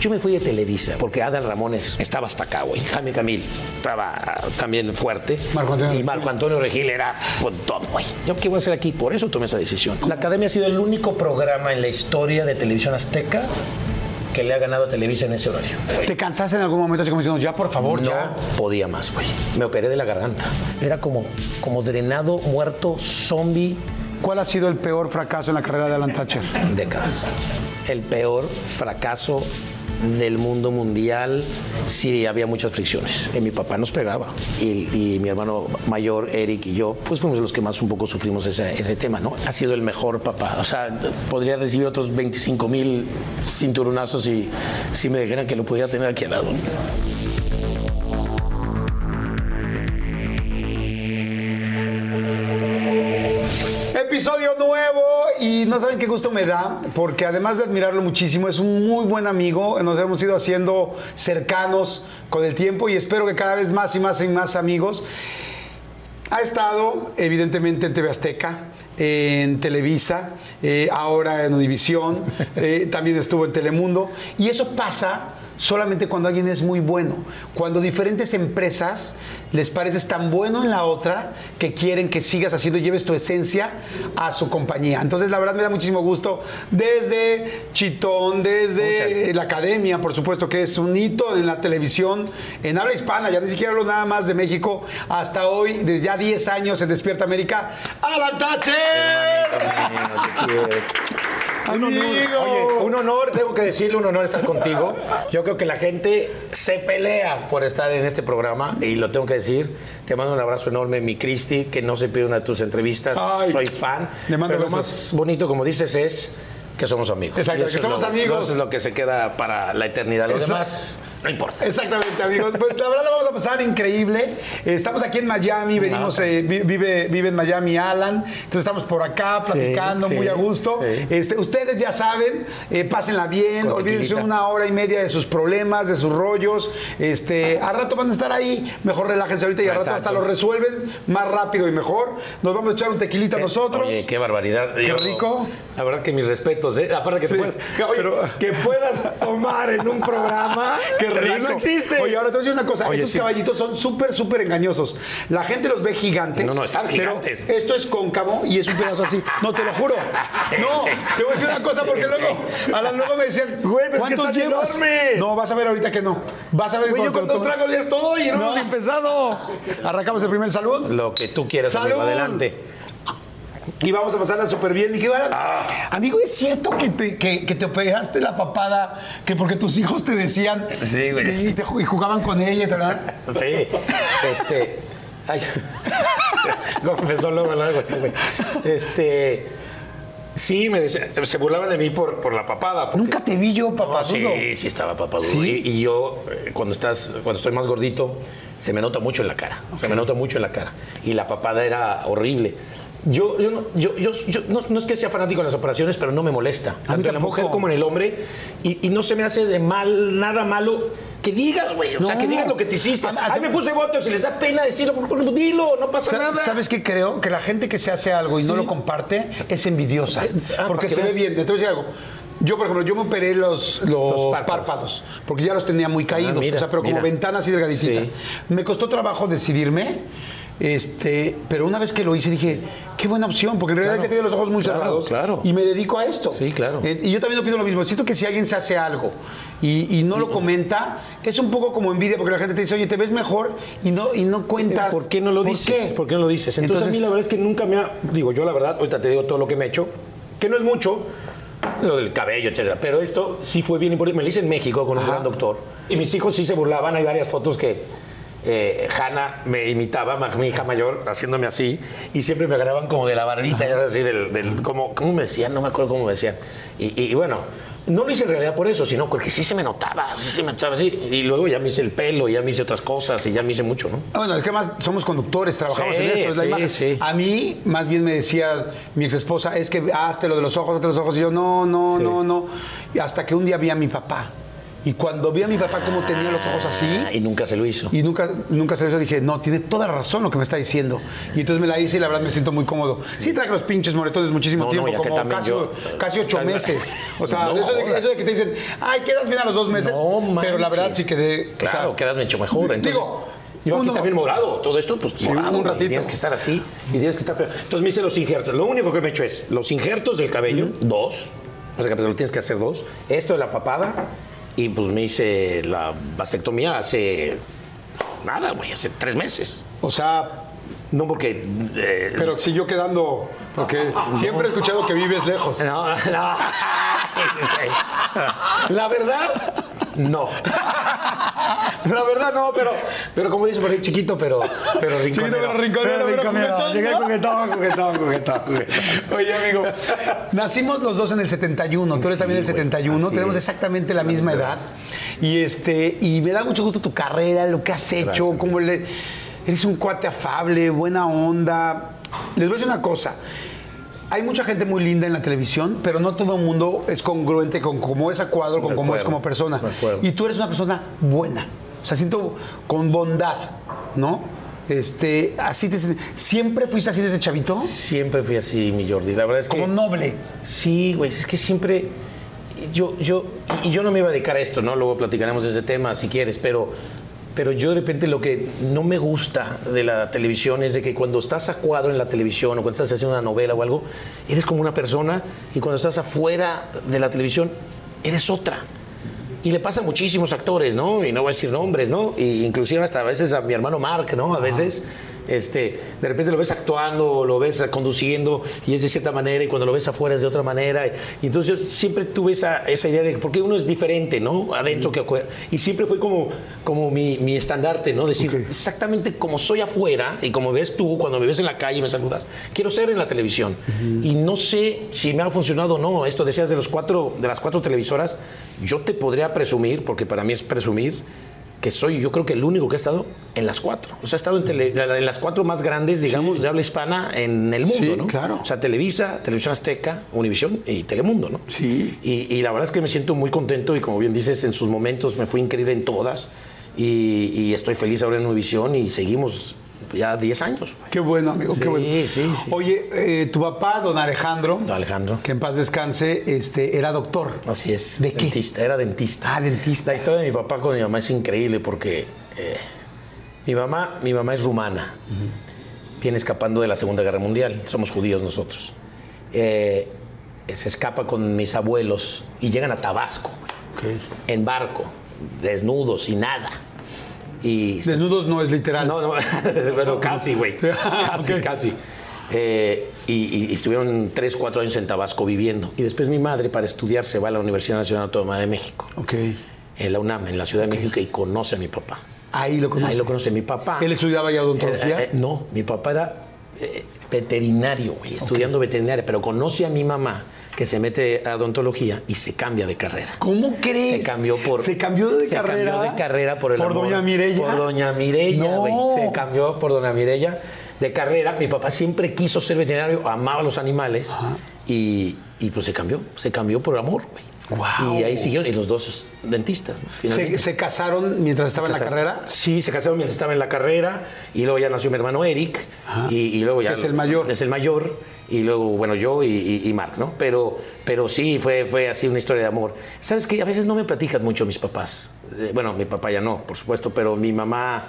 [0.00, 2.80] Yo me fui de Televisa porque Adal Ramones estaba hasta acá, güey.
[2.80, 3.42] Jaime Camil
[3.76, 4.14] estaba
[4.58, 5.38] también fuerte.
[5.54, 8.04] Marco Antonio Y Marco Antonio Regil era con todo, güey.
[8.26, 8.92] ¿Yo qué voy a hacer aquí?
[8.92, 9.98] Por eso tomé esa decisión.
[10.08, 13.42] La Academia ha sido el único programa en la historia de televisión azteca
[14.34, 15.76] que le ha ganado a Televisa en ese horario.
[16.06, 18.34] ¿Te cansaste en algún momento así como diciendo, ya por favor, No ya?
[18.56, 19.26] podía más, güey.
[19.58, 20.44] Me operé de la garganta.
[20.80, 21.24] Era como,
[21.60, 23.76] como drenado, muerto, zombie,
[24.22, 26.42] ¿Cuál ha sido el peor fracaso en la carrera de Alan Thatcher?
[26.76, 27.26] décadas.
[27.88, 29.42] El peor fracaso
[30.16, 31.42] del mundo mundial
[31.86, 33.32] sí había muchas fricciones.
[33.34, 34.28] Y mi papá nos pegaba
[34.60, 38.06] y, y mi hermano mayor, Eric y yo, pues fuimos los que más un poco
[38.06, 39.34] sufrimos ese, tema, ¿no?
[39.44, 40.56] Ha sido el mejor papá.
[40.60, 40.96] O sea,
[41.28, 43.08] podría recibir otros 25 mil
[43.44, 44.48] cinturonazos si,
[44.92, 46.52] si me dijeran que lo podía tener aquí al lado.
[54.12, 55.00] Episodio nuevo
[55.40, 59.06] y no saben qué gusto me da, porque además de admirarlo muchísimo, es un muy
[59.06, 63.72] buen amigo, nos hemos ido haciendo cercanos con el tiempo y espero que cada vez
[63.72, 65.06] más y más y más amigos.
[66.28, 68.58] Ha estado evidentemente en TV Azteca,
[68.98, 72.22] en Televisa, eh, ahora en Univisión,
[72.56, 77.16] eh, también estuvo en Telemundo y eso pasa solamente cuando alguien es muy bueno,
[77.54, 79.16] cuando diferentes empresas
[79.52, 83.14] les pareces tan bueno en la otra que quieren que sigas haciendo y lleves tu
[83.14, 83.70] esencia
[84.16, 85.00] a su compañía.
[85.00, 86.42] Entonces, la verdad me da muchísimo gusto.
[86.70, 92.30] Desde Chitón, desde la academia, por supuesto, que es un hito en la televisión,
[92.62, 96.16] en habla hispana, ya ni siquiera hablo nada más de México, hasta hoy, de ya
[96.16, 98.72] 10 años en Despierta América, Alan Thatcher.
[101.70, 102.26] Un honor, oye,
[102.82, 104.94] un honor, tengo que decirle, un honor estar contigo.
[105.30, 109.26] Yo creo que la gente se pelea por estar en este programa y lo tengo
[109.26, 109.74] que decir.
[110.04, 113.18] Te mando un abrazo enorme, mi Cristi, que no se pierde una de tus entrevistas.
[113.20, 113.52] Ay.
[113.52, 114.08] Soy fan.
[114.28, 116.32] Le mando Pero lo más bonito, como dices, es
[116.76, 117.38] que somos amigos.
[117.38, 118.44] Exacto, que es somos lo- amigos.
[118.44, 120.28] Eso es lo que se queda para la eternidad.
[120.28, 121.64] Lo demás no importa.
[121.66, 122.52] Exactamente, amigos.
[122.58, 124.34] Pues la verdad lo vamos a pasar increíble.
[124.64, 128.24] Eh, Estamos aquí en Miami, venimos, eh, vi- vive, vive en Miami Alan.
[128.26, 130.80] Entonces estamos por acá platicando sí, muy a gusto.
[130.82, 131.06] sí.
[131.10, 135.24] Este, ustedes ya saben, eh, pásenla bien, Con olvídense una hora y media de sus
[135.26, 136.72] problemas, de sus rollos.
[136.98, 140.08] Este, al rato van a estar ahí, mejor relájense ahorita y al rato Exacto.
[140.08, 142.16] hasta lo resuelven más rápido y mejor.
[142.42, 143.86] Nos vamos a echar un tequilita nosotros.
[143.88, 144.74] Oye, qué barbaridad.
[144.74, 145.46] Qué rico.
[145.76, 146.92] La verdad que mis respetos, ¿eh?
[146.94, 147.56] Aparte que, te puedas,
[147.88, 150.78] oye, pero- que puedas tomar en un programa.
[150.98, 152.00] Qué No existe.
[152.00, 152.88] Oye, ahora te voy a decir una cosa.
[152.88, 153.18] Oye, Esos sí.
[153.18, 154.96] caballitos son súper, súper engañosos.
[155.28, 156.44] La gente los ve gigantes.
[156.44, 157.48] No, no, están pero gigantes.
[157.48, 159.22] esto es cóncavo y es un pedazo así.
[159.42, 159.94] No, te lo juro.
[160.60, 160.84] No,
[161.16, 162.38] te voy a decir una cosa porque luego,
[162.74, 164.78] a la luego me decían, Güey, pero es que ¿cuántos llevas?
[165.16, 166.20] No, vas a ver ahorita que no.
[166.52, 168.44] Vas a ver Güey, yo con dos tragos ya estoy y no, No.
[168.48, 169.38] hemos empezado.
[169.82, 170.90] Arrancamos el primer salud.
[170.90, 171.86] Lo que tú quieras, ¡Salud!
[171.86, 172.54] amigo, adelante.
[173.80, 174.94] Y vamos a pasarla súper bien.
[175.14, 175.30] Alan.
[175.32, 175.88] Ah.
[175.90, 180.04] Amigo, ¿es cierto que te, que, que te operaste la papada que porque tus hijos
[180.04, 181.48] te decían Sí, güey.
[181.48, 183.00] y, te ju- y jugaban con ella, ¿verdad?
[183.38, 183.68] Sí.
[184.30, 184.80] Este.
[185.28, 185.40] Ay.
[186.82, 188.12] Lo confesó luego, luego este güey.
[188.64, 189.46] Este.
[190.34, 192.86] Sí, me decía- se burlaban de mí por, por la papada.
[192.86, 194.30] porque- Nunca te vi yo, No, papazudo.
[194.34, 195.28] sí, sí estaba papadudo.
[195.28, 195.62] ¿Sí?
[195.64, 198.16] Y, y yo, eh, cuando estás, cuando estoy más gordito,
[198.58, 199.60] se me nota mucho en la cara.
[199.76, 200.72] Se me nota mucho en la cara.
[201.04, 202.54] Y la papada era horrible.
[203.04, 205.96] Yo, yo, no, yo, yo- yo no, no es que sea fanático de las operaciones,
[205.96, 206.76] pero no me molesta.
[206.86, 208.18] Tanto en la mujer como en el hombre.
[208.62, 210.90] Y, y no se me hace de mal, nada malo.
[211.20, 211.96] Que digas, güey.
[211.96, 213.06] O sea, que digas lo que te hiciste.
[213.08, 214.94] A- a- Ay, me puse botox y les da pena decirlo.
[215.32, 216.34] Dilo, no pasa Sa- nada.
[216.44, 217.20] ¿Sabes qué creo?
[217.20, 220.22] Que la gente que se hace algo y no lo comparte es envidiosa.
[220.58, 221.38] ah, porque se ve bien.
[221.38, 221.84] Entonces, algo.
[222.40, 224.66] Yo, por ejemplo, yo me operé los, los, Los párpados.
[224.66, 225.02] párpados.
[225.26, 228.00] porque ya los tenía muy caídos, Ah, mira, o sea, pero como ventana así delgaditita.
[228.02, 228.10] Sí.
[228.48, 230.00] Me costó trabajo decidirme.
[230.62, 232.60] Este, pero una vez que lo hice dije,
[232.96, 234.14] qué buena opción, porque en realidad Claro.
[234.16, 235.40] ya los ojos muy Claro, cerrados claro.
[235.42, 236.32] y me dedico a esto.
[236.32, 236.80] Sí, claro.
[236.84, 237.82] Eh, y yo también opino lo mismo.
[237.84, 239.10] Siento que si alguien se hace algo
[239.60, 242.76] y, y no lo comenta, es un poco como envidia, porque la gente te dice,
[242.76, 244.94] oye, te ves mejor y no, y no cuentas.
[244.94, 245.88] ¿Por qué no lo dices?
[245.88, 245.94] qué?
[245.94, 246.56] ¿Por qué no lo dices?
[246.58, 247.90] Entonces, a mí la verdad es que nunca me ha.
[248.12, 249.88] Digo, yo la verdad, ahorita te digo todo lo que me he hecho,
[250.38, 251.00] que no es mucho,
[251.82, 252.78] lo del cabello, etcétera.
[252.80, 254.16] Pero esto sí fue bien importante.
[254.16, 255.58] Me lo hice en México con un gran doctor.
[255.88, 256.94] Y mis hijos sí se burlaban.
[256.94, 257.82] Hay varias fotos que.
[258.44, 261.78] Eh, Hanna me imitaba, mi hija mayor, haciéndome así,
[262.12, 265.22] y siempre me agarraban como de la barbita, ya así, del, del- como, ¿cómo me
[265.22, 265.54] decían?
[265.54, 266.36] No me acuerdo cómo me decían.
[266.78, 267.38] Y, bueno,
[267.86, 270.42] no lo hice en realidad por eso, sino porque sí se me notaba, sí se
[270.42, 270.86] me notaba así.
[270.86, 273.52] Y luego ya me hice el pelo, ya me hice otras cosas, y ya me
[273.52, 273.98] hice mucho, ¿no?
[274.14, 276.68] Ah, Bueno, es que más somos conductores, trabajamos Sí, en esto, es la sí, imagen.
[276.68, 276.96] sí.
[277.00, 278.66] A mí, más bien me decía
[278.96, 281.16] mi ex esposa, es que hazte lo de los ojos, hazte los ojos.
[281.16, 282.46] Y yo, no, no, no, no.
[282.94, 284.30] Y hasta que un día vi a mi papá.
[284.84, 287.64] Y cuando vi a mi papá cómo tenía los ojos así, Y nunca se lo
[287.64, 287.88] hizo.
[287.92, 290.44] y nunca, nunca se lo hizo, dije, no, tiene toda la razón lo que me
[290.44, 291.00] está diciendo.
[291.36, 293.00] Y entonces me la hice y la verdad me siento muy cómodo.
[293.18, 296.40] Sí, traje los pinches moretones muchísimo No, no, tiempo, que como casi, yo- casi ocho
[296.42, 296.96] meses.
[297.20, 297.98] O sea, No, eso, de, joder.
[297.98, 299.92] eso de que te dicen, ay, quedas bien a los dos meses.
[299.92, 301.52] No pero la verdad sí quedé.
[301.54, 302.72] o Claro, sea, quedas mucho mejor.
[302.72, 303.28] Entonces, digo,
[303.64, 304.56] yo aquí uno- también morado.
[304.62, 305.56] Todo esto, pues morado.
[305.58, 305.88] un ratito.
[305.90, 307.36] Tienes que estar así y tienes que estar.
[307.40, 308.52] Entonces me hice los injertos.
[308.54, 311.30] Lo único que me he hecho es los injertos del cabello, dos.
[311.78, 312.84] O sea, que lo tienes que hacer dos.
[313.08, 313.94] Esto de la papada.
[314.56, 317.38] Y pues me hice la vasectomía hace.
[318.24, 319.64] Nada, güey, hace tres meses.
[319.80, 320.41] O sea,
[320.92, 321.44] No porque.
[321.76, 325.60] eh, Pero siguió quedando, porque siempre he escuchado que vives lejos.
[325.64, 326.36] No, no.
[328.68, 329.52] La verdad,
[329.96, 330.28] no.
[331.84, 332.72] La verdad, no, pero,
[333.14, 334.40] pero como dice por ahí, chiquito, pero,
[334.80, 335.36] pero rinconero.
[335.40, 337.00] pero rinconero, pero coquetón, Llegué ¿no?
[337.00, 339.16] coquetón, coquetón, coquetón, coquetón.
[339.16, 339.62] Oye, amigo,
[340.32, 343.36] nacimos los dos en el 71, tú eres Sí, también del güey, 71, así tenemos
[343.36, 343.48] es.
[343.48, 344.58] exactamente la misma edad.
[345.20, 348.38] Y este y me da mucho gusto tu carrera, lo que has hecho, Gracias.
[348.38, 348.86] como le,
[349.46, 351.96] eres un cuate afable, buena onda.
[352.36, 353.14] Les voy a decir una cosa.
[354.10, 357.62] Hay mucha gente muy linda en la televisión, pero no todo el mundo es congruente
[357.62, 359.60] con cómo es a cuadro, con cómo es como persona.
[360.02, 361.46] Y tú eres una persona buena.
[361.82, 362.34] O sea, siento
[362.66, 363.36] con bondad,
[363.96, 364.20] ¿no?
[364.68, 365.78] Este, así te
[366.14, 369.14] siempre fuiste así desde chavito, Siempre fui así, mi Jordi.
[369.14, 369.58] La verdad es que.
[369.58, 370.14] como noble.
[370.42, 371.88] Sí, güey, es que siempre.
[372.72, 373.24] Yo, yo,
[373.64, 374.76] y yo no me iba a dedicar a esto, ¿no?
[374.76, 376.70] Luego platicaremos de ese tema si quieres, pero,
[377.34, 380.94] pero yo de repente lo que no me gusta de la televisión es de que
[380.94, 383.82] cuando estás a cuadro en la televisión o cuando estás haciendo una novela o algo,
[384.28, 385.22] eres como una persona
[385.54, 387.50] y cuando estás afuera de la televisión,
[388.02, 388.58] eres otra.
[389.44, 391.04] Y le pasa a muchísimos actores, ¿no?
[391.04, 392.14] Y no voy a decir nombres, ¿no?
[392.16, 394.34] Y inclusive hasta a veces a mi hermano Mark, ¿no?
[394.34, 394.84] A veces,
[395.28, 399.44] este, de repente lo ves actuando, o lo ves conduciendo y es de cierta manera
[399.44, 400.86] y cuando lo ves afuera es de otra manera.
[401.20, 404.54] Y entonces yo siempre tuve esa, esa idea de porque uno es diferente, ¿no?
[404.54, 405.26] Adentro que afuera.
[405.50, 406.28] Y siempre fue como,
[406.64, 408.06] como mi, mi estandarte, ¿no?
[408.06, 411.78] Decir exactamente como soy afuera y como ves tú cuando me ves en la calle
[411.78, 413.56] y me saludas, quiero ser en la televisión.
[414.02, 416.06] Y no sé si me ha funcionado o no.
[416.06, 418.18] Esto decías de, los cuatro, de las cuatro televisoras,
[418.62, 420.94] yo te podría presumir, porque para mí es presumir,
[421.62, 423.96] que soy yo creo que el único que ha estado en las cuatro.
[424.02, 427.10] O sea, ha estado en, tele- en las cuatro más grandes, digamos, de habla hispana
[427.14, 428.06] en el mundo, Sí, ¿no?
[428.08, 428.38] claro.
[428.42, 431.40] O sea, Televisa, Televisión Azteca, Univisión y Telemundo, ¿no?
[431.48, 431.98] Sí.
[432.02, 434.52] Y, y la verdad es que me siento muy contento y como bien dices, en
[434.52, 436.28] sus momentos me fui increíble en todas
[436.76, 439.54] y, y estoy feliz ahora en Univisión y seguimos
[439.92, 440.76] ya 10 años.
[440.78, 440.90] güey.
[440.90, 441.86] Qué bueno, amigo, Sí, qué bueno.
[441.86, 442.50] sí, sí.
[442.50, 445.18] Oye, eh, tu papá, don Alejandro, Don Alejandro.
[445.22, 447.40] que en paz descanse, este, era doctor.
[447.46, 448.00] Así es.
[448.00, 448.22] ¿De qué?
[448.24, 449.36] Dentista, era dentista.
[449.36, 449.90] Ah, dentista.
[449.92, 452.06] La historia de mi papá con mi mamá es increíble porque
[452.36, 452.56] eh,
[453.46, 454.94] mi, mamá, mi mamá es rumana.
[456.00, 457.62] Viene escapando de la Segunda Guerra Mundial.
[457.66, 458.72] Somos judíos nosotros.
[459.32, 459.88] Eh,
[460.52, 463.30] se escapa con mis abuelos y llegan a Tabasco,
[463.80, 464.00] güey, Ok.
[464.26, 464.84] en barco,
[465.40, 466.50] desnudos y nada.
[467.42, 468.86] Y se- Desnudos no es literal.
[468.86, 469.12] no, no,
[469.76, 470.56] pero casi, güey.
[471.10, 471.72] Casi, casi.
[472.30, 475.72] Eh, y, y- y estuvieron tres, cuatro años en Tabasco viviendo.
[475.76, 478.86] Y después mi madre, para estudiar, se va a la Universidad Nacional Autónoma de México,
[478.96, 479.14] Ok.
[479.78, 481.98] en la UNAM, en la Ciudad de México, y conoce a mi papá.
[482.32, 482.92] Ahí lo conoce.
[482.92, 483.78] Ahí lo conoce mi papá.
[483.82, 485.00] ¿Él estudiaba ya odontología?
[485.00, 486.14] Eh, eh, no, mi papá era
[487.10, 490.24] veterinario, güey, estudiando veterinaria, pero conoce a mi mamá
[490.62, 493.14] que se mete a odontología y se cambia de carrera.
[493.18, 493.96] ¿Cómo crees?
[493.96, 494.62] Se cambió por.
[494.62, 495.72] ¿Se cambió de se carrera?
[495.72, 496.84] cambió de carrera por el ¿Por amor.
[496.84, 497.36] doña Mireya?
[497.44, 498.94] Por doña Mireya, No.
[498.94, 500.40] Se cambió por doña Mireya
[500.78, 501.32] de carrera.
[501.36, 504.16] Mi papá siempre quiso ser veterinario, amaba los animales
[504.68, 506.00] y, y pues se cambió.
[506.14, 507.24] Se cambió por amor, güey.
[507.98, 509.80] Y ahí siguieron, y los dos dentistas.
[510.02, 512.22] ¿Se, casaron mientras estaba en la carrera?
[512.26, 514.04] Sí, se casaron mientras estaba en la carrera
[514.34, 515.58] y luego ya nació mi hermano Eric
[516.10, 516.70] y, y luego ya...
[516.74, 517.30] Que es el mayor.
[517.30, 520.14] Es el mayor y luego, bueno, yo y, y- y Mark, ¿no?
[520.18, 522.74] Pero, pero sí, fue, fue así una historia de amor.
[523.00, 523.42] ¿Sabes qué?
[523.42, 525.10] A veces no me platican mucho mis papás.
[525.38, 527.84] Eh, Bueno, mi papá ya no, por supuesto, pero mi mamá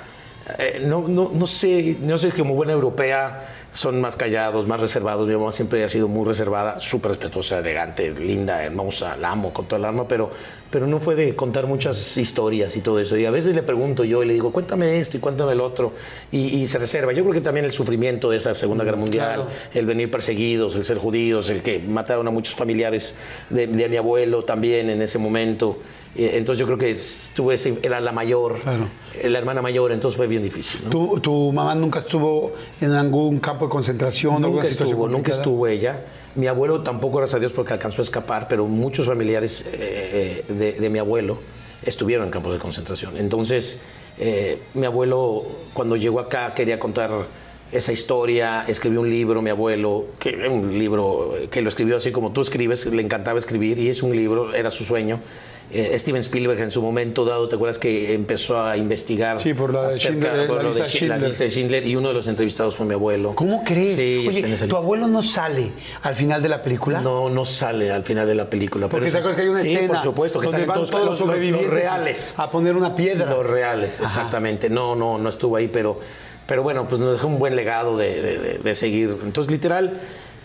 [0.60, 5.27] eh, no, no, no sé, no sé, como buena europea son más callados, más reservados.
[5.27, 9.65] Mi mamá siempre ha sido muy reservada, súper respetuosa, elegante, linda, hermosa, la amo con
[9.65, 10.30] toda el alma, pero,
[10.70, 13.18] pero no fue de contar muchas historias y todo eso.
[13.18, 15.94] Y a veces le pregunto yo y le digo, cuéntame esto y cuéntame el otro,
[16.32, 17.13] y, y se reserva.
[17.13, 20.86] Yo creo que también el sufrimiento de esa Segunda Guerra Mundial, el venir perseguidos, el
[20.86, 23.15] ser judíos, el que mataron a muchos familiares
[23.50, 25.80] de, de mi abuelo también en ese momento.
[26.15, 28.88] Eh, Entonces yo creo que estuve, ese- era la mayor, Claro.
[29.20, 30.82] eh, la hermana mayor, entonces fue bien difícil.
[30.86, 30.89] ¿no?
[30.91, 34.41] ¿Tu, tu mamá nunca estuvo en algún campo de concentración?
[34.41, 36.05] Nunca estuvo, nunca estuvo ella.
[36.36, 40.74] Mi abuelo tampoco, gracias a Dios, porque alcanzó a escapar, pero muchos familiares eh, de,
[40.74, 41.39] de mi abuelo
[41.84, 43.17] estuvieron en campos de concentración.
[43.17, 43.82] Entonces,
[44.20, 45.43] eh, mi abuelo,
[45.74, 47.12] cuando llegó acá, quería contar
[47.72, 52.32] esa historia, escribió un libro, mi abuelo, que un libro que lo escribió así como
[52.32, 55.20] tú escribes, le encantaba escribir y es un libro, era su sueño.
[55.72, 59.41] Eh, Steven Spielberg en su momento dado, ¿te acuerdas que empezó a investigar?
[59.41, 61.96] Sí, por la de Schindler, por la lo de Schindler, la lista de Schindler y
[61.96, 63.34] uno de los entrevistados fue mi abuelo.
[63.34, 63.96] ¿Cómo crees?
[63.96, 64.77] Sí, Oye, ¿tu lista.
[64.77, 65.72] abuelo no sale
[66.03, 67.01] al final de la película?
[67.01, 68.88] No, no sale al final de la película.
[68.88, 70.75] Porque pero te acuerdas que hay una sí, escena por supuesto, que donde salen van
[70.77, 72.36] todos, todos los sobrevivientes reales.
[72.38, 73.32] a poner una piedra.
[73.32, 74.70] Los reales, exactamente.
[74.70, 76.00] No, no, no estuvo ahí, pero,
[76.46, 79.17] pero bueno, pues nos dejó un buen legado de, de- de- de seguir.
[79.24, 80.00] Entonces, literal,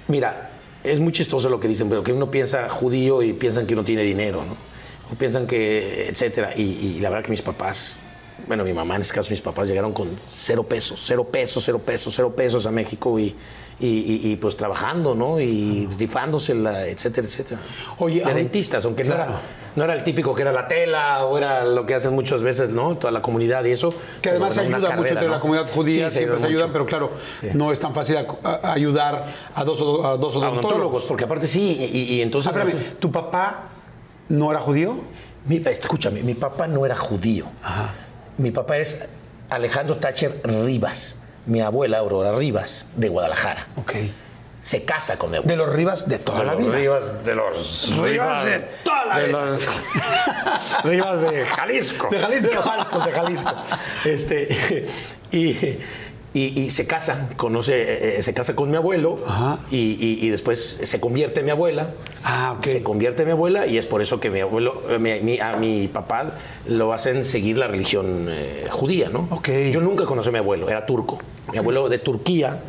[0.06, 0.52] mira,
[0.84, 3.84] es muy chistoso lo que dicen, pero que uno piensa judío y piensan que uno
[3.84, 4.67] tiene dinero, ¿no?
[5.12, 6.52] O piensan que, etcétera.
[6.56, 7.98] Y, y la verdad que mis papás,
[8.46, 11.78] bueno, mi mamá en este caso, mis papás llegaron con cero pesos, cero pesos, cero
[11.78, 13.34] pesos, cero pesos a México y,
[13.80, 15.38] y, y- y, pues trabajando, ¿no?
[15.40, 17.60] Y rifándosela, etcétera, etcétera.
[17.98, 19.30] Oye, de dentistas, aunque no, Claro.
[19.32, 19.40] era,
[19.76, 22.70] no era el típico que era la tela o era lo que hacen muchas veces,
[22.70, 22.96] ¿no?
[22.98, 23.94] Toda la comunidad y eso.
[24.20, 25.28] Que además bueno, ayuda mucho ¿no?
[25.28, 26.72] la comunidad judía, Sí, siempre se ayuda ayudan, mucho.
[26.72, 27.10] pero claro,
[27.40, 27.48] Sí.
[27.54, 29.24] no es tan fácil a- a- ayudar
[29.54, 30.58] a dos, a dos A odontólogos.
[30.64, 32.52] odontólogos, porque aparte sí, y, y entonces...
[32.54, 33.68] Ah, espérame, ¿tu papá
[34.28, 34.96] no era judío?
[35.46, 37.46] Mi- escúchame, mi papá no era judío.
[38.36, 39.04] Mi papá es
[39.50, 41.16] Alejandro Thatcher Rivas.
[41.46, 43.66] Mi abuela Aurora Rivas, de Guadalajara.
[43.76, 43.92] Ok.
[44.60, 45.52] Se casa con mi abuela.
[45.52, 46.76] De los Rivas de toda de la los vida.
[46.76, 49.38] Rivas, de los Rivas de toda la de vida.
[49.46, 49.62] los
[50.84, 52.08] Rivas de Jalisco.
[52.10, 52.48] De Jalisco.
[52.50, 53.54] De los altos de Jalisco.
[54.04, 54.86] Este,
[55.32, 55.78] y,
[56.34, 59.18] y- y se casa, conoce, eh, se casa con mi abuelo
[59.70, 61.90] y, y- y después se convierte en mi abuela.
[62.24, 62.66] Ah, ok.
[62.66, 65.40] Se convierte en mi abuela y es por eso que mi abuelo, eh, mi- mi-
[65.40, 66.34] a mi papá
[66.66, 69.26] lo hacen seguir la religión eh, judía, ¿no?
[69.30, 69.48] Ok.
[69.72, 71.18] Yo nunca conocí a mi abuelo, era turco.
[71.52, 72.60] Mi abuelo de Turquía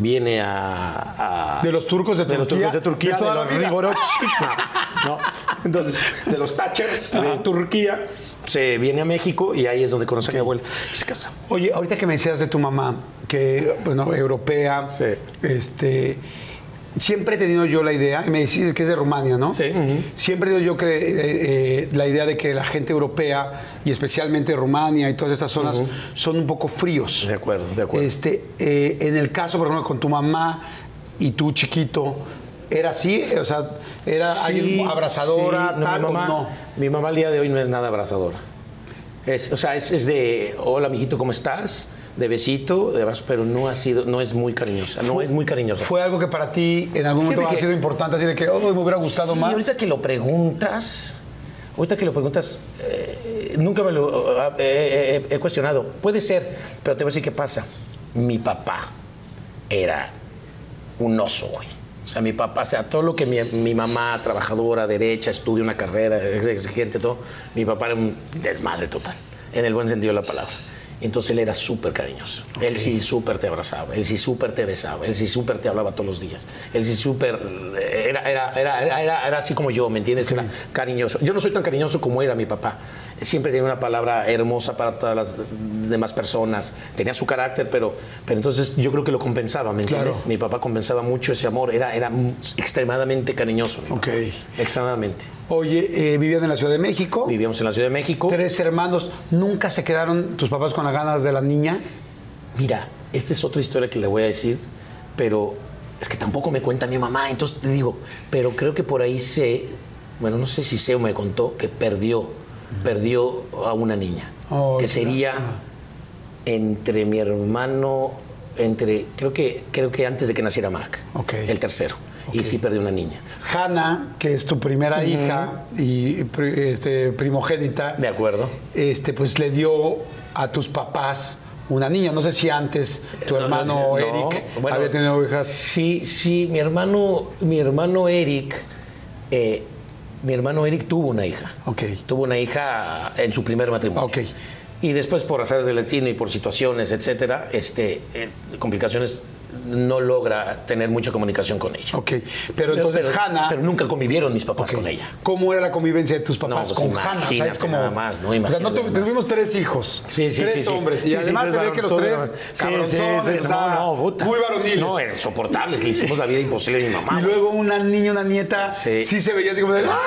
[0.00, 3.70] viene a, a- De los turcos de de los Turquía, turcos de Turquía, de los
[3.70, 5.18] no, no.
[5.64, 8.06] Entonces, de los Thatcher de Turquía,
[8.44, 11.30] se viene a México y ahí es donde conoce a mi abuela y se casa.
[11.48, 12.96] Oye, ahorita que me decías de tu mamá,
[13.28, 15.04] que, bueno, europea, Sí.
[15.42, 16.18] este,
[17.00, 19.54] siempre he tenido yo la idea, y me decís que es de Rumania, ¿no?
[19.54, 19.72] Sí.
[20.16, 23.90] Siempre he tenido yo que, eh, eh, la idea de que la gente europea, y
[23.90, 25.80] especialmente Rumania y todas estas zonas,
[26.12, 27.26] son un poco fríos.
[27.26, 28.06] De acuerdo, de acuerdo.
[28.06, 30.62] Este, eh, en el caso, por ejemplo, con tu mamá
[31.18, 32.16] y tú chiquito,
[32.68, 33.24] ¿era así?
[33.40, 33.70] O sea,
[34.04, 35.80] ¿era Sí, alguien abrazadora, sí.
[35.80, 36.48] No, tal mi mamá, no?
[36.76, 38.38] Mi mamá al día de hoy no es nada abrazadora.
[39.24, 41.88] Es, o sea, es, es de, hola, mijito, ¿cómo estás?
[42.16, 45.44] De besito, de abrazo, pero no ha sido, no es muy cariñosa, no es muy
[45.44, 45.84] cariñosa.
[45.84, 48.58] ¿Fue algo que para ti en algún momento ha sido importante, así de que, oh,
[48.58, 49.52] me hubiera gustado Sí, más?
[49.52, 51.20] ahorita que lo preguntas,
[51.76, 55.84] ahorita que lo preguntas, eh, nunca me lo eh, eh, he cuestionado.
[56.02, 57.64] Puede ser, pero te voy a decir qué pasa.
[58.14, 58.80] Mi papá
[59.70, 60.10] era
[60.98, 61.68] un oso, güey.
[62.04, 65.62] O sea, mi papá, o sea, todo lo que mi, mi mamá, trabajadora, derecha, estudia
[65.62, 67.18] una carrera, es exigente, todo,
[67.54, 69.14] mi papá era un desmadre total,
[69.52, 70.50] en el buen sentido de la palabra.
[71.00, 72.44] Entonces él era súper cariñoso.
[72.60, 75.92] Él sí súper te abrazaba, él sí súper te besaba, él sí súper te hablaba
[75.92, 76.46] todos los días.
[76.74, 77.38] Él sí súper...
[77.80, 80.30] Era, era, era, era, así como yo, ¿me entiendes?
[80.30, 81.18] Era cariñoso.
[81.22, 82.78] Yo no soy tan cariñoso como era mi papá.
[83.20, 85.36] Siempre tenía una palabra hermosa para todas las
[85.88, 86.72] demás personas.
[86.96, 90.16] Tenía su carácter, pero, pero entonces yo creo que lo compensaba, ¿me entiendes?
[90.16, 90.28] Claro.
[90.28, 91.74] Mi papá compensaba mucho ese amor.
[91.74, 92.10] Era, era
[92.56, 93.82] extremadamente cariñoso.
[93.82, 93.98] mi papá.
[93.98, 94.08] Ok.
[94.58, 95.26] Extremadamente.
[95.48, 97.26] Oye, eh, vivían en la Ciudad de México.
[97.26, 98.28] Vivíamos en la Ciudad de México.
[98.30, 99.10] Tres hermanos.
[99.30, 101.78] ¿Nunca se quedaron tus papás con las ganas de la niña?
[102.56, 104.58] Mira, esta es otra historia que le voy a decir,
[105.16, 105.54] pero
[106.00, 107.96] es que tampoco me cuenta mi mamá, entonces te digo,
[108.30, 109.66] pero creo que por ahí sé,
[110.18, 112.30] bueno, no sé si sé o me contó que perdió,
[112.84, 115.52] perdió a una niña, Oh, que sería lástima.
[116.46, 118.12] entre mi hermano,
[118.56, 121.34] entre, creo que, creo que antes de que naciera Mark, Ok.
[121.34, 121.96] el tercero,
[122.32, 123.20] y sí perdió una niña.
[123.52, 126.24] Hannah, que es tu primera hija y
[126.56, 128.48] este, primogénita, De acuerdo.
[128.74, 129.96] este, pues le dio
[130.34, 132.12] a tus papás una niña.
[132.12, 135.46] No sé si antes tu No, no, hermano no, Eric bueno, había tenido hijas.
[135.46, 138.54] Sí, sí, mi hermano, mi hermano Eric,
[139.30, 139.64] eh,
[140.22, 141.52] mi hermano Eric tuvo una hija.
[141.66, 141.82] Ok.
[142.06, 144.04] Tuvo una hija en su primer matrimonio.
[144.04, 144.18] Ok.
[144.82, 149.20] Y después, por razones del destino y por situaciones, etcétera, este, eh, complicaciones,
[149.70, 151.96] no logra tener mucha comunicación con ella.
[151.96, 152.12] Ok,
[152.56, 153.48] pero entonces pero, Hannah...
[153.48, 155.08] Pero nunca convivieron mis papás con ella.
[155.22, 157.10] ¿Cómo era la convivencia de tus No, papás pues con Hannah?
[157.10, 157.72] O sea, es imagínate como...
[157.72, 158.28] nada más, ¿no?
[158.28, 160.02] o sea, no Imagínate tuvimos tres hijos.
[160.08, 160.70] Sí, sí, tres sí, sí.
[160.70, 161.00] hombres.
[161.00, 163.56] Sí, y sí, además tres se ve que los tres cabronzones, sí, sí, o sea,
[163.78, 164.24] no, no, puta.
[164.24, 164.80] muy varoniles.
[164.80, 165.82] No, insoportables.
[165.82, 167.20] Le hicimos la vida imposible a mi mamá.
[167.20, 169.20] y luego una niña, una nieta, sí, Sí.
[169.20, 169.84] se veía así como de...
[169.86, 169.98] ¡ah!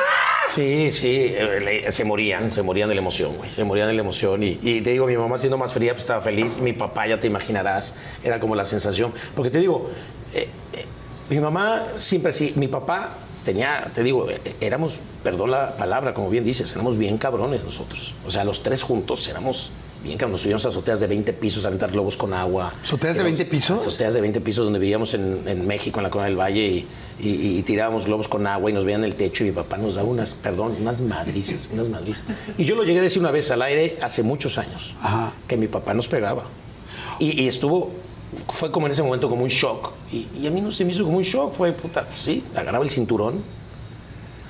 [0.50, 3.50] Sí, sí, eh, se morían, se morían de la emoción, güey.
[3.50, 4.44] Se morían de la emoción.
[4.44, 6.60] Y, y te digo, mi mamá siendo más fría, pues estaba feliz.
[6.60, 9.14] Mi papá, ya te imaginarás, era como la sensación.
[9.36, 9.90] Porque te digo,
[10.34, 10.86] eh, eh,
[11.30, 13.12] mi mamá siempre sí, mi papá
[13.46, 18.14] tenía, te digo, eh, éramos, perdón la palabra, como bien dices, éramos bien cabrones nosotros.
[18.26, 19.70] O sea, los tres juntos éramos
[20.04, 20.34] bien cabrones.
[20.40, 22.74] Nos subíamos a azoteas de 20 pisos a aventar globos con agua.
[22.84, 23.80] ¿Azoteas de Éramos- 20 pisos?
[23.88, 26.88] Azoteas de 20 pisos donde vivíamos en, en México, en la Corona del Valle, y,
[27.20, 29.96] y- y tirábamos globos con agua y nos veían el techo y mi papá nos
[29.96, 32.24] daba unas, perdón, unas madrizas, unas madrizas.
[32.58, 35.32] Y yo lo llegué a decir una vez al aire hace muchos años, Ajá.
[35.48, 36.46] que mi papá nos pegaba.
[37.20, 37.92] Y, y estuvo,
[38.54, 39.92] fue como en ese momento como un shock.
[40.12, 42.44] Y, y a mí no se me hizo como un shock, fue puta, pues sí,
[42.56, 43.44] agarraba el cinturón.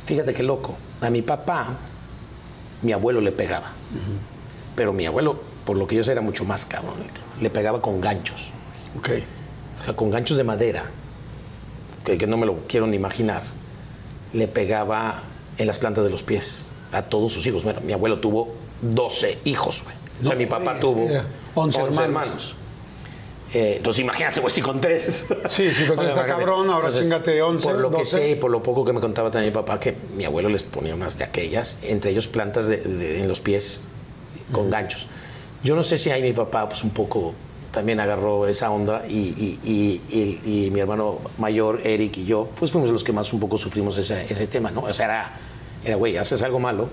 [0.06, 0.75] Fíjate qué loco.
[1.02, 1.78] A mi papá,
[2.82, 3.72] mi abuelo le pegaba.
[4.75, 6.96] Pero mi abuelo, por lo que yo sé, era mucho más cabrón.
[7.42, 8.52] Le pegaba con ganchos.
[8.98, 9.10] Ok.
[9.82, 10.84] O sea, con ganchos de madera,
[12.04, 13.44] que, que no me lo quiero ni imaginar,
[14.34, 15.24] le pegaba
[15.58, 17.63] en las plantas de los pies a todos sus hijos.
[17.66, 19.96] Mira, mi abuelo tuvo 12 hijos, güey.
[20.22, 21.25] O sea, No mi papá tuvo mira,
[21.56, 22.56] 11 hermanos.
[23.54, 25.28] Eh, entonces imagínate, güey, si con tres.
[25.50, 28.06] Sí, sí, con tres está cabrón, ahora chingate 11, Por lo que 12.
[28.12, 30.64] sé y por lo poco que me contaba también mi papá, que mi abuelo les
[30.64, 33.88] ponía unas de aquellas, entre ellos plantas de- de- en los pies
[34.52, 35.08] con ganchos.
[35.64, 37.34] Yo no sé si ahí mi papá, pues un poco
[37.72, 40.02] también agarró esa onda y, y- y-
[40.46, 43.58] y- y mi hermano mayor, Eric y yo, pues fuimos los que más un poco
[43.58, 44.82] sufrimos ese, ese tema, ¿no?
[44.82, 45.34] O sea, era,
[45.86, 46.90] era, güey, haces algo malo,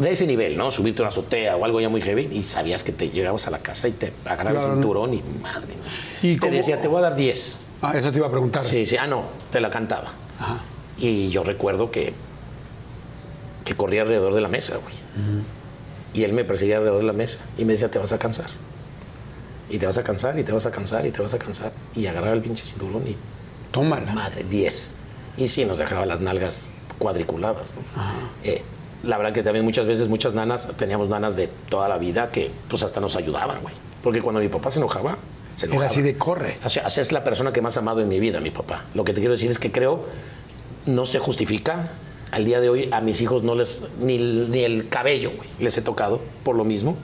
[0.00, 0.70] de ese nivel, ¿no?
[0.70, 3.58] Subirte una azotea o algo ya muy heavy y sabías que te llegabas a la
[3.58, 5.74] casa y te agarraba Claro, el cinturón y madre.
[6.22, 7.56] ¿Y te cómo- decía, te voy a dar 10.
[7.82, 8.64] Ah, eso te iba a preguntar.
[8.64, 10.06] Sí, sí, ah, no, te la cantaba.
[10.38, 10.58] Ajá.
[10.98, 12.12] Y yo recuerdo que,
[13.64, 14.94] que corría alrededor de la mesa, güey.
[16.12, 18.46] Y él me perseguía alrededor de la mesa y me decía, te vas a cansar.
[19.68, 21.72] Y te vas a cansar, y te vas a cansar, y te vas a cansar.
[21.94, 23.16] Y agarraba el pinche cinturón y,
[23.70, 24.12] Tómala.
[24.12, 24.90] madre, 10.
[25.36, 26.66] Y sí, nos dejaba las nalgas
[26.98, 27.82] cuadriculadas, ¿no?
[28.42, 28.62] Eh,
[29.02, 32.50] la verdad que también muchas veces, muchas nanas, teníamos nanas de toda la vida que
[32.68, 33.74] pues hasta nos ayudaban, güey.
[34.02, 35.18] Porque cuando mi papá se enojaba,
[35.54, 35.90] se Era enojaba.
[35.90, 36.58] así de corre.
[36.64, 38.84] O sea, es la persona que más ha amado en mi vida, mi papá.
[38.94, 40.04] Lo que te quiero decir es que creo
[40.86, 41.92] no se justifica.
[42.30, 45.48] Al día de hoy a mis hijos no les ni, el- ni el cabello güey,
[45.58, 46.96] les he tocado por lo mismo.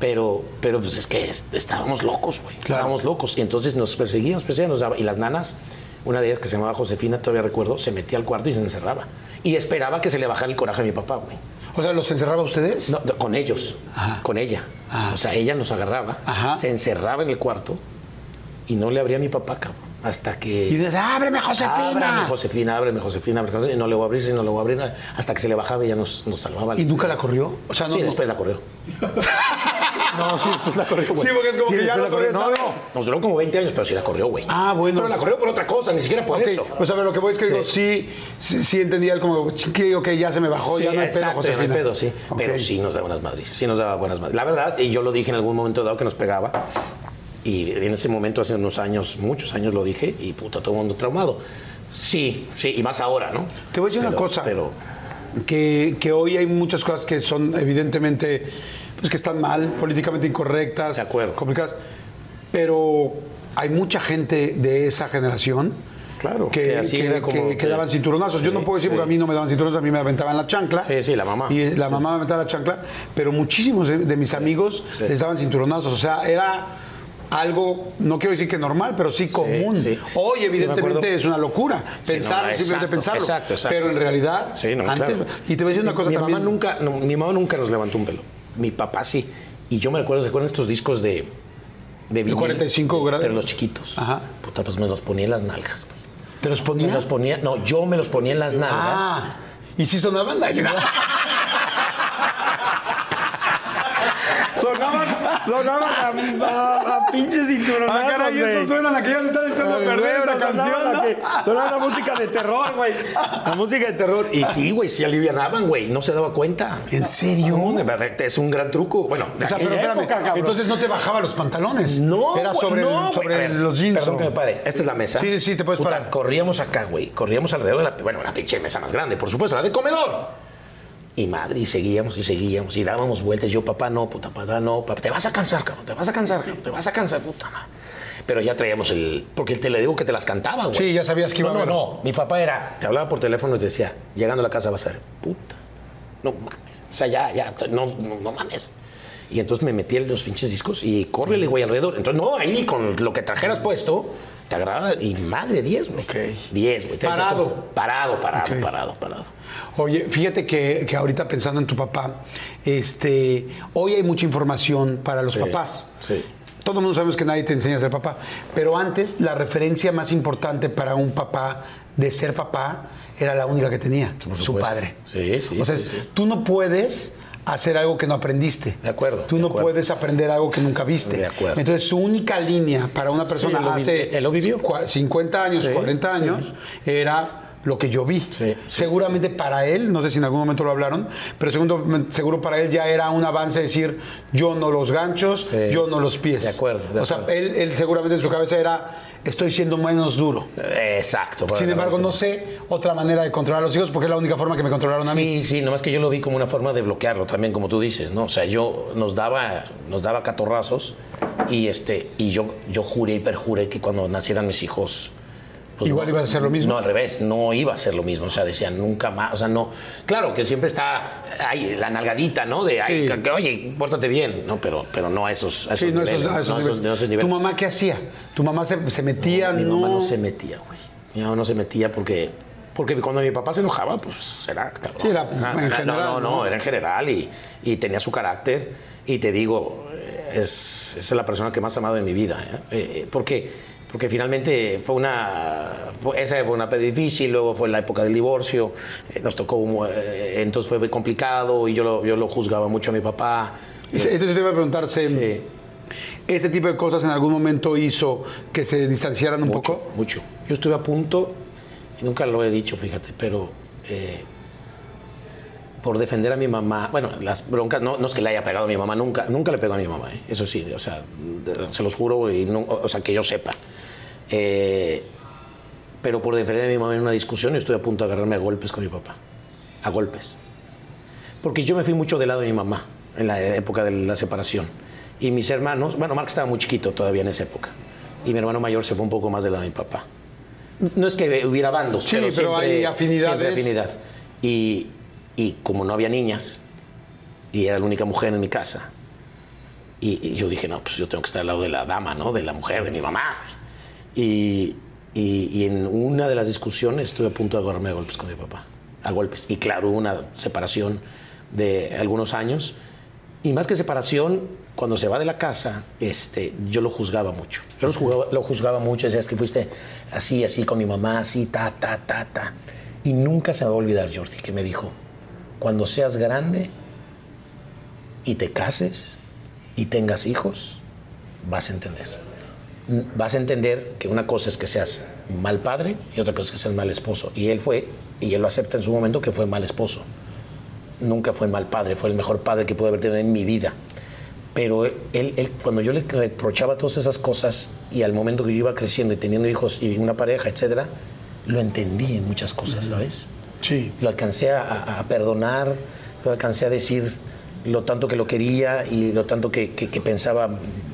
[0.00, 2.56] Pero, pero pues es que es- estábamos locos, güey.
[2.58, 3.38] Estábamos locos.
[3.38, 4.70] Y entonces nos perseguían, nos perseguían.
[4.70, 5.54] nos daba- y las nanas,
[6.04, 8.60] una de ellas que se llamaba Josefina, todavía recuerdo, se metía al cuarto y se
[8.60, 9.06] encerraba.
[9.42, 11.36] Y esperaba que se le bajara el coraje a mi papá, güey.
[11.74, 12.90] O sea, ¿los encerraba a ustedes?
[12.90, 14.20] No, no, con ellos, Ajá.
[14.22, 14.64] con ella.
[14.90, 15.10] Ah.
[15.14, 16.54] O sea, ella nos agarraba, Ajá.
[16.56, 17.76] se encerraba en el cuarto
[18.68, 19.91] y no le abría a mi papá, cabrón.
[20.02, 20.48] Hasta que.
[20.68, 21.88] Y dices, ábreme, Josefina.
[21.88, 24.48] Ábrame, Josefina, ábreme, Josefina, ábreme, Josefina", Y no le voy a abrir, y no le
[24.48, 24.80] voy a abrir.
[25.16, 26.78] Hasta que se le bajaba y ya nos, nos salvaba.
[26.80, 27.54] ¿Y nunca la corrió?
[27.68, 27.92] O sea, no.
[27.94, 28.60] sí, no- después la corrió.
[30.18, 31.06] No, sí, pues la corrió.
[31.16, 32.32] Sí, porque es como Sí, que ya después no la corrió.
[32.32, 34.44] No, no, nos duró como 20 años, pero sí la corrió, güey.
[34.46, 34.96] Ah, bueno.
[34.96, 36.66] Pero la corrió por otra cosa, ni siquiera por Ok, eso.
[36.76, 39.48] Pues a ver, lo que voy es que digo, sí, sí, sí entendía él como,
[39.72, 41.74] que, ok, ya se me bajó, Sí, ya no hay pedo, ya no hay Josefina.
[41.74, 42.12] pedo, sí.
[42.36, 43.48] Pero sí nos daba buenas madres.
[43.48, 44.36] Sí nos daba buenas madres.
[44.36, 46.66] La verdad, y yo lo dije en algún momento dado que nos pegaba.
[47.44, 50.78] Y en ese momento, hace unos años, muchos años lo dije, y puta, todo el
[50.78, 51.38] mundo traumado.
[51.90, 53.46] Sí, sí, y más ahora, ¿no?
[53.72, 54.42] Te voy a decir una cosa.
[54.44, 54.70] Pero
[55.46, 58.46] que, que hoy hay muchas cosas que son evidentemente
[58.98, 61.34] pues que están mal, políticamente incorrectas, De acuerdo.
[61.34, 61.74] complicadas,
[62.52, 63.12] pero
[63.56, 65.72] hay mucha gente de esa generación
[66.18, 68.42] Claro, que, que así que- era como que- que que- daban cinturonazos.
[68.42, 68.96] Yo no puedo decir sí.
[68.96, 70.82] porque a mí no me daban cinturonazos, a mí me aventaban la chancla.
[70.82, 71.46] Sí, sí, la mamá.
[71.50, 72.80] Y la mamá me aventaba la chancla,
[73.14, 75.04] pero muchísimos de, de mis amigos sí.
[75.08, 75.92] les daban cinturonazos.
[75.92, 76.66] O sea, era
[77.32, 79.80] algo, no quiero decir que normal, pero sí común.
[79.82, 79.98] sí.
[80.14, 83.20] Hoy, evidentemente, es una locura Sí, pensar, no, simplemente exacto, pensarlo.
[83.20, 83.76] exacto, exacto.
[83.78, 85.08] Pero en realidad, Sí, no, antes.
[85.08, 85.26] claro.
[85.48, 86.38] Y te voy a decir una cosa mi también.
[86.38, 88.22] Mamá nunca, no, mi mamá nunca nos levantó un pelo.
[88.56, 89.26] Mi papá sí.
[89.70, 91.24] Y yo me recuerdo, ¿recuerdan estos discos de.
[92.10, 92.36] De, vinil?
[92.36, 93.22] 45 grados.
[93.24, 93.98] Pero los chiquitos.
[93.98, 94.20] Ajá.
[94.42, 95.96] Puta, pues me los ponía en las nalgas, güey.
[96.42, 96.88] ¿Te los ponía?
[96.88, 97.38] Me los ponía.
[97.38, 98.78] No, yo me los ponía en las nalgas.
[98.78, 99.36] Ah,
[99.78, 100.38] ¿y si sonaban?
[105.46, 108.52] Sonaban, sonaban a, a, a pinches cinturonazos, Ah, caray, güey.
[108.52, 110.92] estos suenan a que ya se están echando a Ay, perder güey, esta sonaban canción,
[110.92, 111.02] ¿no?
[111.02, 112.92] que- Sonaba la música de terror, güey.
[113.46, 114.28] La música de terror.
[114.32, 115.88] Y sí, güey, sí alivianaban, güey.
[115.88, 116.78] No se daba cuenta.
[116.90, 117.56] ¿En serio?
[117.58, 119.08] No, de verdad, es un gran truco.
[119.08, 120.38] Bueno, de O sea, aquella pero espérame, época, cabrón.
[120.38, 121.98] entonces no te bajaba los pantalones.
[122.00, 123.12] No, Era güey, sobre, no, el- güey.
[123.14, 123.98] sobre A ver, los jeans.
[123.98, 124.62] Perdón o- que me pare.
[124.64, 125.18] Esta es la mesa.
[125.18, 126.10] Sí, sí, te puedes Puta, parar.
[126.10, 127.08] Corríamos acá, güey.
[127.10, 127.96] Corríamos alrededor de la.
[128.02, 130.28] Bueno, la pinche mesa más grande, por supuesto, la de comedor.
[131.14, 133.50] Y madre, y seguíamos y seguíamos y dábamos vueltas.
[133.50, 136.12] Yo, papá, no, puta, papá, no, papá, te vas a cansar, cabrón, te vas a
[136.12, 137.68] cansar, cabrón, te vas a cansar, puta madre.
[138.26, 139.26] Pero ya traíamos el.
[139.34, 140.78] Porque te le digo que te las cantaba, güey.
[140.78, 142.00] Sí, ya sabías que iba no, a no, no.
[142.04, 142.76] Mi papá era.
[142.80, 145.56] Te hablaba por teléfono y te decía, llegando a la casa vas a ser, puta.
[146.22, 146.72] No mames.
[146.90, 148.70] O sea, ya, ya, no, no, no mames.
[149.30, 151.96] Y entonces me metí en los pinches discos y córrele, güey, alrededor.
[151.96, 154.10] Entonces, no, ahí con lo que trajeras puesto,
[154.58, 154.94] te.
[155.00, 156.04] Y madre, 10, güey.
[156.04, 156.14] Ok.
[156.52, 156.98] 10, güey.
[156.98, 157.66] Parado.
[157.74, 159.24] Parado, parado, parado, parado.
[159.76, 162.16] Oye, fíjate que, que ahorita pensando en tu papá,
[162.64, 165.88] este, hoy hay mucha información para los Sí, papás.
[166.00, 166.24] sí.
[166.64, 168.18] Todo el mundo sabemos que nadie te enseña a ser papá,
[168.54, 171.64] pero antes la referencia más importante para un papá
[171.96, 172.88] de ser papá
[173.18, 174.94] era la única que tenía, su padre.
[175.04, 176.08] Sí, sí, O sea, sí, sí.
[176.14, 178.76] tú no puedes hacer algo que no aprendiste.
[178.82, 179.70] De acuerdo, Tú de no acuerdo.
[179.70, 181.16] puedes aprender algo que nunca viste.
[181.16, 181.58] De acuerdo.
[181.60, 184.58] Entonces, su única línea para una persona él hace él lo vivió.
[184.60, 186.22] cua- 50 años, Sí, 40 sí.
[186.22, 186.52] años,
[186.86, 188.20] era lo que yo vi.
[188.20, 192.06] Sí, sí, Seguramente para él, no sé si en algún momento lo hablaron, pero segundo,
[192.10, 194.00] seguro para él ya era un avance decir,
[194.32, 195.56] yo no los ganchos, Sí.
[195.70, 196.42] yo no los pies.
[196.42, 197.38] De acuerdo, de o sea, acuerdo.
[197.40, 200.48] él, él seguramente en su cabeza era, estoy siendo menos duro.
[200.96, 201.46] Exacto.
[201.54, 204.36] Sin embargo, no sé otra manera de controlar a los hijos porque es la única
[204.36, 205.42] forma que me controlaron a mí.
[205.42, 207.80] Sí, sí, nomás que yo lo vi como una forma de bloquearlo también, como tú
[207.80, 208.24] dices, ¿no?
[208.24, 210.94] O sea, yo nos daba, nos daba catorrazos
[211.48, 215.12] y este, y yo, yo juré y perjuré que cuando nacieran mis hijos.
[215.82, 216.72] Pues, Igual no- ibas a hacer lo mismo.
[216.72, 218.26] No, al revés, no iba a ser lo mismo.
[218.26, 219.34] O sea, decían nunca más.
[219.34, 219.70] O sea, no.
[220.06, 222.64] Claro que siempre está ay, la nalgadita, ¿no?
[222.64, 223.22] De ay, Sí.
[223.22, 224.44] que- oye, pórtate bien.
[224.46, 226.20] No, pero, pero no a esos, a esos Sí, no, niveles.
[226.22, 227.02] esos, a esos no niveles.
[227.02, 227.20] esos.
[227.20, 227.98] ¿Tu mamá qué hacía?
[228.34, 229.52] ¿Tu mamá se, se metía?
[229.52, 230.78] Mi no, mamá no se metía, güey.
[231.14, 232.30] Mi mamá no se metía porque.
[232.74, 234.94] Porque cuando mi papá se enojaba, pues era cabrón.
[235.02, 236.46] Sí, era en general, No, no, ¿no?
[236.46, 237.28] era en general y,
[237.64, 238.72] y tenía su carácter.
[239.04, 239.88] Y te digo,
[240.32, 242.42] es, es la persona que más amado en mi vida.
[242.42, 242.56] ¿eh?
[242.70, 243.50] Eh, eh, porque,
[243.92, 245.92] porque finalmente fue una.
[245.98, 248.72] fue- esa fue una época difícil, luego fue la época del divorcio.
[249.14, 249.86] eh, nos tocó.
[249.86, 253.54] eh, entonces fue muy complicado y yo lo, yo lo juzgaba mucho a mi papá.
[253.92, 255.42] Entonces te iba a preguntar, ¿se- Sí.
[256.26, 259.90] ¿este tipo de cosas en algún momento hizo que se distanciaran un mucho, poco?
[259.94, 260.22] Mucho.
[260.48, 261.30] Yo estuve a punto,
[262.00, 263.50] y nunca lo he dicho, fíjate, pero
[263.90, 264.22] eh,
[265.82, 268.64] por defender a mi mamá, bueno, las broncas, no, no es que le haya pegado
[268.64, 270.20] a mi mamá, nunca, nunca le pegó a mi mamá, ¿eh?
[270.28, 271.02] eso sí, o sea,
[271.70, 273.50] se los juro, y no- o sea, que yo sepa.
[274.32, 275.02] Eh,
[276.02, 278.34] pero por defender a mi mamá en una discusión, yo estoy a punto de agarrarme
[278.34, 279.14] a golpes con mi papá,
[279.84, 280.36] a golpes.
[281.42, 282.84] Porque yo me fui mucho del lado de mi mamá
[283.16, 284.66] en la época de la separación.
[285.20, 287.70] Y mis hermanos, bueno, Mark estaba muy chiquito todavía en esa época.
[288.24, 290.04] Y mi hermano mayor se fue un poco más del lado de mi papá.
[290.96, 293.22] No es que hubiera bandos, Sí, pero, pero siempre, hay afinidades.
[293.38, 293.90] siempre afinidad.
[294.40, 294.88] Y,
[295.36, 296.60] y como no había niñas,
[297.52, 298.90] y era la única mujer en mi casa,
[300.00, 302.14] y, y yo dije, no, pues yo tengo que estar al lado de la dama,
[302.14, 302.32] ¿no?
[302.32, 303.22] De la mujer, de mi mamá.
[304.14, 304.76] Y,
[305.14, 308.34] y- en una de las discusiones estuve a punto de agarrarme a golpes con mi
[308.34, 308.66] papá.
[309.02, 309.44] A golpes.
[309.48, 311.00] Y claro, hubo una separación
[311.52, 312.74] de algunos años.
[313.42, 314.42] Y más que separación,
[314.76, 317.62] cuando se va de la casa, este, yo lo juzgaba mucho.
[317.80, 317.88] Yo
[318.30, 319.06] lo juzgaba, mucho.
[319.06, 319.68] Decías que fuiste
[320.12, 322.52] así, así con mi mamá, así, ta, ta, ta, ta.
[323.04, 324.90] Y nunca se me va a olvidar, Jordi, que me dijo,
[325.58, 326.70] cuando seas grande
[328.24, 329.18] y te cases
[329.74, 330.78] y tengas hijos,
[331.50, 332.21] vas a entender.
[333.16, 335.04] Vas a entender que una cosa es que seas
[335.40, 337.30] mal padre y otra cosa es que seas mal esposo.
[337.34, 337.86] Y él fue,
[338.20, 340.02] y él lo acepta en su momento, que fue mal esposo.
[341.00, 343.72] Nunca fue mal padre, fue el mejor padre que pude haber tenido en mi vida.
[344.54, 348.58] Pero él, él- cuando yo le reprochaba todas esas cosas y al momento que yo
[348.58, 350.88] iba creciendo y teniendo hijos y una pareja, etcétera,
[351.46, 353.26] lo entendí en muchas cosas, ¿sabes?
[353.62, 353.92] Sí.
[354.00, 355.74] Lo alcancé a- a perdonar,
[356.24, 357.12] lo alcancé a decir
[357.64, 360.50] lo tanto que lo quería y lo tanto que, que- que pensaba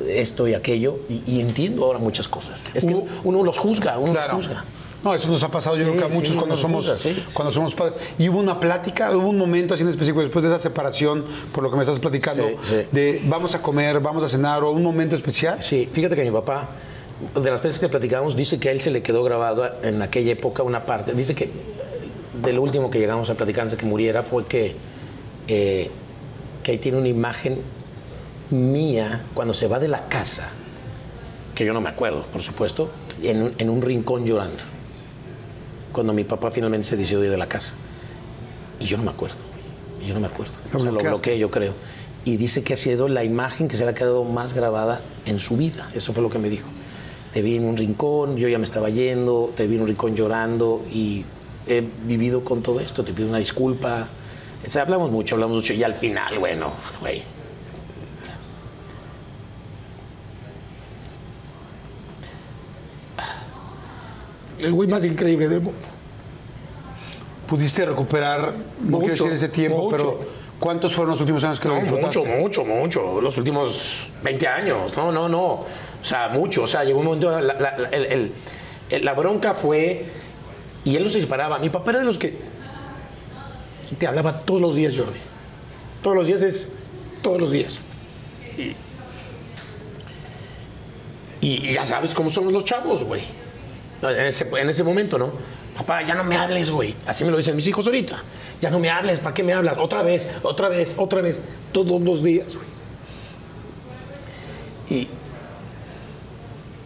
[0.07, 1.01] esto y aquello.
[1.09, 2.67] Y, y entiendo ahora muchas cosas.
[2.75, 4.37] Es que uno los juzga, uno Claro.
[4.37, 4.65] los juzga.
[5.05, 7.53] No, eso nos ha pasado yo creo que a muchos sí, cuando somos sí, cuando
[7.53, 7.95] somos padres.
[8.19, 11.63] Y hubo una plática, hubo un momento así en específico después de esa separación, por
[11.63, 12.49] lo que me estás platicando,
[12.91, 15.63] de vamos a comer, vamos a cenar o un momento especial.
[15.63, 16.71] Sí, fíjate que mi papá,
[17.41, 20.33] de las veces que platicamos, dice que a él se le quedó grabado en aquella
[20.33, 21.15] época una parte.
[21.15, 21.49] Dice que
[22.43, 24.75] de lo último que llegamos a platicar antes de que muriera fue que,
[25.47, 25.91] eh,
[26.69, 27.61] que ahí tiene una imagen
[28.51, 30.51] mía cuando se va de la casa,
[31.55, 32.91] que yo no me acuerdo, por supuesto,
[33.23, 34.65] en un, en un rincón llorando.
[35.95, 37.73] Cuando mi papá finalmente se decidió ir de la casa.
[38.81, 39.39] Y yo no me acuerdo.
[40.07, 40.53] Yo no me acuerdo.
[40.75, 41.73] O sea, lo bloqueé, yo creo.
[42.27, 45.39] Y dice que ha sido la imagen que se le ha quedado más grabada en
[45.39, 45.89] su vida.
[45.95, 46.69] Eso fue lo que me dijo.
[47.33, 50.15] Te vi en un rincón, yo ya me estaba yendo, te vi en un rincón
[50.15, 51.25] llorando y
[51.67, 53.07] he vivido con todo esto.
[53.07, 54.11] Te pido una disculpa.
[54.67, 55.73] O sea, hablamos mucho, hablamos mucho.
[55.73, 57.23] Y al final, bueno, güey.
[64.59, 65.79] El güey más increíble del mundo.
[67.47, 68.53] pudiste recuperar,
[68.85, 69.97] no quiero Mucho, decir ese tiempo, mucho.
[69.97, 70.21] pero
[70.59, 72.19] ¿cuántos fueron los últimos años que lo No, disfrutaste?
[72.19, 73.21] mucho, mucho, mucho.
[73.23, 74.95] Los últimos 20 años.
[74.97, 75.45] No, no, no.
[75.53, 75.67] O
[76.03, 76.65] sea, mucho.
[76.65, 77.31] O sea, llegó un momento.
[77.31, 78.33] La, la- la- el- el-
[78.91, 80.05] el- la bronca fue.
[80.85, 81.59] Y él no se separaba.
[81.59, 82.37] Mi papá era de los que.
[83.97, 85.19] Te hablaba todos los días, Jordi.
[86.03, 86.69] Todos los días es.
[87.23, 87.81] Todos los días.
[88.59, 88.75] Y,
[91.41, 93.23] y ya sabes cómo somos los chavos, güey.
[94.03, 95.33] En ese, en ese momento, ¿no?
[95.77, 96.95] Papá, ya no me hables, güey.
[97.07, 98.23] Así me lo dicen mis hijos ahorita.
[98.61, 99.79] Ya no me hables, ¿para qué me hablas?
[99.79, 101.41] Otra vez, otra vez, otra vez.
[101.73, 102.69] Todos los días, güey.
[104.91, 105.09] Y,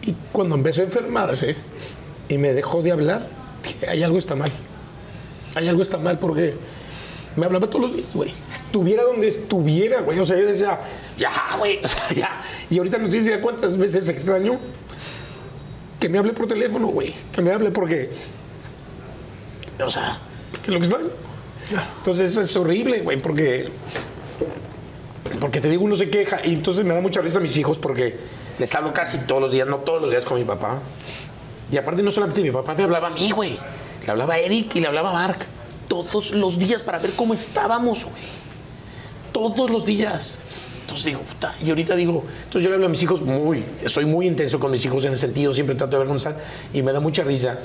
[0.09, 1.55] y cuando empezó a enfermarse
[2.29, 3.27] y me dejó de hablar,
[3.87, 4.51] hay algo está mal.
[5.55, 6.55] Hay algo está mal porque
[7.35, 8.33] me hablaba todos los días, güey.
[8.51, 10.19] Estuviera donde estuviera, güey.
[10.19, 10.79] O sea, yo decía,
[11.17, 12.41] ya, güey, o sea, ya.
[12.69, 14.59] Y ahorita no tienes idea cuántas veces extraño
[15.99, 17.15] que me hable por teléfono, güey.
[17.31, 18.09] Que me hable porque.
[19.83, 20.19] O sea,
[20.63, 21.09] que lo extraño.
[21.99, 23.69] Entonces es horrible, güey, porque.
[25.39, 26.45] Porque te digo, uno se queja.
[26.45, 28.17] Y entonces me da mucha risa a mis hijos porque
[28.59, 30.79] les hablo casi todos los días, no todos los días con mi papá.
[31.71, 33.57] Y aparte, no solamente mi papá me hablaba a mí, güey.
[34.05, 35.47] Le hablaba a Eric y le hablaba a Mark.
[35.87, 38.23] Todos los días para ver cómo estábamos, güey.
[39.31, 40.37] Todos los días.
[40.81, 44.05] Entonces digo, puta, y ahorita digo, entonces yo le hablo a mis hijos muy, soy
[44.05, 46.35] muy intenso con mis hijos en ese sentido, siempre trato de están,
[46.73, 47.57] y me da mucha risa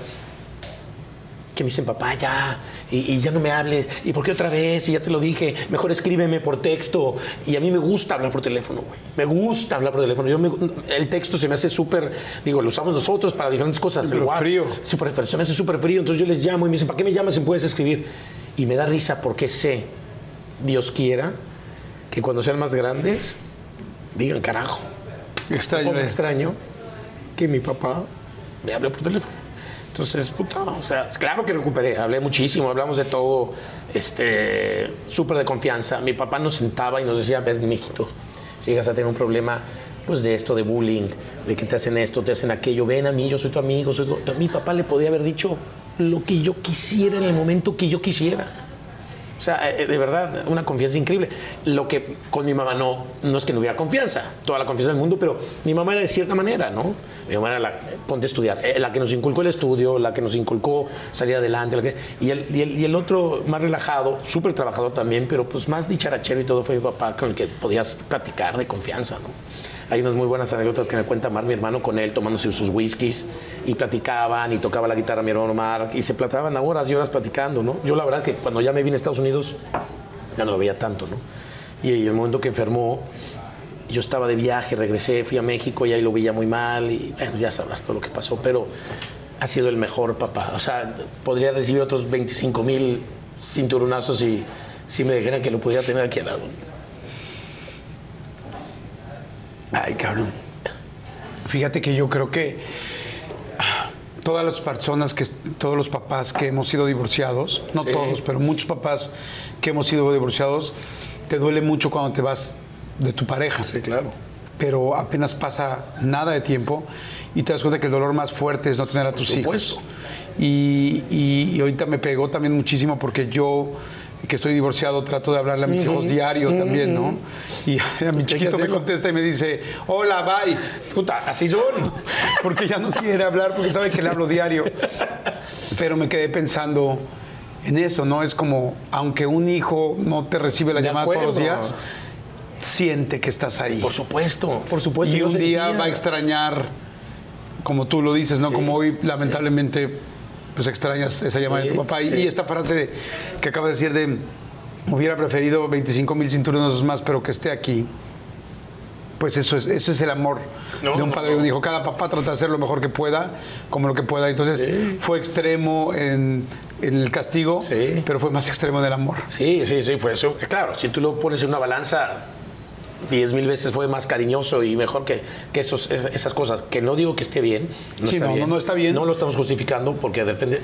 [1.59, 2.57] que me dicen, papá, ya,
[2.89, 5.19] y, y ya no me hables, y por qué otra vez, y ya te lo
[5.19, 7.17] dije, mejor escríbeme por texto,
[7.49, 10.39] y a mí me gusta hablar por teléfono, güey, me gusta hablar por teléfono, yo
[10.39, 10.53] me-
[10.95, 12.13] el texto se me hace súper,
[12.45, 14.65] digo, lo usamos nosotros para diferentes cosas, el WhatsApp, frío.
[15.15, 17.03] pero se me hace súper frío, entonces yo les llamo y me dicen, ¿para qué
[17.03, 18.07] me llamas si puedes escribir?
[18.57, 19.83] Y me da risa porque sé,
[20.65, 21.33] Dios quiera,
[22.13, 23.37] que cuando sean más grandes,
[24.15, 24.79] digan, carajo,
[25.51, 25.93] Extraño.
[25.99, 26.03] eh.
[26.03, 26.55] extraño
[27.37, 28.05] que mi papá
[28.65, 29.33] me hable por teléfono.
[29.99, 33.51] Entonces, puta, o sea, claro que recuperé, hablé muchísimo, hablamos de todo,
[33.93, 36.01] este, súper de confianza.
[36.01, 38.07] Mi papá nos sentaba y nos decía, a ver, mijito,
[38.61, 39.61] si llegas a tener un problema,
[40.07, 41.09] pues de esto, de bullying,
[41.49, 43.93] de que te hacen esto, te hacen aquello, ven a mí, yo soy tu amigo,
[43.93, 44.35] soy tu...
[44.39, 45.57] Mi papá le podía haber dicho
[45.99, 48.68] lo que yo quisiera en el momento que yo quisiera.
[49.39, 51.29] O sea, eh, de verdad, una confianza increíble.
[51.65, 54.91] Lo que con mi mamá no, no es que no hubiera confianza, toda la confianza
[54.93, 56.93] del mundo, pero mi mamá era de cierta manera, ¿no?
[57.29, 60.13] Mi mamá era la, ponte a estudiar, eh, la que nos inculcó el estudio, la
[60.13, 63.63] que nos inculcó salir adelante, la que- y, el, y, el, y el otro más
[63.63, 67.35] relajado, súper trabajador también, pero pues más dicharachero y todo fue mi papá con el
[67.37, 69.29] que podías platicar de confianza, ¿no?
[69.91, 72.69] Hay unas muy buenas anécdotas que me cuenta Mar, mi hermano, con él tomándose sus
[72.69, 73.25] whiskies
[73.65, 77.09] y platicaban y tocaba la guitarra mi hermano Mark y se platicaban horas y horas
[77.09, 77.77] platicando, ¿no?
[77.85, 79.57] Yo la verdad que cuando ya me vine a Estados Unidos
[80.37, 81.17] ya no lo veía tanto, ¿no?
[81.83, 83.01] Y, el momento que enfermó,
[83.89, 87.15] yo estaba de viaje, regresé, fui a México y ahí lo veía muy mal y
[87.17, 88.67] bueno, ya sabrás todo lo que pasó, pero
[89.41, 90.53] ha sido el mejor papá.
[90.55, 93.03] O sea, podría recibir otros 25 mil
[93.43, 94.45] cinturonazos y
[94.87, 96.41] si me dijeran que lo podía tener aquí al lado.
[99.73, 100.29] Ay, cabrón.
[101.47, 102.59] Fíjate que yo creo que
[103.59, 103.91] ah,
[104.23, 105.25] todas las personas, que
[105.59, 107.93] todos los papás que hemos sido divorciados, no Sí.
[107.93, 109.11] todos, pero muchos papás
[109.61, 110.75] que hemos sido divorciados,
[111.29, 112.57] te duele mucho cuando te vas
[112.99, 113.65] de tu pareja.
[113.65, 114.11] Sí, claro.
[114.59, 116.85] Pero apenas pasa nada de tiempo
[117.35, 119.75] y te das cuenta que el dolor más fuerte es no tener a tus supuesto.
[119.75, 119.85] hijos.
[120.39, 123.73] Y, y- y ahorita me pegó también muchísimo porque yo,
[124.27, 127.17] que estoy divorciado, trato de hablarle a mis hijos diario también, ¿no?
[127.67, 130.57] Y a mi chiquito me contesta y me dice, hola, bye.
[130.95, 131.61] Puta, así son.
[132.43, 134.65] Porque ya no quiere hablar porque sabe que le hablo diario.
[135.79, 136.99] Pero me quedé pensando
[137.65, 138.23] en eso, ¿no?
[138.23, 141.75] Es como, aunque un hijo no te recibe la De llamada todos los días,
[142.61, 143.79] siente que estás ahí.
[143.81, 145.17] Por supuesto, por supuesto.
[145.17, 146.67] y un día sentía- va a extrañar,
[147.63, 148.53] como tú lo dices, ¿no?
[148.53, 149.99] Como hoy, lamentablemente,
[150.59, 152.03] pues extrañas esa llamada de tu papá.
[152.03, 152.17] Y- sí.
[152.17, 152.91] Y esta frase de-
[153.41, 154.19] que acaba de decir de,
[154.91, 157.87] hubiera preferido 25 mil cinturones más, pero que esté aquí.
[159.19, 160.39] Pues eso es, eso es el amor
[160.83, 161.47] No, de un padre y un no.
[161.47, 161.61] hijo.
[161.61, 163.35] Cada papá trata de hacer lo mejor que pueda,
[163.71, 164.29] como lo que pueda.
[164.31, 164.97] Entonces, Sí.
[164.99, 166.45] fue extremo en,
[166.83, 167.61] en el castigo,
[168.05, 169.19] pero fue más extremo en el amor.
[169.29, 170.37] Sí, sí, sí, fue eso.
[170.49, 172.25] Claro, si tú lo pones en una balanza,
[173.11, 176.63] diez mil veces fue más cariñoso y mejor que, que esos, es- esas cosas.
[176.71, 177.69] Que no digo que esté bien.
[178.01, 178.49] No Sí, está no, bien.
[178.49, 178.95] no, está bien.
[178.95, 180.61] No lo estamos justificando porque depende.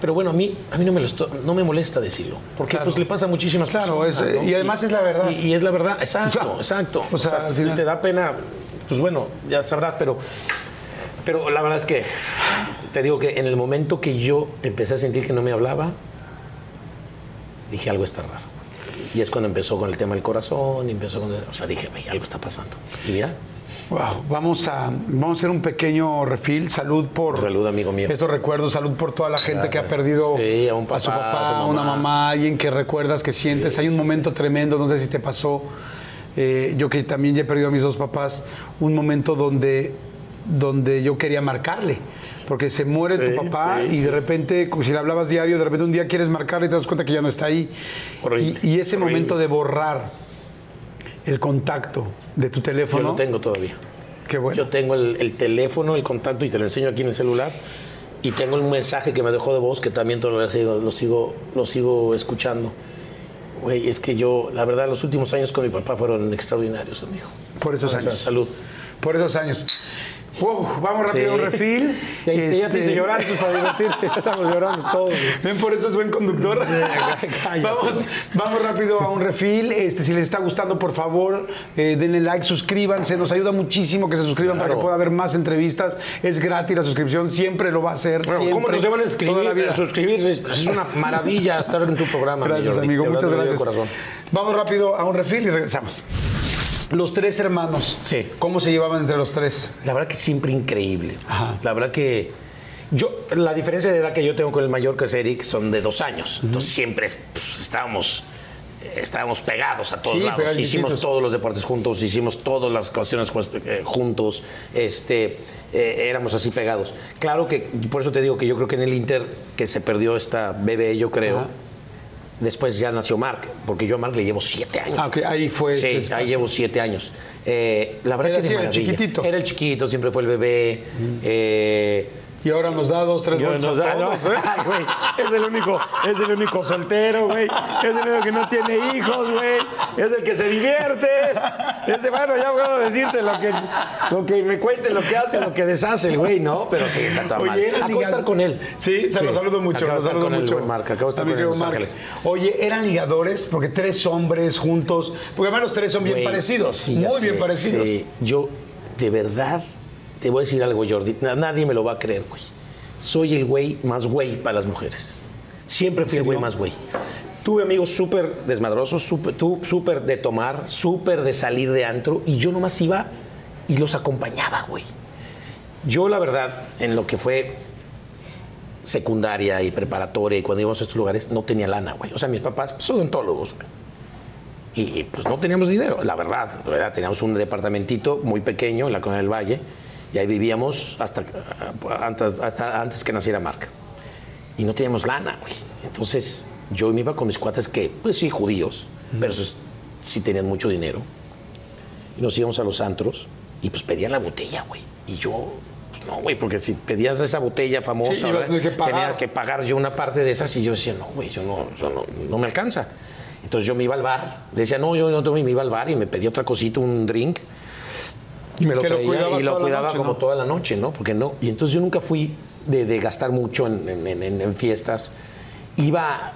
[0.00, 1.08] Pero bueno, a mí, a mí no, me lo
[1.44, 2.36] no me molesta decirlo.
[2.56, 2.86] Porque Claro.
[2.86, 4.32] pues, le pasa a muchísimas Claro, personas.
[4.34, 4.48] es- ¿no?
[4.48, 5.30] y además es la verdad.
[5.30, 7.04] Y, y es la verdad, exacto, O sea, exacto.
[7.12, 8.32] o sea, si te da pena,
[8.88, 10.18] pues bueno, ya sabrás, pero.
[11.24, 12.02] Pero la verdad es que
[12.92, 15.92] te digo que en el momento que yo empecé a sentir que no me hablaba,
[17.70, 18.44] dije algo está raro.
[19.14, 21.32] Y es cuando empezó con el tema del corazón, empezó con...
[21.32, 22.76] O sea, dije, "Güey, algo está pasando.
[23.08, 23.34] Y mira,
[23.90, 26.70] Wow, vamos a, vamos a hacer un pequeño refill.
[26.70, 28.06] Salud por Salud, amigo mío.
[28.10, 31.10] estos recuerdos, salud por toda la gente que ha perdido Sí, a un papá, su
[31.10, 31.96] a papá, su a una mamá.
[31.96, 33.78] mamá, alguien que recuerdas, que sientes.
[33.78, 35.62] Hay un momento tremendo, no sé si te pasó.
[36.36, 38.44] eh, yo que también ya he perdido a mis dos papás,
[38.80, 39.94] un momento donde
[40.44, 41.98] donde yo quería marcarle,
[42.48, 44.02] porque se muere Sí, tu papá sí, y sí.
[44.02, 46.74] de repente, como si le hablabas diario, de repente un día quieres marcarle y te
[46.76, 47.70] das cuenta que ya no está ahí.
[48.22, 49.12] Horrible, Y, y ese horrible.
[49.12, 50.10] momento de borrar
[51.26, 53.10] el contacto de tu Yo teléfono.
[53.10, 53.74] lo tengo todavía.
[54.28, 54.56] Qué bueno.
[54.56, 57.52] Yo tengo el, el teléfono, el contacto y te lo enseño aquí en el celular.
[58.22, 61.34] Y tengo un mensaje que me dejó de voz que también todavía sigo, lo, sigo,
[61.54, 62.72] lo sigo escuchando.
[63.62, 67.26] Güey, es que yo, la verdad, los últimos años con mi papá fueron extraordinarios, amigo.
[67.60, 68.18] Por esos sea, años.
[68.18, 68.48] Salud.
[69.00, 69.66] Por esos años.
[70.40, 71.98] Wow, vamos rápido a un refil.
[72.26, 73.98] Y ahí te- ya te Este, hice llorar pues, para divertirse.
[74.02, 75.12] Ya estamos llorando todos.
[75.42, 76.58] Ven, por eso es buen conductor.
[77.62, 79.72] vamos, vamos rápido a un refil.
[79.72, 83.16] Este, si les está gustando, por favor, eh, denle like, suscríbanse.
[83.16, 85.96] Nos ayuda muchísimo que se suscriban para que pueda haber más entrevistas.
[86.22, 88.22] Es gratis la suscripción, siempre lo va a hacer.
[88.24, 89.70] Bueno, siempre, ¿Cómo nos van a toda escribir, la vida.
[89.72, 90.42] a suscribirse?
[90.50, 92.46] Es una maravilla estar en tu programa.
[92.46, 93.04] Gracias, amigo.
[93.04, 93.58] Muchas gracias.
[93.58, 93.86] corazón.
[94.30, 96.02] Vamos rápido a un refil y regresamos.
[96.92, 97.98] Los tres hermanos.
[98.02, 98.28] Sí.
[98.38, 99.70] ¿Cómo se llevaban entre los tres?
[99.84, 101.16] La verdad que siempre increíble.
[101.26, 101.58] Ajá.
[101.62, 102.30] La verdad que
[102.90, 105.70] yo, la diferencia de edad que yo tengo con el mayor que es Eric son
[105.70, 106.40] de dos años.
[106.42, 108.24] Entonces siempre pues, estábamos,
[108.94, 110.58] estábamos pegados a todos Sí, lados.
[110.58, 113.32] Hicimos todos los deportes juntos, hicimos todas las cuestiones
[113.64, 114.42] eh, juntos.
[114.74, 115.38] Este,
[115.72, 116.94] eh, éramos así pegados.
[117.18, 119.24] Claro que, por eso te digo que yo creo que en el Inter,
[119.56, 121.46] que se perdió esta bebé, yo creo.
[122.42, 124.96] Después ya nació Mark, porque yo a Mark le llevo siete años.
[124.98, 127.12] Ah, ok, ahí fue Sí, ahí llevo siete años.
[127.46, 129.24] Eh, la verdad Era que de así, el chiquitito.
[129.24, 130.82] Era el chiquito, siempre fue el bebé.
[131.22, 132.08] Eh,
[132.44, 134.42] Y ahora nos da dos, tres Yo votos no a sé, no, todos, ¿eh?
[134.44, 134.86] ay, güey,
[135.18, 137.46] es el único, es el único soltero, güey.
[137.46, 139.58] Es el único que no tiene hijos, güey.
[139.96, 141.06] Es el que se divierte.
[141.86, 143.52] Es de, bueno, ya puedo decirte lo que,
[144.10, 146.68] lo que me cuente, lo que hace, lo que deshace güey, ¿no?
[146.70, 147.50] Pero sí, está todo mal.
[147.58, 148.60] Oye, eran Acabo de estar con él.
[148.78, 149.84] Sí, se lo saludo mucho.
[149.84, 150.54] Acabo lo saludo con el mucho.
[150.54, 151.62] buen Marc, acabo de estar con él en Los.
[151.62, 151.96] Ángeles.
[152.24, 156.76] Oye, eran ligadores porque tres hombres juntos, porque además los tres son bien Güey, parecidos,
[156.76, 157.88] sí, muy sé, bien parecidos.
[157.88, 158.06] sí.
[158.20, 158.48] Yo,
[158.98, 159.62] de verdad,
[160.22, 161.16] te voy a decir algo, Jordi.
[161.20, 162.40] Na- Nadie me lo va a creer, güey.
[163.00, 165.16] Soy el güey más güey para las mujeres.
[165.66, 166.72] Siempre fui el güey más güey.
[167.42, 172.80] Tuve amigos súper desmadrosos, súper de tomar, súper de salir de antro, y yo nomás
[172.80, 173.06] iba
[173.66, 174.84] y los acompañaba, güey.
[175.84, 177.56] Yo, la verdad, en lo que fue
[178.84, 182.12] secundaria y preparatoria y cuando íbamos a estos lugares, no tenía lana, güey.
[182.12, 183.66] O sea, mis papás pues, son odontólogos, güey.
[184.74, 186.92] Y pues no teníamos dinero, la verdad, la verdad.
[186.92, 189.60] Teníamos un departamentito muy pequeño en la Colonia del Valle
[190.12, 191.24] y ahí vivíamos hasta
[192.00, 193.68] antes, hasta antes que naciera Marc.
[194.58, 195.54] Y no teníamos lana, güey.
[195.84, 198.86] Entonces yo me iba con mis cuates que, pues sí, judíos,
[199.18, 199.54] pero esos
[200.00, 201.00] sí tenían mucho dinero.
[202.18, 203.28] Y nos íbamos a los antros
[203.62, 204.82] y pues pedían la botella, güey.
[205.06, 205.52] Y yo,
[205.90, 209.76] pues no, güey, porque si pedías esa botella famosa, Sí, que tenía que pagar yo
[209.76, 212.46] una parte de esas y yo decía, no, güey, yo no, yo no, no me
[212.46, 212.88] alcanza.
[213.42, 215.62] Entonces yo me iba al bar, le decía, no, yo no tomo y me iba
[215.62, 217.38] al bar y me pedía otra cosita, un drink.
[218.62, 220.16] Y me lo traía y lo cuidaba noche, como ¿no?
[220.16, 220.92] toda la noche, ¿no?
[220.92, 221.34] Porque no.
[221.40, 222.32] Y entonces yo nunca fui
[222.66, 225.10] de, de gastar mucho en, en- en- en fiestas.
[225.76, 226.32] Iba,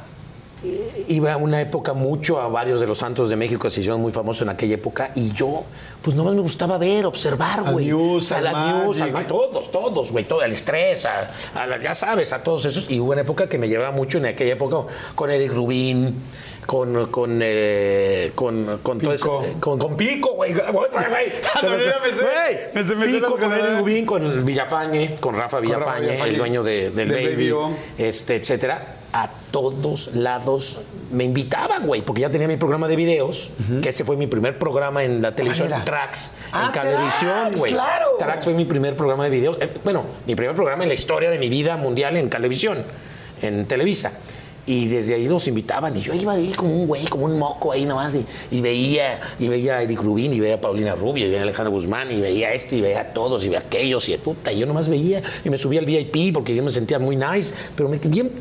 [0.65, 3.81] eh, iba a una época mucho a varios de los santos de México que se
[3.81, 5.65] hicieron muy famosos en aquella época y yo,
[6.03, 7.87] pues nomás me gustaba ver, observar, güey.
[7.87, 9.27] News, a al la News, Magic.
[9.27, 12.91] todos, todos, güey, todo el estrés, a, a la- ya sabes, a todos esos.
[12.91, 14.79] Y hubo una época que me llevaba mucho en aquella época
[15.15, 16.23] con Eric Rubín,
[16.67, 19.43] con, con, eh, con, con todo Pico.
[19.45, 20.53] ese- con, con Pico, güey.
[20.55, 21.09] Otra.
[21.55, 23.53] Ah, me Me Pico con.
[23.53, 28.37] Eric Rubín, con Villafañe, con Rafa Villafañe, el dueño de- del Del Baby, Baby este,
[28.37, 28.97] etcétera.
[29.13, 33.51] A todos lados me invitaban, güey, porque ya tenía mi programa de videos,
[33.81, 35.85] que ese fue mi primer programa en la televisión, era?
[35.85, 37.73] Trax, Ah, en Cablevisión, güey.
[37.73, 38.17] claro.
[38.19, 39.57] Trax fue mi primer programa de videos.
[39.61, 42.85] eh, bueno, mi primer programa en la historia de mi vida mundial en Cablevisión,
[43.41, 44.13] en Televisa.
[44.67, 47.71] Y desde ahí nos invitaban y yo iba ahí como un güey, como un moco
[47.71, 48.15] ahí nomás
[48.51, 51.43] y, veía y veía a Eric Rubín y veía a Paulina Rubio y veía a
[51.45, 54.13] Alejandro Guzmán y veía a este y veía a todos y veía a aquellos y
[54.13, 54.53] de puta.
[54.53, 57.55] Y yo nomás veía y me subía al VIP porque yo me sentía muy nice,
[57.77, 58.33] pero me bien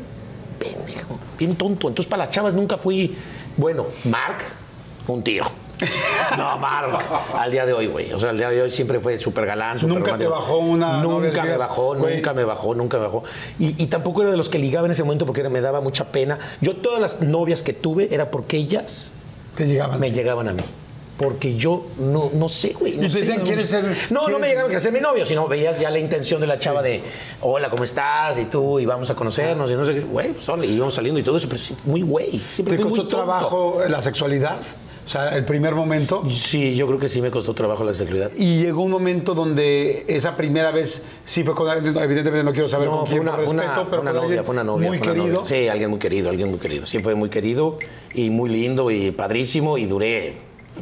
[1.38, 1.88] bien tonto.
[1.88, 3.14] Entonces para las chavas nunca fui,
[3.56, 4.38] bueno, Mark,
[5.06, 5.65] un tiro.
[6.38, 6.98] No, Mark,
[7.34, 8.12] al día de hoy, güey.
[8.12, 10.30] O sea, al día de hoy siempre fue súper galán, súper ¿Nunca te romántico.
[10.30, 12.14] bajó una que Nunca me bajó, güey?
[12.16, 13.22] nunca me bajó, nunca me bajó.
[13.58, 16.06] Y, y tampoco era de los que ligaba en ese momento porque me daba mucha
[16.06, 16.38] pena.
[16.60, 19.12] Yo todas las novias que tuve era porque ellas
[19.54, 20.00] Te llegaban.
[20.00, 20.62] me llegaban a mí.
[21.18, 22.96] Porque yo no, no sé, güey.
[22.96, 25.24] No te sé, decían, no- ¿quieres ser- No, no me llegaban a ser mi novio,
[25.24, 27.02] sino veías ya la intención de la chava de,
[27.40, 28.38] hola, ¿cómo estás?
[28.38, 30.00] Y tú, y vamos a conocernos, y no sé qué.
[30.00, 32.42] Güey, pues, y íbamos saliendo y todo eso, pero sí, muy güey.
[32.54, 33.16] ¿Te muy costó tonto.
[33.16, 34.58] trabajo la sexualidad?
[35.06, 36.24] O sea, el primer momento.
[36.28, 38.32] Sí, yo creo que sí me costó trabajo la sexualidad.
[38.36, 42.68] Y llegó un momento donde esa primera vez sí fue con alguien, evidentemente no quiero
[42.68, 44.88] saber No, con fue quién, una, una- respeto, fue pero una novia, fue una novia.
[44.88, 45.40] Muy fue una querido.
[45.42, 45.48] novia.
[45.62, 46.86] Sí, alguien muy querido, alguien muy querido.
[46.86, 47.78] Sí, fue muy querido
[48.14, 50.38] y muy lindo y padrísimo y duré,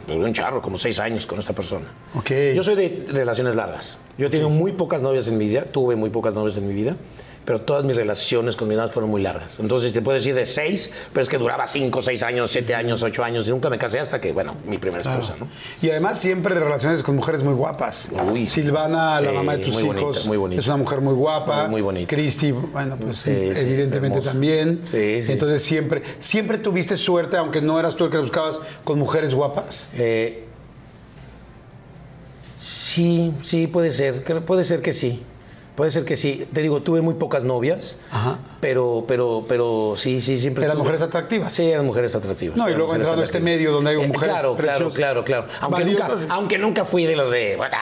[0.07, 1.93] duré un charro, como seis años con esta persona.
[2.15, 2.31] Ok.
[2.55, 4.01] Yo soy de relaciones largas.
[4.17, 6.73] Yo he tenido muy pocas novias en mi vida, tuve muy pocas novias en mi
[6.73, 6.97] vida,
[7.45, 9.59] pero todas mis relaciones con mis novias fueron muy largas.
[9.59, 13.03] Entonces te puedo decir de seis, pero es que duraba cinco, seis años, siete años,
[13.03, 15.49] ocho años y nunca me casé hasta que, bueno, mi primera esposa, ¿no?
[15.83, 18.09] Y además siempre relaciones con mujeres muy guapas.
[18.33, 18.47] Uy.
[18.47, 20.61] Silvana, la mamá de tus muy hijos, bonita, muy bonita.
[20.61, 21.63] es una mujer muy guapa.
[21.63, 22.09] Muy, muy bonita.
[22.09, 24.81] Cristi, bueno, pues Sí, evidentemente también.
[24.85, 25.33] Sí, sí.
[25.33, 29.89] Entonces siempre, siempre tuviste suerte, aunque no eras tú el que buscabas, con mujeres guapas.
[29.95, 30.45] Eh,
[32.57, 34.23] sí, sí, puede ser.
[34.45, 35.23] Puede ser que sí.
[35.75, 36.47] Puede ser que sí.
[36.53, 38.39] Te digo, tuve muy pocas novias, Ajá.
[38.61, 40.63] pero, pero, pero sí, sí, siempre.
[40.65, 41.53] Eran tuve- mujeres atractivas.
[41.53, 42.57] Sí, eran mujeres atractivas.
[42.57, 45.25] No, y luego entrando a este medio donde hay Eh, mujeres Claro, claro, preciosas, claro,
[45.25, 45.47] claro.
[45.61, 46.27] Aunque nunca, valiosas.
[46.31, 47.77] aunque nunca fui de los de, bueno,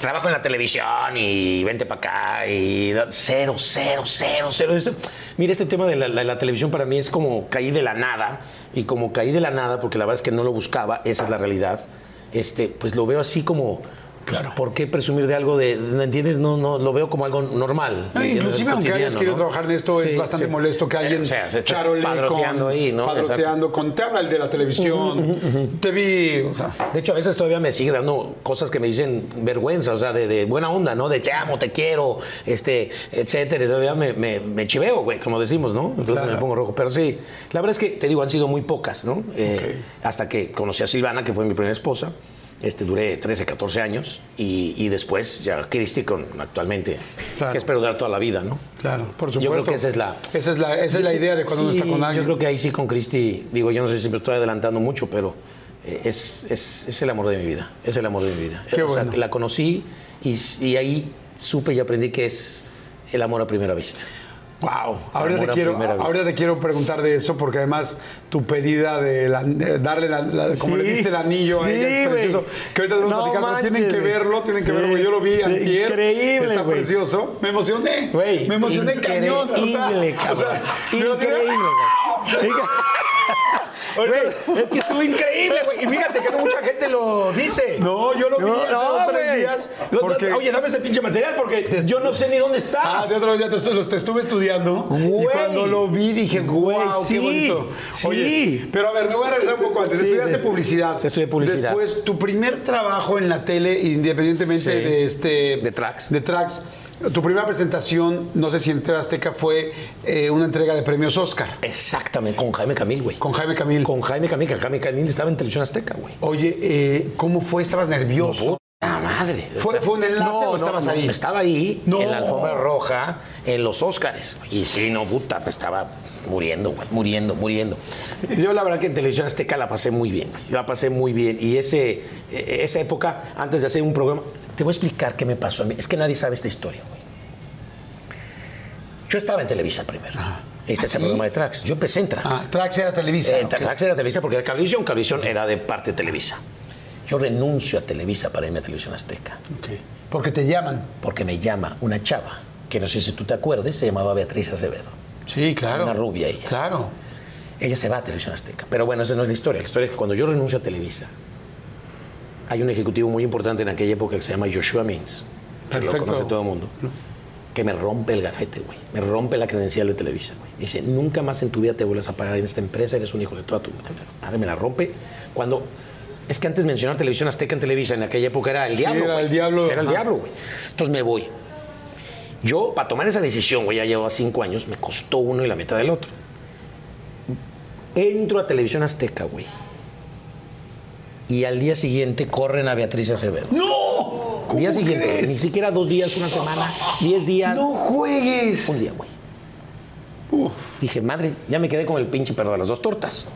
[0.00, 0.84] trabajo en la televisión
[1.16, 4.74] y vente para acá y cero, cero, cero, cero.
[4.76, 4.94] Esto-
[5.36, 7.94] mira, este tema de la, la- la televisión para mí es como caí de la
[7.94, 8.40] nada
[8.74, 11.22] y como caí de la nada, porque la verdad es que no lo buscaba, esa
[11.22, 11.84] es la realidad,
[12.32, 13.80] este, pues lo veo así como...
[14.28, 16.38] pues, ¿Por qué presumir de algo de, ¿me entiendes?
[16.38, 18.10] No, no, lo veo como algo normal.
[18.14, 19.38] No, inclusive aunque hayas querido ¿no?
[19.38, 20.50] trabajar en esto, Sí, es bastante sí.
[20.50, 23.06] molesto que alguien Eh, o sea, se charole padroteando con, ahí, ¿no?
[23.06, 27.16] padroteando con, te habla el de la televisión, te vi, o sea, De hecho, a
[27.16, 30.70] veces todavía me sigue dando cosas que me dicen vergüenza, o sea, de, de buena
[30.70, 31.08] onda, ¿no?
[31.08, 33.66] De te amo, te quiero, este, etcétera.
[33.66, 35.88] Todavía me, me, me chiveo, güey, como decimos, ¿no?
[35.90, 36.32] Entonces Claro.
[36.32, 36.74] me pongo rojo.
[36.74, 37.18] Pero sí,
[37.52, 39.22] la verdad es que, te digo, han sido muy pocas, ¿no?
[39.36, 42.12] Eh, Hasta que conocí a Silvana, que fue mi primera esposa.
[42.60, 46.98] Este, duré 13, 14 años y, y después ya Cristi con actualmente,
[47.36, 47.52] Claro.
[47.52, 48.58] que espero dar toda la vida, ¿no?
[48.80, 49.40] claro, por supuesto.
[49.40, 51.62] Yo creo que esa es la, Esa es la, esa es la idea de cuando
[51.64, 52.22] uno está con alguien.
[52.22, 54.80] Yo creo que ahí sí con Cristi, digo, yo no sé si me estoy adelantando
[54.80, 55.36] mucho, pero
[55.86, 57.70] eh, es, es, es el amor de mi vida.
[57.84, 58.64] Es el amor de mi vida.
[58.68, 59.18] Qué o sea, bueno.
[59.18, 59.84] la conocí
[60.24, 62.64] y, y ahí supe y aprendí que es
[63.12, 64.00] el amor a primera vista.
[64.60, 64.98] Wow.
[65.12, 67.98] Ahora te, a quiero, ahora te quiero preguntar de eso porque además
[68.28, 71.70] tu pedida de, la- de darle la, la- como le diste el anillo a sí,
[71.70, 72.44] ella es precioso.
[72.74, 74.96] Que ahorita tenemos No que platicar, pero tienen manches, que verlo, tienen que verlo.
[74.98, 75.88] Yo lo vi antier.
[75.90, 77.38] increíble, Está precioso.
[77.40, 78.08] Me emocioné.
[78.12, 79.50] Güey, me emocioné increíble, cañón.
[79.52, 80.32] O sea, cabrón.
[80.32, 81.54] o sea, increíble,
[84.06, 84.58] güey.
[84.62, 85.84] Es que estuvo increíble, güey.
[85.84, 87.76] Y fíjate que no mucha gente lo dice.
[87.80, 89.70] No, yo lo vi hace dos, tres días,
[90.00, 93.02] porque- Oye, dame ese pinche material porque yo no sé ni dónde está.
[93.02, 94.86] Ah, de otra vez ya te, estu- los- te estuve estudiando.
[94.90, 95.26] Y Güey.
[95.32, 97.70] cuando lo vi dije, Güey, wow, sí, qué bonito.
[97.90, 98.08] sí.
[98.08, 99.98] Oye, pero a ver, me voy a regresar un poco antes.
[99.98, 100.40] Sí, Estudiaste sí.
[100.42, 101.04] publicidad.
[101.04, 101.62] Estudié publicidad.
[101.70, 105.28] Después, tu primer trabajo en la tele, independientemente de este...
[105.62, 106.10] De Trax.
[106.10, 106.62] De Trax.
[107.12, 109.72] Tu primera presentación, no sé si en TV Azteca, fue
[110.04, 113.16] eh, una entrega de premios Oscar Exactamente, con Jaime Camil, güey.
[113.16, 113.84] con Jaime Camil.
[113.84, 116.14] Con Jaime Camil, que Jaime Camil estaba en Televisión Azteca, güey.
[116.20, 117.62] Oye, eh, ¿cómo fue?
[117.62, 118.58] ¿Estabas nervioso?
[118.80, 119.48] Ah, madre.
[119.58, 121.06] ¿Fue- fue un enlace o estabas ahí?
[121.08, 122.00] Estaba ahí, No.
[122.02, 124.36] en la alfombra roja, en los Óscares.
[124.50, 125.88] Y sí, no, puta, estaba
[126.28, 127.76] muriendo, güey, muriendo, muriendo.
[128.36, 130.42] Yo la verdad que en Televisión Azteca la pasé muy bien, güey.
[130.50, 131.38] la pasé muy bien.
[131.40, 134.22] Y ese, eh, esa época, antes de hacer un programa,
[134.56, 135.74] te voy a explicar qué me pasó a mí.
[135.78, 136.98] Es que nadie sabe esta historia, güey.
[139.10, 140.18] Yo estaba en Televisa primero.
[140.66, 141.64] Este es el programa de Trax.
[141.64, 142.26] Yo empecé en Trax.
[142.28, 143.38] Ah, Trax era Televisa.
[143.38, 143.56] Eh, ok.
[143.56, 146.38] Trax era Televisa porque era Cablevisión, Cablevisión era de parte de Televisa.
[147.06, 149.68] Yo renuncio a Televisa para irme a Televisión Azteca, Ok.
[150.10, 150.82] Porque te llaman.
[151.00, 154.52] porque me llama una chava, que no sé si tú te acuerdes, se llamaba Beatriz
[154.52, 154.88] Acevedo.
[155.28, 155.84] Sí, claro.
[155.84, 156.44] Una rubia ella.
[156.48, 156.88] Claro.
[157.60, 158.66] Ella se va a Televisión Azteca.
[158.68, 159.60] Pero bueno, esa no es la historia.
[159.60, 161.06] La historia es que cuando yo renuncio a Televisa,
[162.48, 165.24] hay un ejecutivo muy importante en aquella época que se llama Joshua Means,
[165.70, 166.68] que lo conoce todo el mundo,
[167.52, 168.78] que me rompe el gafete, güey.
[168.94, 170.50] Me rompe la credencial de Televisa, güey.
[170.58, 173.20] Dice, nunca más en tu vida te vuelvas a pagar en esta empresa, eres un
[173.22, 174.38] hijo de toda tu madre.
[174.38, 174.92] Me la rompe
[175.34, 175.64] cuando...
[176.28, 179.04] Es que antes mencionar Televisión Azteca en Televisa en aquella época era el diablo.
[179.04, 179.90] era el diablo, Era el ajá.
[179.96, 180.30] diablo, güey.
[180.70, 181.24] Entonces me voy.
[182.42, 185.56] Yo, para tomar esa decisión, güey, ya llevaba cinco años, me costó uno y la
[185.56, 186.10] mitad del otro.
[187.94, 189.44] Entro a Televisión Azteca, güey.
[191.28, 193.48] Y al día siguiente corren a Beatriz Acevedo.
[193.50, 194.56] ¡No!
[194.56, 196.66] Día siguiente, ni siquiera dos días, una semana,
[197.00, 197.54] diez días.
[197.54, 198.68] ¡No juegues!
[198.68, 199.08] Un día, güey.
[200.80, 203.26] Dije, madre, ya me quedé con el pinche perro de las dos tortas.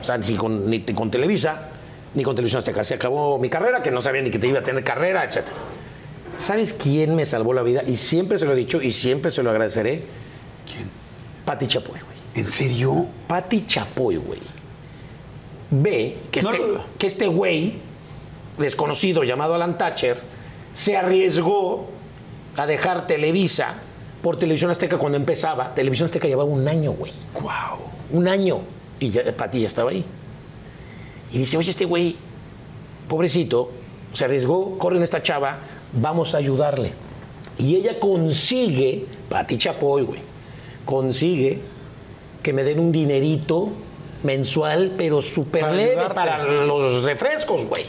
[0.00, 1.68] O sea, ni con, ni con Televisa,
[2.14, 2.84] ni con Televisión Azteca.
[2.84, 5.46] Se acabó mi carrera, que no sabía ni que te iba a tener carrera, etc.
[6.38, 7.82] ¿Sabes quién me salvó la vida?
[7.84, 10.02] Y siempre se lo he dicho y siempre se lo agradeceré.
[10.72, 10.88] ¿Quién?
[11.44, 12.16] Pati Chapoy, güey.
[12.36, 13.06] ¿En serio?
[13.26, 14.40] Pati Chapoy, güey.
[15.70, 16.64] Ve que No este,
[16.96, 17.74] que este güey,
[18.56, 20.16] desconocido llamado Alan Thatcher,
[20.72, 21.88] se arriesgó
[22.56, 23.74] a dejar Televisa
[24.22, 25.74] por Televisión Azteca cuando empezaba.
[25.74, 27.12] Televisión Azteca llevaba un año, güey.
[27.34, 27.80] ¡Wow!
[28.12, 28.60] Un año.
[29.00, 30.04] Y ya, Pati ya estaba ahí.
[31.32, 32.16] Y dice, oye, este güey,
[33.08, 33.72] pobrecito,
[34.12, 35.58] se arriesgó, corre en esta chava,
[35.92, 36.92] vamos a ayudarle.
[37.58, 40.20] Y ella consigue, Pati Chapoy, güey,
[40.84, 41.60] consigue
[42.42, 43.70] que me den un dinerito
[44.22, 46.14] mensual, pero súper leve ayudarte.
[46.14, 47.84] para los refrescos, güey.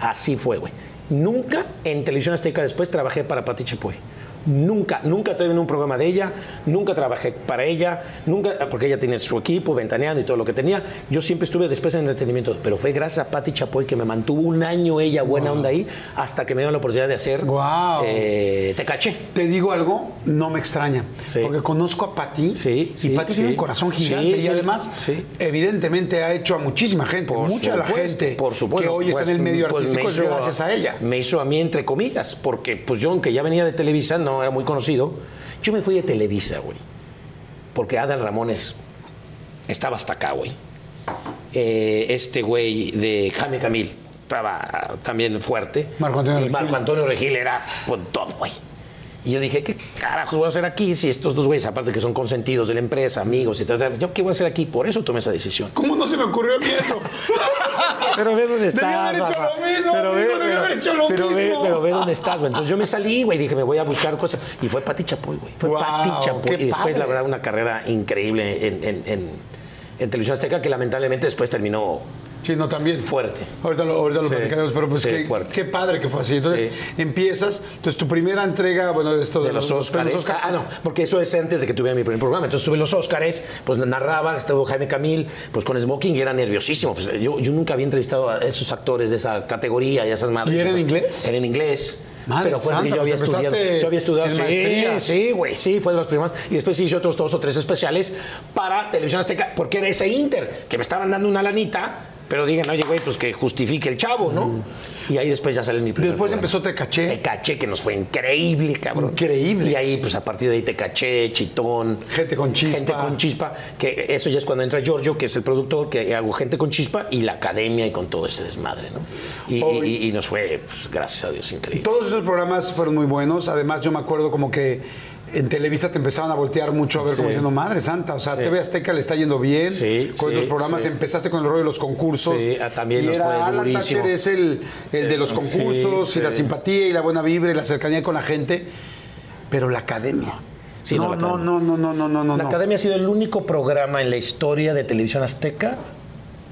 [0.00, 0.72] Así fue, güey.
[1.10, 3.94] Nunca en Televisión Azteca después trabajé para Pati Chapoy.
[4.46, 6.32] Nunca, nunca tuve en un programa de ella,
[6.66, 10.52] nunca trabajé para ella, nunca, porque ella tiene su equipo, ventaneando y todo lo que
[10.52, 10.82] tenía.
[11.10, 14.40] Yo siempre estuve después en entretenimiento, pero fue gracias a Pati Chapoy que me mantuvo
[14.42, 15.86] un año ella buena onda ahí,
[16.16, 18.02] hasta que me dio la oportunidad de hacer Guau.
[18.06, 19.16] eh, Te caché.
[19.34, 21.04] Te digo algo, no me extraña.
[21.26, 21.40] Sí.
[21.42, 22.54] Porque conozco a Pati.
[22.54, 23.36] Sí, y sí, Pati sí.
[23.36, 24.38] tiene un corazón gigante.
[24.38, 25.22] Y además, sí.
[25.38, 27.32] evidentemente, ha hecho a muchísima gente.
[27.32, 29.68] Por mucha de la supuesto, gente por supuesto, que hoy está en el pues, medio
[29.68, 30.96] pues, artístico me hizo- gracias a ella.
[31.00, 34.42] Me hizo a mí entre comillas, porque pues yo, aunque ya venía de Televisa, no
[34.42, 35.14] era muy conocido,
[35.62, 36.76] yo me fui de Televisa, güey.
[37.74, 38.74] Porque Adal Ramones
[39.68, 40.52] estaba hasta acá, güey.
[41.52, 45.88] Eh, este güey de Jaime Camil estaba también fuerte.
[45.98, 46.52] Marco Antonio Y Regil.
[46.52, 48.52] Marco Antonio Regil era pues, top, güey.
[49.24, 52.00] Y yo dije, ¿qué carajos voy a hacer aquí si estos dos güeyes, aparte que
[52.00, 54.66] son consentidos de la empresa, amigos y tal, tal, yo qué voy a hacer aquí?
[54.66, 55.70] Por eso tomé esa decisión.
[55.72, 56.98] ¿Cómo no se me ocurrió a mí eso?
[58.16, 58.84] Pero ve dónde estás.
[58.94, 61.62] haber hecho lo mismo, Pero ve, amigo, pero- haber hecho lo pero ve- mismo.
[61.62, 62.48] pero ve dónde estás, güey.
[62.48, 64.40] Entonces yo me salí, güey, dije, me voy a buscar cosas.
[64.60, 65.54] Y fue Pati Chapoy, güey.
[65.56, 66.54] Fue Guau, Pati Chapoy.
[66.60, 69.30] Y después, la verdad, una carrera increíble en, en- en-
[69.98, 72.00] en Televisión Azteca que lamentablemente después terminó
[72.42, 72.98] Sí, no, también.
[72.98, 73.40] fuerte.
[73.62, 75.54] Ahorita lo, ahorita lo Sí, platicaremos, pero pues sí, qué, fuerte.
[75.54, 76.36] qué padre que fue así.
[76.36, 79.90] Entonces empiezas, entonces tu primera entrega, bueno, de esto de los Óscares.
[80.12, 80.40] premios Óscar.
[80.42, 82.46] Ah, no, porque eso es antes de que tuviera mi primer programa.
[82.46, 86.94] Entonces tuve los Óscares, pues narraba, estuvo Jaime Camil, pues con Smoking y era nerviosísimo.
[86.94, 90.30] Pues, yo, yo nunca había entrevistado a esos actores de esa categoría y a esas
[90.30, 90.56] madres.
[90.56, 91.24] ¿Y era en Fue- inglés?
[91.26, 92.00] Era en inglés.
[92.24, 93.56] Madre pero que santa, yo había pues estudiado.
[93.80, 94.30] Yo había estudiado.
[94.30, 95.00] Sí, maestría.
[95.00, 96.30] sí, güey, sí, fue de los primeros.
[96.50, 98.12] Y después hice otros dos o tres especiales
[98.54, 101.98] para Televisión Azteca, porque era ese Inter, que me estaban dando una lanita,
[102.32, 104.64] pero digan, oye, güey, pues que justifique el chavo, ¿no?
[105.10, 106.40] Y ahí después ya sale mi primer Después programa.
[106.48, 107.06] empezó Te Caché.
[107.08, 109.10] Te caché, que nos fue increíble, cabrón.
[109.10, 109.70] Increíble.
[109.70, 111.98] Y ahí, pues a partir de ahí te caché, chitón.
[112.08, 112.76] Gente con chispa.
[112.78, 113.52] Gente con chispa.
[113.76, 116.70] Que eso ya es cuando entra Giorgio, que es el productor, que hago gente con
[116.70, 119.00] chispa y la academia y con todo ese desmadre, ¿no?
[119.54, 121.82] Y, Oh, y- y nos fue, pues, gracias a Dios, increíble.
[121.84, 123.48] Todos esos programas fueron muy buenos.
[123.48, 124.80] Además, yo me acuerdo como que
[125.34, 127.32] en Televisa te empezaban a voltear mucho a ver como Sí.
[127.34, 128.42] diciendo, madre santa, o sea, Sí.
[128.42, 129.70] TV Azteca le está yendo bien.
[129.70, 132.40] Sí, con estos programas empezaste con el rollo de los concursos.
[132.42, 134.04] Sí, ah, también y nos era fue Alan durísimo.
[134.06, 134.60] Es el,
[134.92, 138.14] el de los concursos y la simpatía y la buena vibra y la cercanía con
[138.14, 138.66] la gente.
[139.50, 140.32] Pero la academia.
[140.82, 142.44] Sí, no, no, no, no, no, no, no, no, La.
[142.44, 145.76] Academia ha sido el único programa en la historia de Televisión Azteca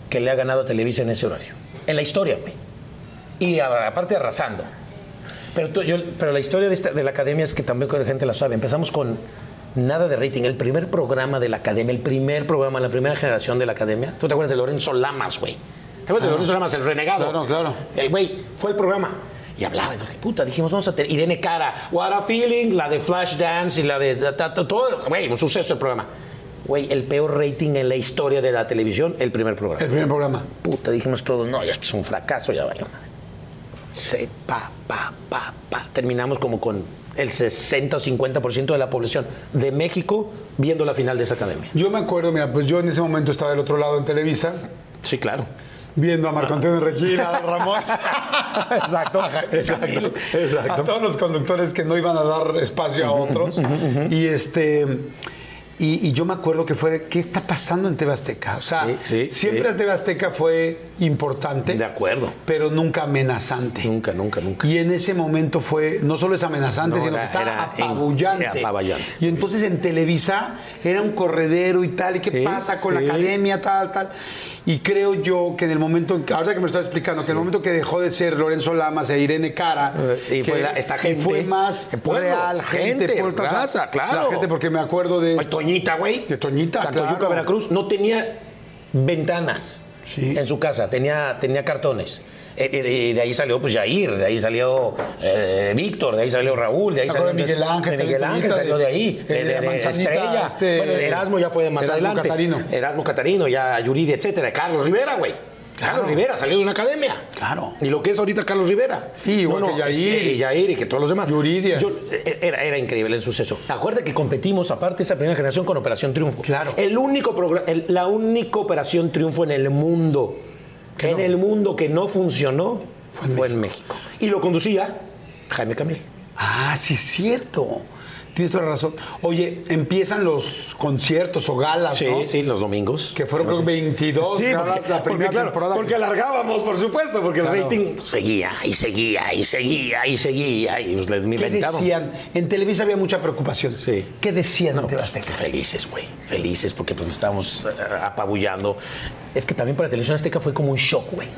[0.09, 1.53] que le ha ganado a Televisa en ese horario.
[1.87, 2.53] En la historia, güey.
[3.41, 4.65] Y aparte arrasando.
[5.55, 8.05] Pero, tú- yo- pero la historia de, esta- de la Academia es que también la
[8.05, 8.55] gente la sabe.
[8.55, 9.19] Empezamos con
[9.75, 10.43] nada de rating.
[10.45, 14.15] El primer programa de la Academia, el primer programa, la primera generación de la Academia.
[14.19, 15.57] ¿Tú te acuerdas de Lorenzo Lamas, güey?
[16.05, 17.31] ¿Te acuerdas de Lorenzo Lamas, el renegado?
[17.31, 17.75] Claro, claro.
[17.97, 19.11] El güey fue el programa.
[19.59, 22.99] Y hablaba, dije, puta, dijimos, vamos a tener Irene Cara, What a Feeling, la de
[23.01, 26.07] Flash Dance y la de ta- todo, güey, un suceso el programa.
[26.67, 29.83] Güey, el peor rating en la historia de la televisión, el primer programa.
[29.85, 30.43] El primer programa.
[30.63, 33.10] Puta, dijimos todos, no, ya esto es un fracaso, ya valió madre.
[33.93, 35.89] Se, pa, pa, pa, pa.
[35.93, 36.83] Terminamos como con
[37.17, 41.69] el 60 o 50% de la población de México viendo la final de esa academia.
[41.75, 44.53] Yo me acuerdo, mira, pues yo en ese momento estaba del otro lado en Televisa,
[45.03, 45.45] Sí, claro.
[45.97, 47.81] viendo a Marco Antonio Regil, a Ramón.
[48.77, 49.23] Exacto,
[49.53, 50.73] exacto, exacto.
[50.73, 53.61] A todos los conductores que no iban a dar espacio a otros.
[54.11, 54.87] Y este.
[55.79, 58.55] Y, y yo me acuerdo que fue, ¿qué está pasando en TV Azteca?
[58.55, 59.77] O sea, Sí, sí, siempre sí.
[59.79, 61.75] TV Azteca fue importante.
[61.75, 62.33] De acuerdo.
[62.47, 63.83] Pero nunca amenazante.
[63.85, 64.67] Nunca, nunca, nunca.
[64.67, 67.73] Y en ese momento fue, no solo es amenazante, No, sino era- que está era
[67.77, 68.45] en- apabullante.
[68.45, 69.05] era apabullante.
[69.21, 73.03] Y entonces en Televisa era un corredero y tal, ¿y qué Sí, pasa con sí.
[73.05, 74.11] la academia, tal, tal?
[74.67, 77.37] Y creo yo que en el momento, en que, me lo estás explicando, que en
[77.37, 80.61] el momento que dejó de ser Lorenzo Lamas e Irene Cara, Eh, y que- fue
[80.61, 84.25] la- esta gente, fue más pueblo, real, gente, gente, sea, raza, claro.
[84.25, 85.35] La gente, porque me acuerdo de...
[85.35, 86.27] Pues Toñita, güey.
[86.27, 87.31] De Toñita, Tantoyuca, claro.
[87.31, 88.39] Veracruz, no tenía
[88.93, 89.81] ventanas
[90.15, 90.37] Sí.
[90.37, 92.23] en su casa, tenía, tenía cartones.
[92.57, 96.31] Eh, eh, Y de ahí salió pues Jair, de ahí salió eh, Víctor, de ahí
[96.31, 99.45] salió Raúl, de ahí salió Miguel Ángel, de Miguel Ángel salió de- ahí, eh, de,
[99.45, 100.47] de- de Manzanita, Estrella.
[100.47, 102.29] este, bueno, Erasmo ya fue de más Erasmo adelante.
[102.29, 102.59] Catarino.
[102.73, 104.53] Erasmo Catarino, ya Yuridi, etcétera.
[104.53, 105.33] Carlos Rivera, güey.
[105.81, 107.15] Carlos Rivera salió de una academia.
[107.37, 107.75] Claro.
[107.81, 109.13] Y lo que es ahorita Carlos Rivera.
[109.23, 109.95] Sí, igual que Yair.
[109.95, 111.29] sí, y Yair y que todos los demás.
[111.29, 111.79] Yuridia.
[111.79, 113.59] Yo- eh, era, era increíble el suceso.
[113.69, 116.43] Acuérdate que competimos, aparte, esa primera generación con Operación Triunfo.
[116.43, 116.75] Claro.
[116.77, 120.37] El único programa, el- la única Operación Triunfo en el mundo,
[120.99, 123.97] en el mundo que no funcionó, fue, en México.
[124.21, 124.99] Y lo conducía
[125.49, 126.03] Jaime Camil.
[126.37, 127.83] Ah, sí es cierto.
[128.41, 128.95] Tienes toda la razón.
[129.21, 132.27] Oye, empiezan los conciertos o galas, Sí, ¿no?
[132.27, 133.13] sí, los domingos.
[133.15, 135.75] Que fueron creo que 22 Sí, galas porque, la primera porque, claro, temporada.
[135.75, 137.57] porque alargábamos, por supuesto, porque Claro.
[137.57, 142.13] el rating Seguía y seguía y seguía y seguía y pues les ¿Qué decían?
[142.33, 143.77] En Televisa había mucha preocupación.
[143.77, 144.07] Sí.
[144.23, 145.35] ¿Qué decían No, pues, Azteca?
[145.35, 146.05] felices, güey.
[146.27, 148.79] Felices porque pues estábamos eh, apabullando.
[149.35, 151.29] Es que también para Televisión Azteca fue como un shock, güey.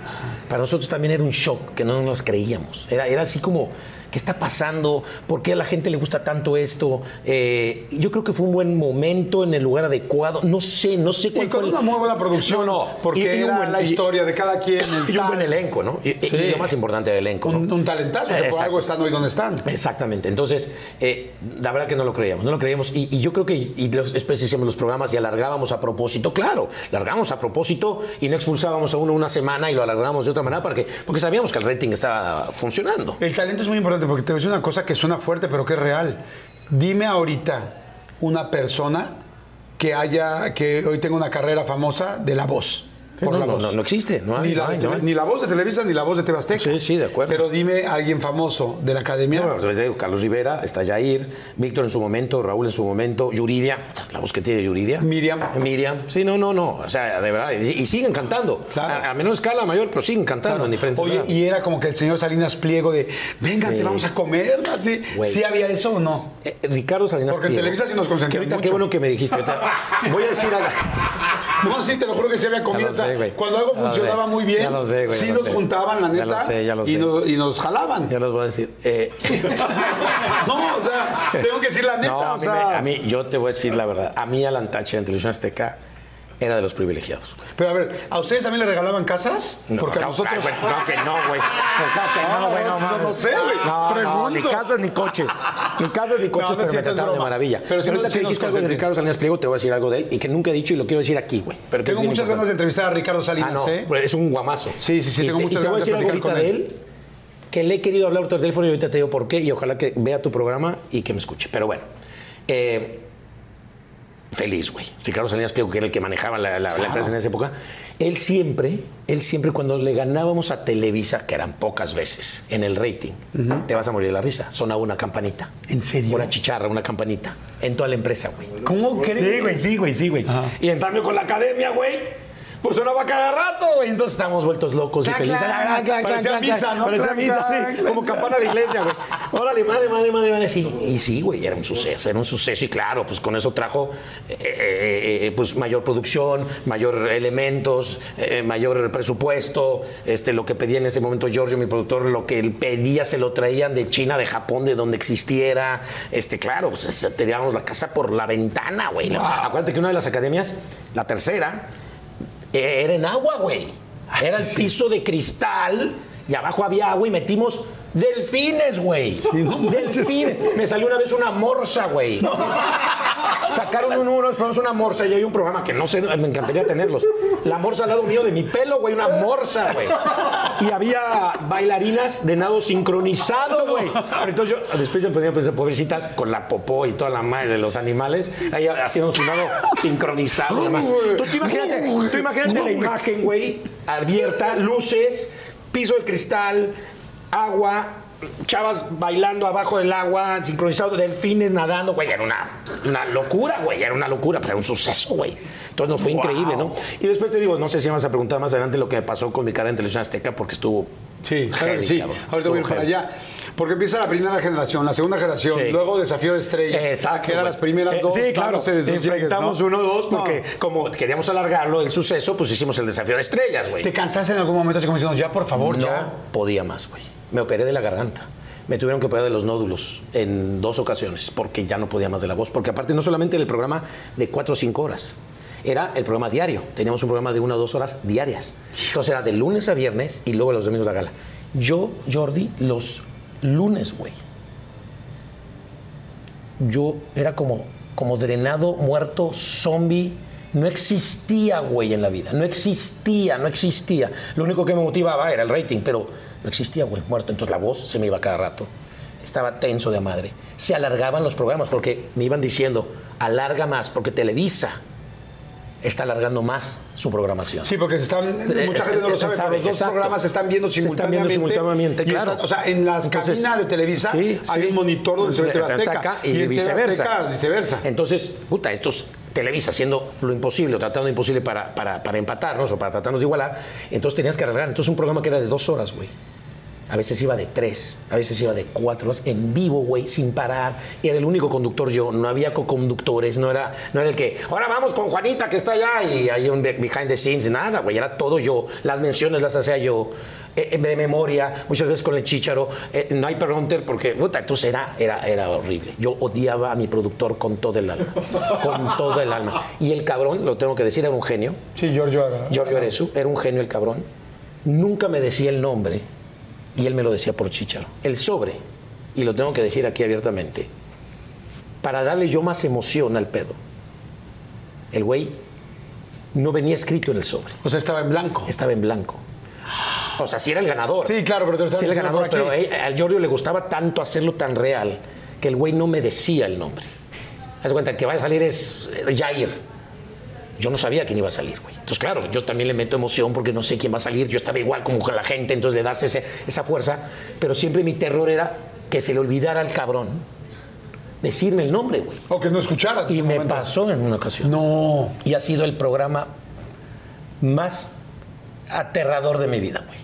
[0.49, 2.87] Para nosotros también era un shock que no nos creíamos.
[2.91, 3.71] Era, era así como,
[4.13, 5.03] ¿qué está pasando?
[5.27, 7.01] ¿Por qué a la gente le gusta tanto esto?
[7.25, 10.41] Eh, yo creo que fue un buen momento en el lugar adecuado.
[10.45, 12.67] No sé, no sé Y cuál con fue el- una muy buena producción.
[12.67, 12.89] No, no.
[13.03, 14.85] Porque Y- y un era buen- la y- historia de cada quien.
[14.85, 15.53] el Y un buen tal.
[15.53, 15.99] elenco, ¿no?
[16.05, 16.37] Y, y- Sí.
[16.37, 17.51] y lo más importante del elenco.
[17.51, 17.59] ¿no?
[17.59, 19.57] Un, un talentazo, que por algo están hoy donde están.
[19.67, 20.29] Exactamente.
[20.29, 22.93] Entonces, eh, la verdad que no lo creíamos, no lo creíamos.
[22.95, 27.33] Y, y yo creo que, y los, los programas y alargábamos a propósito, claro, largábamos
[27.33, 30.63] a propósito y no expulsábamos a uno una semana y lo alargábamos de otra manera
[30.63, 30.87] porque
[31.21, 33.17] sabíamos que el rating estaba funcionando.
[33.21, 35.49] El talento es muy importante porque te voy a decir una cosa que suena fuerte,
[35.49, 36.25] pero que es real.
[36.71, 37.75] Dime ahorita
[38.21, 39.11] una persona
[39.79, 42.87] que haya, que hoy tenga una carrera famosa de la voz.
[43.21, 43.63] Por no, la no, voz.
[43.63, 45.03] no, no existe, no hay, ni, la no de hay, tele- no hay.
[45.03, 46.59] ni la voz de Televisa ni la voz de TV Azteca.
[46.61, 47.31] Sí, sí, de acuerdo.
[47.33, 49.41] Pero dime a alguien famoso de la academia.
[49.43, 53.31] Bueno, te digo, Carlos Rivera, está Jair, Víctor en su momento, Raúl en su momento,
[53.33, 53.79] Yuridia,
[54.13, 55.01] la voz que tiene Yuridia.
[55.01, 55.41] Miriam.
[55.61, 56.03] Miriam.
[56.09, 56.79] Sí, no, no, no.
[56.85, 57.53] O sea, de verdad.
[57.53, 58.67] Y, y siguen cantando.
[58.73, 59.05] Claro.
[59.05, 61.31] A, a menor escala, mayor, pero siguen cantando en diferentes Oye, lados.
[61.31, 63.09] y era como que el señor Salinas Pliego de,
[63.41, 63.83] vénganse, Sí.
[63.83, 64.61] vamos a comer.
[64.67, 64.83] ¿no?
[64.83, 65.03] ¿Sí.
[65.25, 66.13] ¿Sí había eso o no?
[66.45, 68.29] Eh, Ricardo Salinas Porque en Pliego, Televisa sí nos mucho.
[68.61, 69.35] qué bueno que me dijiste.
[69.37, 69.61] ahorita.
[70.13, 70.69] Voy a decir algo.
[71.69, 72.81] No, sí, te lo juro que sí había comida.
[72.83, 75.19] Ya lo o sea, sé, cuando algo Ya funcionaba muy bien, Ya lo sé, güey,
[75.19, 75.53] sí ya nos sé.
[75.53, 76.99] juntaban, la Ya neta, lo sé, ya lo y, sé.
[76.99, 78.09] nos, y nos jalaban.
[78.09, 78.75] Ya los voy a decir.
[78.85, 79.13] Eh,
[80.47, 82.09] no, o sea, tengo que decir la neta.
[82.13, 84.13] no, o a mí, sea, me- a mí, yo te voy a decir la verdad.
[84.17, 85.79] A mí Alan Thatcher en Televisión Azteca
[86.43, 87.37] era de los privilegiados.
[87.57, 89.61] Pero a ver, ¿a ustedes también le regalaban casas?
[89.69, 90.39] Porque a claro, nosotros.
[90.45, 91.41] claro, claro que no, güey.
[91.93, 92.63] Claro que no, güey.
[92.73, 93.03] No, mames.
[93.03, 93.57] no sé, güey.
[93.65, 95.27] No, no, ni casas ni coches.
[95.81, 97.63] Ni casas ni coches, No, no es pero me trataron de maravilla.
[97.69, 98.69] Pero si no te nos dijiste algo de.
[98.69, 100.75] Ricardo Salinas Pliego, te voy a decir algo de él y que nunca he dicho
[100.75, 101.57] y lo quiero decir aquí, güey.
[101.71, 103.87] Que Tengo muchas ganas de entrevistar a Ricardo Salinas, Ah, no, ¿eh?
[104.05, 104.71] es un guamazo.
[104.81, 106.65] Sí, sí, sí, tengo te- muchas a ganas de decir algo platicar ahorita con de
[106.75, 106.77] él,
[107.51, 109.77] que le he querido hablar por teléfono y ahorita te digo por qué y ojalá
[109.77, 111.49] que vea tu programa y que me escuche.
[111.53, 111.83] Pero bueno,
[112.49, 113.01] eh,
[114.33, 114.87] feliz, güey.
[115.05, 117.53] Ricardo Salinas Pliego, que era el que manejaba la, la- la empresa en esa época,
[117.99, 122.77] él siempre, él siempre cuando le ganábamos a Televisa, que eran pocas veces, en el
[122.77, 123.13] rating,
[123.67, 125.51] te vas a morir de la risa, sonaba una campanita.
[125.69, 126.15] ¿En serio?
[126.17, 128.49] Una chicharra, una campanita, en toda la empresa, güey.
[128.65, 129.35] ¿Cómo crees?
[129.37, 130.27] Sí, güey, sí, güey, sí, güey.
[130.61, 131.97] Y en cambio con la academia, güey,
[132.63, 133.91] pues sonaba cada rato, güey.
[133.91, 135.43] Entonces estábamos vueltos locos y felices.
[135.43, 136.75] clac, Clac, parecía misa.
[136.75, 136.85] ¿no?
[136.85, 137.83] Parecía misa, sí.
[137.83, 138.95] Como campana de iglesia, güey.
[139.33, 140.49] Órale, madre, madre, madre, madre.
[140.49, 140.73] Sí.
[140.87, 142.65] Y sí, güey, era un suceso, era un suceso.
[142.65, 143.91] Y claro, pues con eso trajo
[144.29, 149.83] eh, eh, eh, pues mayor producción, mayor elementos, eh, mayor presupuesto.
[150.05, 153.19] Este, lo que pedía en ese momento Giorgio, mi productor, lo que él pedía se
[153.19, 155.83] lo traían de China, de Japón, de donde existiera.
[156.13, 159.13] Este, claro, pues tirábamos la casa por la ventana, güey.
[159.17, 160.55] Acuérdate que una de las academias,
[160.95, 161.69] la tercera,
[162.53, 163.69] era en agua, güey.
[164.21, 165.95] Era el piso de cristal
[166.29, 167.63] y abajo había agua y metimos
[167.95, 169.21] delfines, güey.
[169.71, 170.57] delfines.
[170.57, 172.21] Me salió una vez una morsa, güey.
[173.49, 177.07] Sacaron un número, una morsa y hay un programa que no sé, me encantaría tenerlos.
[177.45, 179.89] La morsa al lado mío de mi pelo, güey, una morsa, güey.
[180.61, 183.91] Y había bailarinas de nado sincronizado, güey.
[184.27, 187.49] Entonces yo después me ponía a pensar, pobrecitas, con la popó y toda la madre
[187.49, 189.49] de los animales, ahí haciendo su nado
[189.81, 190.67] sincronizado.
[190.67, 195.33] Entonces tú imagínate, tú imagínate la imagen, güey, abierta, luces,
[195.73, 196.75] piso de cristal,
[197.33, 197.89] agua,
[198.47, 202.51] chavas bailando abajo del agua, sincronizado, delfines nadando, güey, era una,
[202.85, 205.37] una locura, güey, era una locura, pues era un suceso, güey.
[205.71, 206.73] Entonces nos fue increíble, ¿no?
[207.01, 209.03] Y después te digo, no sé si vas a preguntar más adelante lo que me
[209.03, 210.87] pasó con mi cara en televisión azteca, porque estuvo.
[211.25, 211.99] Sí, claro que sí.
[212.01, 212.17] cabrón.
[212.33, 213.11] Ahorita voy a ir Estuvo para allá.
[213.57, 215.71] Porque empieza la primera generación, la segunda generación, Sí.
[215.71, 216.83] luego Desafío de Estrellas.
[216.85, 217.27] Exacto.
[217.27, 218.15] Que eran las primeras Eh, dos.
[218.15, 218.59] Sí, claro.
[218.67, 219.67] Enfrentamos ¿no?
[219.67, 220.59] uno o dos, porque No.
[220.59, 223.83] como queríamos alargarlo del suceso, pues hicimos el desafío de estrellas, güey.
[223.85, 226.13] ¿Te cansaste en algún momento así como diciendo, ya, por favor, no ya?
[226.33, 227.03] podía más, güey.
[227.33, 228.29] Me operé de la garganta.
[228.69, 232.21] Me tuvieron que operar de los nódulos en dos ocasiones porque ya no podía más
[232.21, 232.51] de la voz.
[232.51, 233.83] Porque aparte no solamente era el programa
[234.17, 235.17] de cuatro o cinco horas,
[235.65, 236.63] era el programa diario.
[236.75, 238.55] Teníamos un programa de una o dos horas diarias.
[238.89, 241.11] Entonces era de lunes a viernes y luego los domingos la gala.
[241.55, 243.03] Yo, Jordi, los
[243.43, 244.13] lunes, güey.
[246.69, 247.65] Yo era como,
[247.95, 250.15] como drenado, muerto, zombie.
[250.53, 252.33] No existía, güey, en la vida.
[252.33, 254.11] No existía, no existía.
[254.37, 256.07] Lo único que me motivaba era el rating, pero
[256.43, 257.33] no existía, güey, muerto.
[257.33, 258.67] Entonces la voz se me iba cada rato.
[259.25, 260.33] Estaba tenso de madre.
[260.57, 262.87] Se alargaban los programas porque me iban diciendo,
[263.19, 264.71] alarga más, porque Televisa
[265.83, 267.65] está alargando más su programación.
[267.65, 268.37] Sí, porque se están,
[268.67, 269.93] mucha gente no lo sabe, pero los dos Exacto.
[269.95, 271.29] programas se están viendo Se están simultáneamente.
[271.29, 272.31] viendo simultáneamente, Y claro.
[272.33, 274.69] están- o sea, en las cabinas de Televisa sí, hay sí.
[274.69, 276.19] un monitor donde se ve Azteca.
[276.23, 277.03] y, TV viceversa.
[277.05, 277.81] Azteca, viceversa.
[277.85, 282.71] Entonces, puta, estos Televisa haciendo lo imposible o tratando lo imposible para, para, para empatarnos
[282.73, 284.69] o para tratarnos de igualar, entonces tenías que arreglar.
[284.69, 286.09] Entonces un programa que era de dos horas, güey.
[286.93, 290.77] A veces iba de tres, a veces iba de cuatro en vivo, güey, sin parar.
[291.03, 294.69] Era el único conductor yo, no había co-conductores, no era, no era el que, ahora
[294.69, 297.97] vamos con Juanita que está allá y hay un be- behind the scenes, nada, güey,
[297.97, 298.67] era todo yo.
[298.83, 300.11] Las menciones las hacía yo,
[300.55, 302.69] eh, eh, de memoria, muchas veces con el chícharo.
[302.93, 305.95] eh, no hay prompter porque, puta, entonces era, era, era horrible.
[305.99, 308.13] Yo odiaba a mi productor con todo el alma,
[308.63, 309.63] con todo el alma.
[309.81, 311.55] Y el cabrón, lo tengo que decir, era un genio.
[311.75, 312.27] Sí, Giorgio.
[312.27, 314.05] Aga- Giorgio Arezu, era un genio el cabrón.
[314.67, 316.03] Nunca me decía el nombre
[316.77, 317.87] y él me lo decía por chicharo.
[318.03, 318.53] El sobre,
[319.15, 320.69] y lo tengo que decir aquí abiertamente,
[321.83, 323.55] para darle yo más emoción al pedo.
[324.93, 325.31] El güey
[326.35, 328.45] no venía escrito en el sobre, O sea, estaba en blanco.
[328.49, 329.17] estaba en blanco.
[330.19, 331.07] O sea, sí era el ganador.
[331.07, 332.67] Sí, claro, pero te Sí era el ganador, pero aquí.
[332.67, 334.99] a- al Giorgio le gustaba tanto hacerlo tan real
[335.41, 336.85] que el güey no me decía el nombre.
[337.63, 339.49] Haz cuenta que va a salir es eh, Jair.
[340.59, 341.75] Yo no sabía quién iba a salir, güey.
[341.75, 344.29] Entonces, claro, yo también le meto emoción porque no sé quién va a salir.
[344.29, 346.99] Yo estaba igual como con la gente, entonces le das ese- esa fuerza.
[347.39, 348.57] Pero siempre mi terror era
[348.91, 350.11] que se le olvidara al cabrón
[351.23, 352.19] decirme el nombre, güey.
[352.29, 353.11] O que no escucharas.
[353.11, 353.55] Y me momento.
[353.55, 354.51] pasó en una ocasión.
[354.51, 355.09] No.
[355.25, 356.27] Y ha sido el programa
[357.41, 357.91] más
[358.71, 359.99] aterrador de mi vida, güey.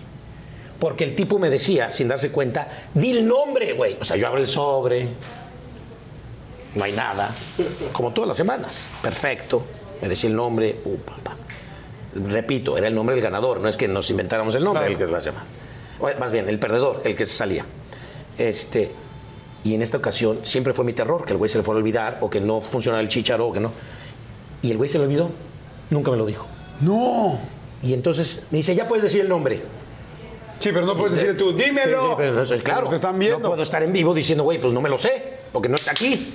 [0.79, 3.97] Porque el tipo me decía, sin darse cuenta, di el nombre, güey.
[3.99, 5.09] O sea, yo abro el sobre,
[6.75, 7.29] no hay nada,
[7.91, 8.87] como todas las semanas.
[9.01, 9.63] Perfecto.
[10.01, 11.35] Me decía el nombre, pum, pa.
[12.13, 15.05] Repito, era el nombre del ganador, no es que nos inventáramos el nombre, el que
[15.05, 15.47] las llamadas.
[16.19, 17.65] Más bien, el perdedor, el que se salía.
[18.37, 18.91] Este,
[19.63, 21.81] y en esta ocasión siempre fue mi terror, que el güey se le fuera a
[21.81, 23.71] olvidar, o que no funcionara el chícharo, o que no.
[24.61, 25.29] Y el güey se le olvidó,
[25.89, 26.47] nunca me lo dijo.
[26.81, 27.39] No.
[27.83, 29.61] Y entonces me dice, ya puedes decir el nombre.
[30.59, 32.17] Sí, pero no puedes decirle tú, dímelo.
[32.17, 33.39] Sí, sí, pero claro, están viendo.
[33.39, 35.91] no puedo estar en vivo diciendo, güey, pues no me lo sé, porque no está
[35.91, 36.33] aquí.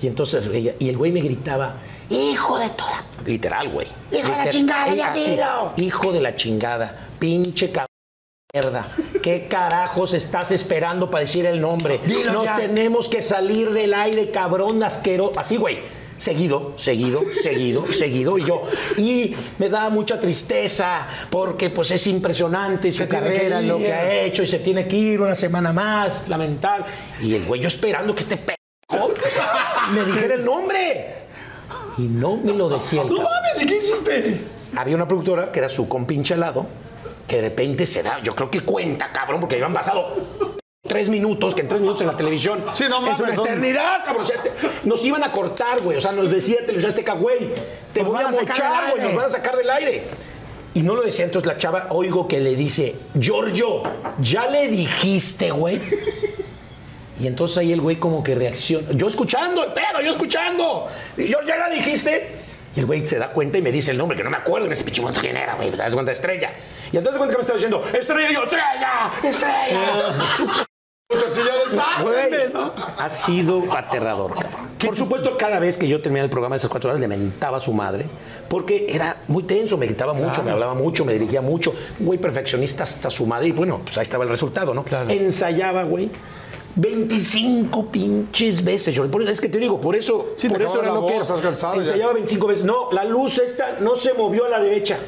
[0.00, 0.48] Y entonces,
[0.78, 1.74] y el güey me gritaba,
[2.10, 3.04] hijo de toda...
[3.24, 3.86] Literal, güey.
[4.12, 5.72] Hijo de la chingada, ya Así, dilo.
[5.76, 7.86] Hijo de la chingada, pinche cabrón.
[8.52, 8.90] Mierda,
[9.22, 12.00] ¿qué carajos estás esperando para decir el nombre?
[12.04, 12.56] Dilo Nos ya.
[12.56, 15.38] tenemos que salir del aire, cabrón, asqueroso.
[15.38, 15.78] Así, güey.
[16.16, 18.36] Seguido, seguido, seguido, seguido.
[18.36, 18.64] Y yo,
[18.98, 24.42] y me da mucha tristeza porque pues es impresionante su carrera, lo que ha hecho
[24.42, 26.84] y se tiene que ir una semana más, lamentable.
[27.22, 29.14] Y el güey, yo esperando que este pendejo
[29.92, 31.19] me dijera el nombre.
[32.00, 33.32] Y no me lo decía el No cabrón.
[33.42, 34.40] mames, ¿y qué hiciste?
[34.76, 36.66] Había una productora que era su compinche al lado,
[37.26, 40.14] que de repente se da, yo creo que cuenta, cabrón, porque habían pasado
[40.82, 43.46] tres minutos, que en tres minutos en la televisión Sí, no mames, es una son-
[43.46, 44.22] eternidad, cabrón.
[44.22, 44.52] O sea, este-
[44.84, 45.98] nos iban a cortar, güey.
[45.98, 47.50] O sea, nos decía Televisión Azteca, güey,
[47.92, 50.04] te Nos voy a van a sacar mochar, güey, nos van a sacar del aire.
[50.72, 53.82] Y no lo decía, entonces la chava, oigo que le dice, Giorgio,
[54.20, 55.80] ¿ya le dijiste, güey?
[57.20, 58.92] Y entonces ahí el güey como que reacciona.
[58.92, 60.88] Yo escuchando, el pedo, yo escuchando.
[61.16, 62.28] Y yo, ¿ya la dijiste?
[62.74, 64.66] Y el güey se da cuenta y me dice el nombre, que no me acuerdo
[64.66, 65.70] en ese pinche momento quién era, güey.
[65.70, 66.12] ¿Se das cuenta?
[66.12, 66.52] Estrella.
[66.92, 70.66] Y entonces cuenta que me estaba diciendo, Estrella, yo, Estrella, Estrella.
[72.02, 72.52] Güey,
[72.98, 74.68] ha sido aterrador, cabrón.
[74.78, 77.56] Por supuesto, cada vez que yo terminaba el programa de esas cuatro horas, le mentaba
[77.56, 78.06] a su madre,
[78.48, 81.74] porque era muy tenso, me gritaba mucho, me hablaba mucho, me dirigía mucho.
[81.98, 84.84] Güey, perfeccionista hasta su madre, y bueno, pues ahí estaba el resultado, ¿no?
[85.08, 86.10] Ensayaba, güey.
[86.76, 88.94] 25 pinches veces.
[88.94, 91.14] Yo, por- es que te digo, por eso, Sí, por eso era lo que.
[91.16, 92.64] Ensayaba 25 veces.
[92.64, 94.98] No, la luz esta no se movió a la derecha.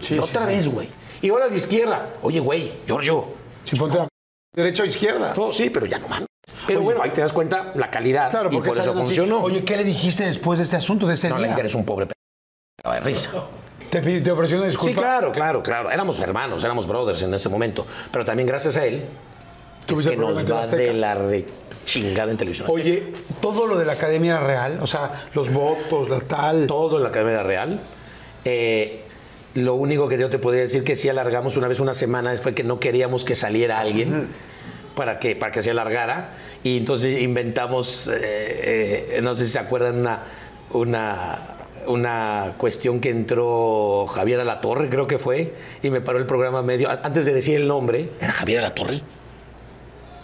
[0.00, 0.46] Sí, y sí, otra sí.
[0.48, 0.88] vez, güey.
[1.22, 2.10] Y ahora a la izquierda.
[2.22, 3.26] Oye, güey, Giorgio,
[3.64, 4.08] Sí, ponte a
[4.54, 5.34] derecha o izquierda.
[5.36, 6.26] no, sí, pero ya no mames.
[6.66, 9.42] Pero bueno, ahí te das cuenta la calidad Claro, y porque por eso funcionó.
[9.42, 11.48] Oye, ¿qué le dijiste después de este asunto, de ese no, día?
[11.48, 12.12] Inter es un pobre p...
[12.90, 13.30] de risa.
[13.90, 15.00] ¿Te, te ofreció una Sí, disculpa?
[15.02, 15.90] claro, claro, claro.
[15.90, 17.86] Éramos hermanos, éramos brothers en ese momento.
[18.12, 19.02] Pero también gracias a él
[19.88, 21.46] es que nos va de la re
[21.84, 22.68] chingada en televisión.
[22.70, 26.66] Oye, todo lo de la academia era real, o sea, los votos, la tal.
[26.66, 27.80] todo en la Academia Real.
[28.44, 29.02] Eh,
[29.54, 32.54] lo único que yo te podría decir que sí alargamos una vez una semana fue
[32.54, 34.28] que no queríamos que saliera alguien
[34.94, 36.34] para que, para que se alargara.
[36.62, 40.22] Y entonces inventamos, eh, eh, no sé si se acuerdan, una,
[40.70, 41.38] una,
[41.86, 46.26] una cuestión que entró Javier a la Torre, creo que fue, y me paró el
[46.26, 46.88] programa medio.
[46.90, 49.02] Antes de decir el nombre, ¿era Javier a la Torre?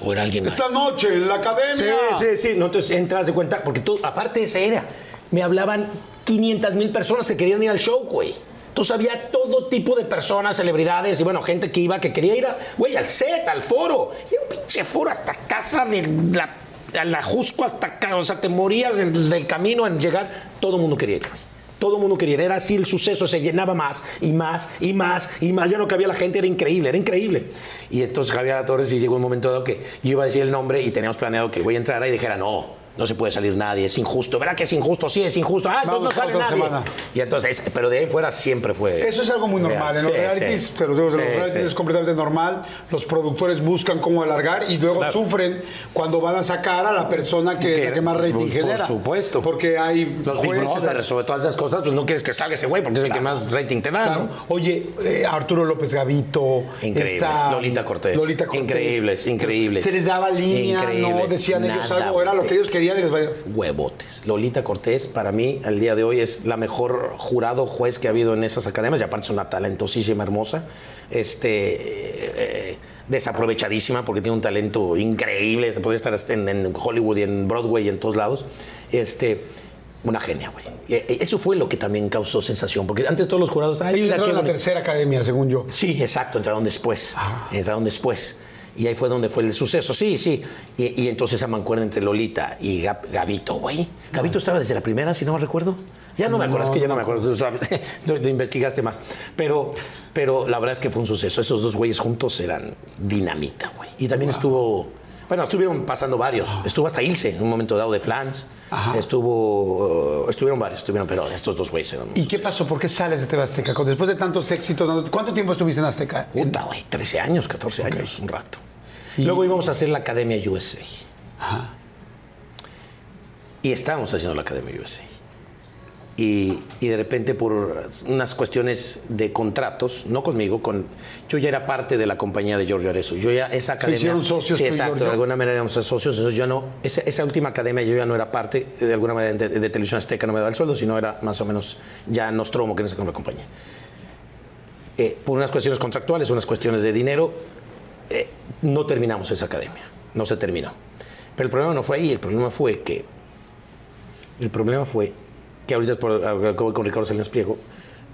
[0.01, 0.53] ¿O era alguien más?
[0.53, 1.97] Esta noche en la academia.
[2.19, 2.55] Sí, sí, sí.
[2.57, 4.85] No, entonces entras de cuenta, porque tú, aparte de esa era,
[5.31, 5.89] me hablaban
[6.25, 8.35] 500 mil personas que querían ir al show, güey.
[8.69, 12.47] Entonces había todo tipo de personas, celebridades y bueno, gente que iba, que quería ir,
[12.47, 14.13] a, güey, al set, al foro.
[14.31, 16.03] Y era un pinche foro hasta casa de
[16.33, 16.57] la
[16.99, 20.31] a la Jusco hasta acá, o sea, te morías del camino en llegar,
[20.61, 21.27] todo el mundo quería ir.
[21.79, 25.29] Todo el mundo quería era así el suceso, se llenaba más y más y más
[25.41, 27.47] y más, ya no cabía la gente, era increíble, era increíble.
[27.91, 30.51] Y entonces Javier Torres y llegó un momento dado que yo iba a decir el
[30.51, 33.55] nombre y teníamos planeado que el güey entrara y dijera, no, no se puede salir
[33.57, 35.09] nadie, es injusto, ¿verdad que es injusto?
[35.09, 36.57] Sí, es injusto, ah, entonces no sale nadie.
[36.57, 36.85] semana.
[37.15, 39.07] Y entonces, pero de ahí fuera siempre fue...
[39.09, 39.97] Eso es algo muy normal.
[39.99, 40.85] En los Sí, realities, sí.
[40.85, 42.65] lo digo, en los realities es completamente normal.
[42.91, 45.13] Los productores buscan cómo alargar y luego Claro.
[45.13, 48.53] sufren cuando van a sacar a la persona que, Que- la que más rating pues,
[48.53, 48.87] por genera.
[48.87, 49.43] supuesto.
[49.43, 52.83] Porque hay Los jueces, o todas esas cosas, pues no quieres que salga ese güey
[52.83, 54.23] porque es el que más rating te da, Claro.
[54.25, 54.31] ¿no?
[54.49, 56.63] Oye, eh, Arturo López Gavito.
[56.83, 57.15] Increíble.
[57.15, 58.17] está- Lolita Cortés.
[58.17, 58.63] Lolita Cortés.
[58.63, 59.85] Increíbles, increíbles.
[59.85, 60.93] Se les daba línea, ¿no?
[60.93, 61.29] Increíbles.
[61.31, 63.31] Decían ellos algo, era lo que ellos querían y les valía.
[63.55, 64.23] Huevotes.
[64.27, 68.11] Lolita Cortés, para mí, al día de hoy, es la mejor jurado juez que ha
[68.11, 70.65] habido en esas academias, y aparte es una talentosísima, hermosa.
[71.11, 72.71] Este.
[72.73, 72.79] eh,
[73.09, 77.85] desaprovechadísima porque tiene un talento increíble, se podría estar en, en Hollywood y en Broadway
[77.87, 78.45] y en todos lados.
[78.91, 79.43] Este,
[80.03, 80.65] una genia, güey.
[80.89, 84.05] Eh, Eso fue lo que también causó sensación, porque antes todos los jurados, ay, mira
[84.07, 84.53] entraron qué en la bonito".
[84.55, 85.67] tercera academia, según yo.
[85.69, 87.17] Sí, exacto, entraron después.
[87.53, 88.39] Entraron después.
[88.77, 90.43] Y ahí fue donde fue el suceso, sí, sí.
[90.77, 93.89] Y, y entonces esa mancuerna entre Lolita y Gab- Gabito, güey.
[94.13, 95.75] Gabito estaba desde la primera, si no me recuerdo.
[96.19, 97.29] Ya no me acuerdo, es que ya no me acuerdo.
[97.31, 97.61] Tú sabes,
[98.07, 99.01] tú te investigaste más.
[99.37, 99.75] Pero,
[100.13, 101.41] pero la verdad es que fue un suceso.
[101.43, 103.91] Esos dos güeyes juntos eran dinamita, güey.
[103.99, 104.89] Y también estuvo.
[105.29, 106.49] Bueno, estuvieron pasando varios.
[106.65, 108.47] Estuvo hasta Ilse en un momento dado de Flans.
[108.95, 110.29] Estuvo.
[110.31, 112.09] estuvieron varios, estuvieron, pero estos dos güeyes eran.
[112.15, 112.67] ¿Y qué pasó?
[112.67, 113.75] ¿Por qué sales de TV Azteca?
[113.85, 115.11] Después de tantos éxitos.
[115.11, 116.29] ¿cuánto tiempo estuviste en Azteca?
[116.33, 118.59] Puta, güey, 13 años, 14 años, un rato.
[119.19, 120.81] Luego íbamos a hacer la Academia USA.
[123.63, 125.03] Y estábamos haciendo la Academia USA.
[126.19, 130.87] Y, y de repente por unas cuestiones de contratos, no conmigo, con
[131.29, 133.17] yo ya era parte de la compañía de Giorgio Arezzo.
[133.17, 135.07] Yo ya esa academia hicieron socios Sí, exacto, Giorgio.
[135.07, 138.15] de alguna manera éramos socios, entonces yo no esa, esa última academia yo ya no
[138.15, 140.97] era parte de alguna manera de, de Televisión Azteca no me daba el sueldo, sino
[140.97, 143.45] era más o menos ya Nostromo que era esa compañía.
[144.99, 147.31] Eh, por unas cuestiones contractuales, unas cuestiones de dinero,
[148.09, 148.29] eh,
[148.63, 149.83] no terminamos esa academia,
[150.15, 150.73] no se terminó.
[151.37, 153.05] Pero el problema no fue ahí, el problema fue que,
[154.41, 155.13] el problema fue
[155.67, 157.59] que ahorita por, acabo con Ricardo Salinas Pliego,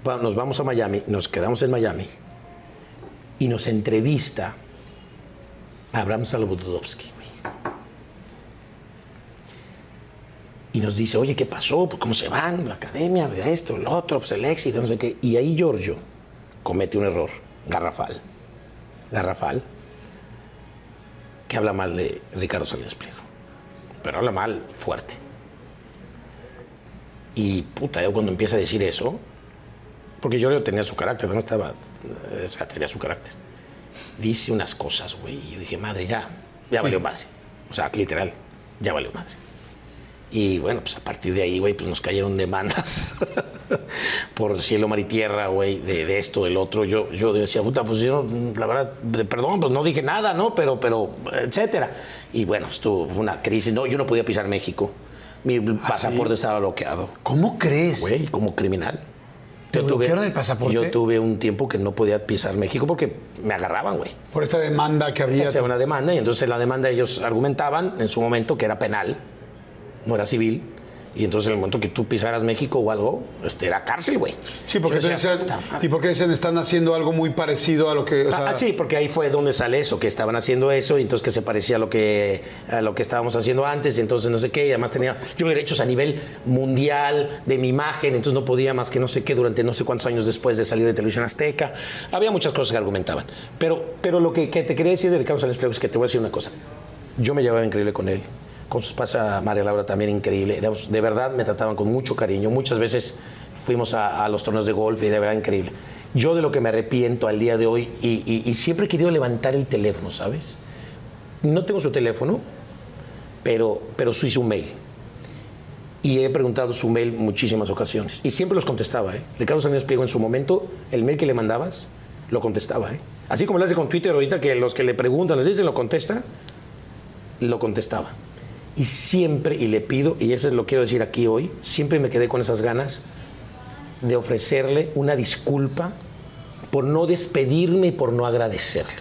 [0.05, 2.07] nos vamos a Miami, nos quedamos en Miami
[3.39, 4.53] y nos entrevista
[5.93, 7.11] Abraham Salobudovsky.
[10.73, 11.87] Y nos dice, oye, ¿qué pasó?
[11.87, 12.67] Pues, ¿Cómo se van?
[12.67, 15.17] La academia, esto, lo otro, pues el éxito, no sé qué.
[15.21, 15.97] Y ahí Giorgio
[16.63, 17.29] comete un error
[17.67, 18.19] garrafal.
[19.11, 19.61] Garrafal.
[21.47, 23.17] Que habla mal de Ricardo Salinas Pliego.
[24.01, 25.22] Pero habla mal fuerte.
[27.35, 29.19] Y puta, yo cuando empieza a decir eso,
[30.21, 31.73] porque Giorgio tenía su carácter, no estaba,
[32.45, 33.33] o sea, tenía su carácter.
[34.19, 36.27] Dice unas cosas, güey, y yo dije, madre, ya,
[36.71, 37.23] ya valió madre.
[37.69, 38.31] O sea, literal,
[38.79, 39.31] ya valió madre.
[40.31, 43.15] Y bueno, pues a partir de ahí, güey, pues nos cayeron demandas
[44.33, 46.85] por cielo, mar y tierra, güey, de, de esto, del otro.
[46.85, 48.25] Yo, yo decía, puta, pues yo,
[48.55, 50.55] la verdad, de- perdón, pues no dije nada, ¿no?
[50.55, 51.91] Pero, pero, etcétera.
[52.31, 53.73] Y bueno, estuvo, fue una crisis.
[53.73, 54.91] No, yo no podía pisar México.
[55.43, 57.09] Mi pasaporte estaba bloqueado.
[57.23, 58.01] ¿Cómo crees?
[58.01, 58.99] Güey, como criminal.
[59.71, 60.73] ¿Te bloquearon el pasaporte?
[60.73, 64.11] Yo tuve un tiempo que no podía pisar México porque me agarraban, güey.
[64.31, 65.49] Por esta demanda que había.
[65.49, 69.17] Hacía una demanda y entonces la demanda ellos argumentaban en su momento que era penal,
[70.05, 70.72] no era civil.
[71.15, 74.33] Y entonces en el momento que tú pisaras México o algo, este, era cárcel, güey.
[74.65, 75.85] Sí, porque decía, decían- "Puta madre".
[75.85, 78.27] y porque dicen están haciendo algo muy parecido a lo que.
[78.27, 81.03] o sea, Ah, sí, porque ahí fue donde sale eso, que estaban haciendo eso, y
[81.03, 84.31] entonces que se parecía a lo que, a lo que estábamos haciendo antes, y entonces
[84.31, 88.33] no sé qué, y además tenía yo derechos a nivel mundial de mi imagen, entonces
[88.33, 90.85] no podía más que no sé qué durante no sé cuántos años después de salir
[90.85, 91.73] de Televisión Azteca.
[92.11, 93.25] Había muchas cosas que argumentaban.
[93.59, 95.97] Pero, pero lo que, que te quería decir de Ricardo Salinas Pliego es que te
[95.97, 96.49] voy a decir una cosa.
[97.17, 98.21] Yo me llevaba increíble con él.
[98.69, 100.59] Con su esposa María Laura también increíble.
[100.61, 102.49] De verdad me trataban con mucho cariño.
[102.49, 103.17] Muchas veces
[103.53, 105.71] fuimos a, a los torneos de golf y de verdad increíble.
[106.15, 108.89] Yo de lo que me arrepiento al día de hoy, y, y- y siempre he
[108.89, 110.57] querido levantar el teléfono, ¿sabes?
[111.41, 112.39] No tengo su teléfono,
[113.43, 114.65] pero, pero sí su mail.
[116.03, 118.19] Y he preguntado su mail muchísimas ocasiones.
[118.23, 119.21] Y siempre los contestaba, ¿eh?
[119.39, 121.89] Ricardo Salinas Pliego en su momento, el mail que le mandabas,
[122.29, 122.99] lo contestaba, ¿eh?
[123.29, 125.73] Así como lo hace con Twitter ahorita, que los que le preguntan, les dicen, lo
[125.73, 126.23] contesta,
[127.39, 128.09] lo contestaba.
[128.75, 132.09] Y siempre, y le pido, y eso es lo quiero decir aquí hoy, siempre me
[132.09, 133.01] quedé con esas ganas
[134.01, 135.93] de ofrecerle una disculpa
[136.71, 138.93] por no despedirme y por no agradecerle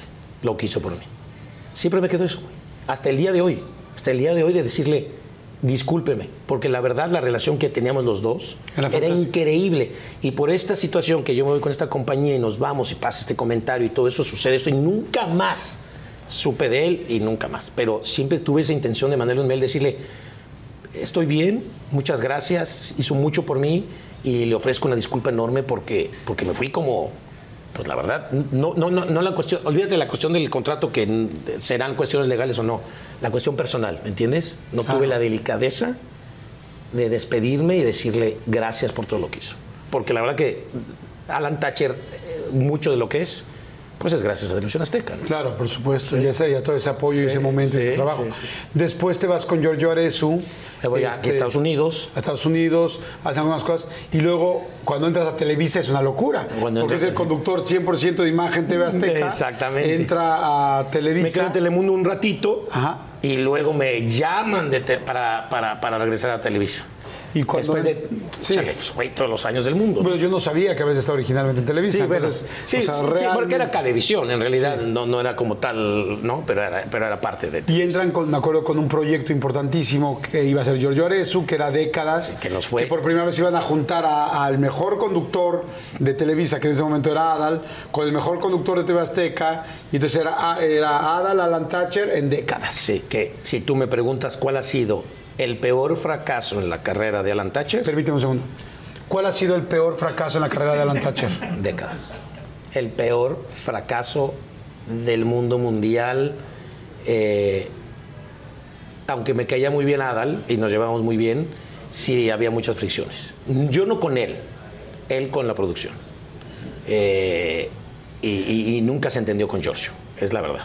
[0.43, 1.05] lo que hizo por mí.
[1.73, 2.41] Siempre me quedó eso,
[2.87, 3.63] hasta el día de hoy,
[3.95, 5.09] hasta el día de hoy de decirle,
[5.63, 9.93] discúlpeme, porque la verdad la relación que teníamos los dos Era era, increíble.
[10.21, 12.97] Y por esta situación que yo me voy con esta compañía y nos vamos y
[12.97, 15.79] pasa este comentario y todo eso sucede esto y nunca más
[16.33, 17.71] Supe de él y nunca más.
[17.77, 19.99] Pero siempre tuve esa intención de mandarle un mail, decirle,
[20.95, 23.85] estoy bien, muchas gracias, hizo mucho por mí
[24.25, 27.11] y le ofrezco una disculpa enorme porque, porque me fui como,
[27.75, 31.29] pues la verdad, no, no, no, no la cuestión, olvídate la cuestión del contrato que
[31.59, 32.81] serán cuestiones legales o no,
[33.21, 34.59] la cuestión personal, ¿me entiendes?
[34.73, 35.97] No tuve la delicadeza
[36.95, 39.57] de despedirme y decirle gracias por todo lo que hizo.
[39.91, 40.65] Porque la verdad que
[41.29, 43.45] Alan Thatcher, eh, mucho de lo que es,
[44.03, 45.15] pues es gracias a Televisión Azteca.
[45.15, 45.23] ¿no?
[45.25, 46.19] Claro, por supuesto.
[46.21, 48.25] Y ese, y a todo ese apoyo y ese momento y sí, ese trabajo.
[48.25, 48.47] sí, sí.
[48.75, 50.43] Después te vas con Giorgio Arezu.
[50.83, 52.11] Me voy a Estados Unidos.
[52.17, 53.89] A Estados Unidos, hacen algunas cosas.
[54.13, 56.49] Y luego, cuando entras a Televisa, es una locura.
[56.61, 59.29] Cuando porque es el conductor 100% de imagen TV Azteca.
[59.29, 59.95] Exactamente.
[59.95, 61.25] Entra a Televisa.
[61.29, 62.99] Me quedo en Telemundo un ratito Ajá.
[63.23, 66.85] y luego me llaman de te- para, para, para regresar a Televisa.
[67.35, 68.09] Y cuando- Después de
[68.41, 68.55] Sí.
[68.55, 70.03] chale, pues, güey, todos los años del mundo.
[70.03, 71.93] Bueno, yo no sabía que habías estado originalmente en Televisa.
[71.93, 75.21] Sí, bueno, entonces, sí, o sea, sí, sí, porque era Cadevisión, en realidad no, no
[75.21, 76.45] era como tal, ¿no?
[76.47, 77.65] Pero era, pero era parte de...
[77.73, 81.47] Y entran, con, me acuerdo, con un proyecto importantísimo que iba a ser Giorgio Arezu,
[81.47, 82.33] que era décadas.
[82.41, 82.87] que nos fue.
[82.87, 85.65] por primera vez iban a juntar al mejor conductor
[85.99, 89.65] de Televisa, que en ese momento era Adal, con el mejor conductor de TV Azteca.
[89.91, 92.75] Y entonces era, era Adal, Alan Thatcher en décadas.
[92.77, 95.05] Sí, que si tú me preguntas cuál ha sido
[95.39, 98.43] el peor fracaso en la carrera de Alan Thatcher, Permíteme un segundo.
[99.09, 101.31] ¿Cuál ha sido el peor fracaso en la carrera de Alan Thatcher?
[101.63, 102.15] décadas.
[102.75, 104.35] El peor fracaso
[105.05, 106.35] del mundo mundial.
[107.07, 107.69] eh,
[109.09, 111.49] aunque me caía muy bien Adal y nos llevábamos muy bien,
[111.91, 113.35] sí había muchas fricciones.
[113.69, 114.37] Yo no con él,
[115.09, 115.93] él con la producción.
[116.87, 117.69] Eh,
[118.23, 120.63] y, y- y nunca se entendió con Giorgio, es la verdad.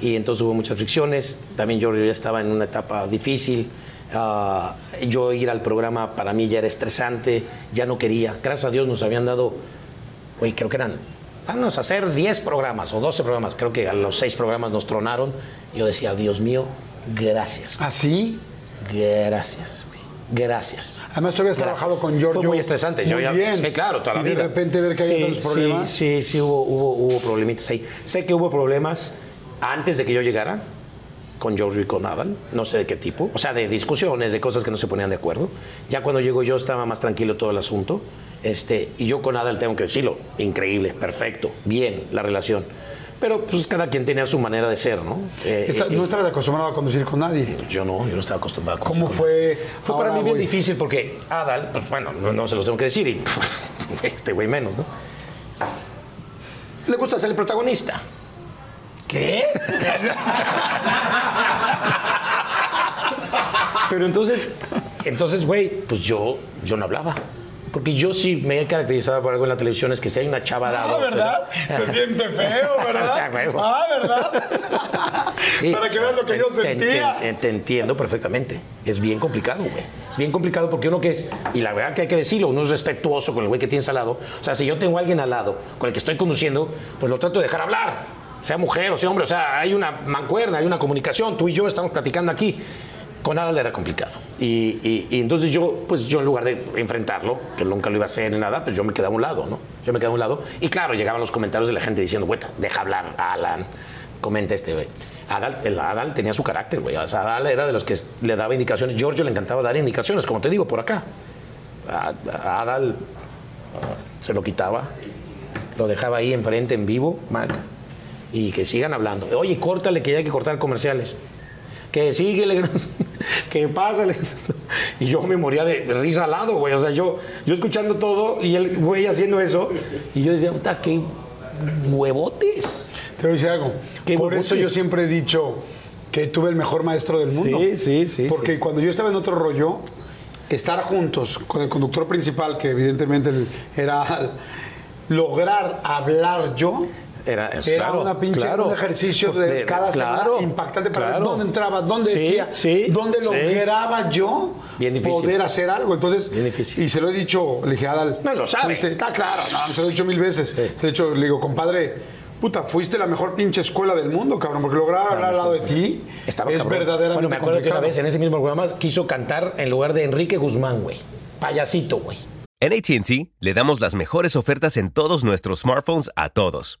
[0.00, 1.38] Y entonces hubo muchas fricciones.
[1.56, 3.68] También Giorgio ya estaba en una etapa difícil.
[4.14, 4.76] Ah,
[5.08, 8.38] yo ir al programa para mí ya era estresante, ya no quería.
[8.42, 9.54] Gracias a Dios nos habían dado,
[10.38, 10.96] güey, creo que eran,
[11.46, 13.54] vamos a hacer 10 programas o 12 programas.
[13.56, 15.32] Creo que a los 6 programas nos tronaron.
[15.74, 16.66] Yo decía, Dios mío,
[17.14, 17.76] gracias.
[17.80, 18.38] ¿Así?
[18.92, 19.96] Gracias, güey.
[20.46, 20.98] Gracias.
[21.12, 21.78] Además, tú habías Gracias.
[21.78, 22.40] trabajado con Giorgio.
[22.40, 23.06] Fue muy estresante.
[23.06, 23.58] Yo muy ya, bien.
[23.58, 24.42] Sí, claro, toda la y de vida.
[24.42, 25.90] repente ver que había Sí, tantos problemas.
[25.90, 27.84] Sí, sí, sí, hubo, hubo, hubo problemitas ahí.
[28.04, 29.14] Sé que hubo problemas
[29.60, 30.62] antes de que yo llegara
[31.38, 34.40] con Giorgio y con Adal, no sé de qué tipo, o sea, de discusiones, de
[34.40, 35.48] cosas que no se ponían de acuerdo.
[35.90, 38.00] Ya cuando llegó yo estaba más tranquilo todo el asunto.
[38.42, 42.64] Este, y yo con Adal tengo que decirlo, increíble, perfecto, bien la relación.
[43.18, 45.18] Pero pues cada quien tenía su manera de ser, ¿no?
[45.44, 47.56] Eh, Esta- eh, no estabas acostumbrado a conducir con nadie.
[47.70, 49.58] yo no, yo no estaba acostumbrado a ¿Cómo con- fue?
[49.82, 52.84] Fue para mí bien difícil porque Adal, pues bueno, no, no se los tengo que
[52.84, 53.22] decir y
[54.02, 54.84] este güey menos, ¿no?
[56.86, 58.00] Le gusta ser el protagonista.
[59.08, 59.44] ¿Qué?
[63.90, 64.50] Pero entonces,
[65.04, 67.14] entonces, güey, pues yo, yo no hablaba.
[67.70, 70.28] Porque yo sí me he caracterizado por algo en la televisión, es que si hay
[70.28, 70.94] una chava dada.
[70.94, 71.48] Ah, ¿verdad?
[71.76, 73.30] Se siente feo, Ah, ¿verdad?
[73.34, 73.62] huevo.
[73.62, 74.44] Ah, ¿verdad?
[75.56, 77.16] Sí, Para que veas lo que te- yo te- sentía.
[77.20, 78.60] Te, te entiendo perfectamente.
[78.86, 79.84] Es bien complicado, güey.
[80.10, 82.62] Es bien complicado porque uno que es, y la verdad que hay que decirlo, uno
[82.62, 84.12] es respetuoso con el güey que tienes al lado.
[84.40, 87.10] O sea, si yo tengo a alguien al lado con el que estoy conduciendo, pues
[87.10, 88.25] lo trato de dejar hablar.
[88.46, 91.36] Sea mujer o sea hombre, o sea, hay una mancuerna, hay una comunicación.
[91.36, 92.56] Tú y yo estamos platicando aquí.
[93.20, 94.20] Con Adal era complicado.
[94.38, 98.30] Y, entonces yo, pues yo en lugar de enfrentarlo, que nunca lo iba a hacer
[98.30, 99.58] ni nada, pues yo me quedaba a un lado, ¿no?
[99.84, 100.42] Yo me quedaba a un lado.
[100.60, 103.66] Y claro, llegaban los comentarios de la gente diciendo, güey, deja hablar a Alan,
[104.20, 104.86] comenta este, güey.
[105.28, 106.94] Adal, el Adal tenía su carácter, güey.
[106.94, 108.94] Adal era de los que le daba indicaciones.
[108.94, 111.02] Giorgio le encantaba dar indicaciones, como te digo, por acá.
[111.88, 112.94] Adal
[114.20, 114.84] se lo quitaba,
[115.76, 117.50] lo dejaba ahí enfrente en vivo, Mac,
[118.32, 119.26] y que sigan hablando.
[119.38, 121.14] Oye, córtale, que ya hay que cortar comerciales.
[121.92, 122.62] Que síguele,
[123.50, 124.16] que pásale.
[125.00, 126.74] Y yo me moría de risa al lado, güey.
[126.74, 129.68] O sea, yo, yo escuchando todo y el güey haciendo eso.
[130.14, 131.00] Y yo decía, puta, qué
[131.88, 132.92] huevotes.
[133.16, 133.72] Te voy a decir algo.
[134.18, 134.58] Por eso huevotes.
[134.58, 135.62] yo siempre he dicho
[136.10, 137.58] que tuve el mejor maestro del mundo.
[137.58, 138.58] Sí, sí, sí, Porque sí.
[138.58, 139.78] cuando yo estaba en otro rollo,
[140.48, 143.30] estar juntos con el conductor principal, que evidentemente
[143.76, 144.32] era
[145.08, 146.86] lograr hablar yo.
[147.26, 148.66] Era, es Era claro, una pinche, claro.
[148.68, 152.18] un ejercicio Pues de, de- cada claro, semana impactante para ver dónde entraba, dónde Sí,
[152.18, 153.24] decía, sí, dónde sí.
[153.24, 155.22] lograba yo Bien difícil.
[155.22, 155.94] poder hacer algo.
[155.94, 156.84] Entonces, Bien difícil.
[156.84, 158.20] y se lo he dicho, le dije, Adal.
[158.22, 158.74] No, lo sabe.
[158.76, 159.42] fuiste- Está claro, no,
[159.74, 160.50] se lo he dicho mil veces.
[160.50, 161.94] Se lo he dicho, le digo, compadre,
[162.40, 165.60] puta, fuiste la mejor pinche escuela del mundo, cabrón, porque lograr hablar al lado de
[165.60, 166.78] ti Estaba es cabrón.
[166.78, 167.88] verdaderamente Bueno, me acuerdo que una complicado.
[167.88, 170.98] vez en ese mismo programa quiso cantar en lugar de Enrique Guzmán, güey.
[171.40, 172.18] Payasito, güey.
[172.60, 176.80] En ATT le damos las mejores ofertas en todos nuestros smartphones a todos.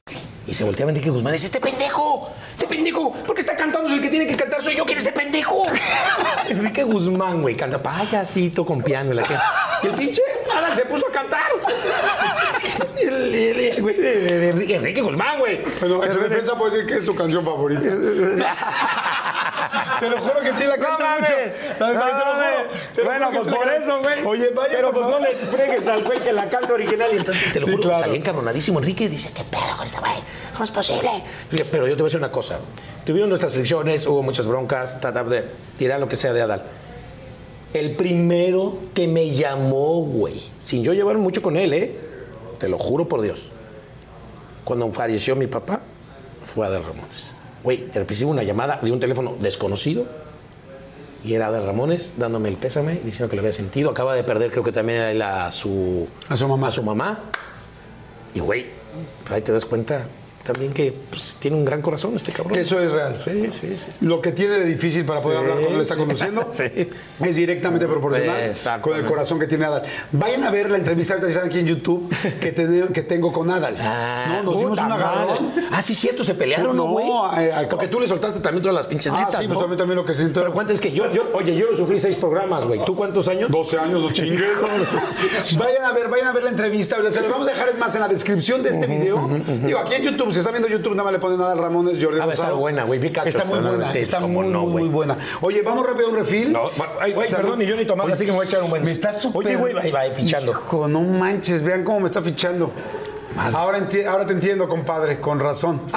[0.47, 4.01] Y se volteaba Enrique Guzmán y dice, este pendejo, este pendejo, porque está cantando, el
[4.01, 5.63] que tiene que cantar soy yo, ¿quién es este pendejo?
[6.49, 9.23] Enrique Guzmán, güey, canta payasito con piano la.
[9.83, 10.21] Y el pinche
[10.53, 11.41] Alan se puso a cantar.
[12.99, 15.61] El, el- el güey Enrique, Enrique Guzmán, güey.
[15.79, 17.81] Bueno, en su defensa puedo decir que es su canción favorita.
[19.99, 21.31] Te lo juro que sí la canta mucho.
[21.79, 24.25] no juro, Bueno, juro pues por eso, güey.
[24.25, 24.73] Oye, vaya.
[24.75, 27.53] Pero por pues no le fregues al güey que la canta original y entonces.
[27.53, 27.99] Te lo Sí, juro, claro.
[27.99, 30.19] salía encabronadísimo Enrique y dice, ¿qué pedo este güey?
[30.53, 31.09] ¿Cómo es posible?
[31.51, 32.59] Dije, Pero yo te voy a decir una cosa.
[33.05, 35.45] Tuvieron nuestras fricciones, hubo muchas broncas, tratar de
[35.77, 36.63] tirar lo que sea de Adal.
[37.73, 41.95] El primero que me llamó, güey, sin yo llevar mucho con él, ¿eh?
[42.59, 43.43] Te lo juro por Dios.
[44.63, 45.81] Cuando falleció mi papá,
[46.43, 47.31] fue Adal Ramones.
[47.63, 50.05] Güey, recibo una llamada de un teléfono desconocido
[51.23, 53.89] y era Adal Ramones dándome el pésame, diciendo que lo había sentido.
[53.89, 56.67] Acaba de perder, creo que también a, él, a su, A su mamá.
[56.67, 57.19] A su mamá.
[58.33, 58.80] Y güey,
[59.29, 60.07] ahí te das cuenta
[60.43, 62.57] también que pues, tiene un gran corazón este cabrón.
[62.57, 63.15] Eso es real.
[63.17, 64.05] Sí, sí, sí.
[64.05, 65.43] Lo que tiene de difícil para poder Sí.
[65.43, 66.63] hablar cuando le está conduciendo Sí.
[67.19, 69.83] es directamente proporcional con el corazón que tiene Adal.
[70.11, 73.31] Vayan a ver la entrevista ahorita si están aquí en YouTube que, te- que tengo
[73.31, 73.75] con Adal.
[73.77, 75.51] no, nos dimos puta un agarrón.
[75.71, 77.07] Ah, sí, cierto, se pelearon, ¿no, No, güey?
[77.45, 79.53] eh, eh, Porque tú le soltaste también todas las pinches Ah, netas, sí, ¿no?
[79.53, 80.39] pues también, también lo que siento.
[80.41, 82.83] Pero cuánto es que yo, yo, oye, yo lo sufrí seis programas, güey.
[82.85, 83.49] ¿Tú cuántos años?
[83.51, 84.41] 12 años, no chingues.
[85.57, 86.97] vayan a ver, vayan a ver la entrevista.
[87.11, 89.29] Se los vamos a dejar más en la descripción de este video.
[89.65, 92.03] Digo, aquí en YouTube, si están viendo YouTube, nada más le ponen nada al Ramones,
[92.03, 92.57] Jordi Ah, Rosado.
[92.57, 92.99] buena, güey.
[92.99, 95.17] Vi cachos, Está muy buena, sí, está muy, no, buena.
[95.41, 96.51] Oye, vamos rápido a un refil.
[96.51, 97.43] No, bueno, ay, güey, Salud.
[97.43, 98.83] perdón, y yo ni tomaba, Oye, así que me voy a echar un buen.
[98.83, 99.45] Me está súper.
[99.47, 100.51] Oye, güey, ahí va, fichando.
[100.51, 102.71] Hijo, no manches, vean cómo me está fichando.
[103.53, 105.81] Ahora, enti- ahora te entiendo, compadre, con razón.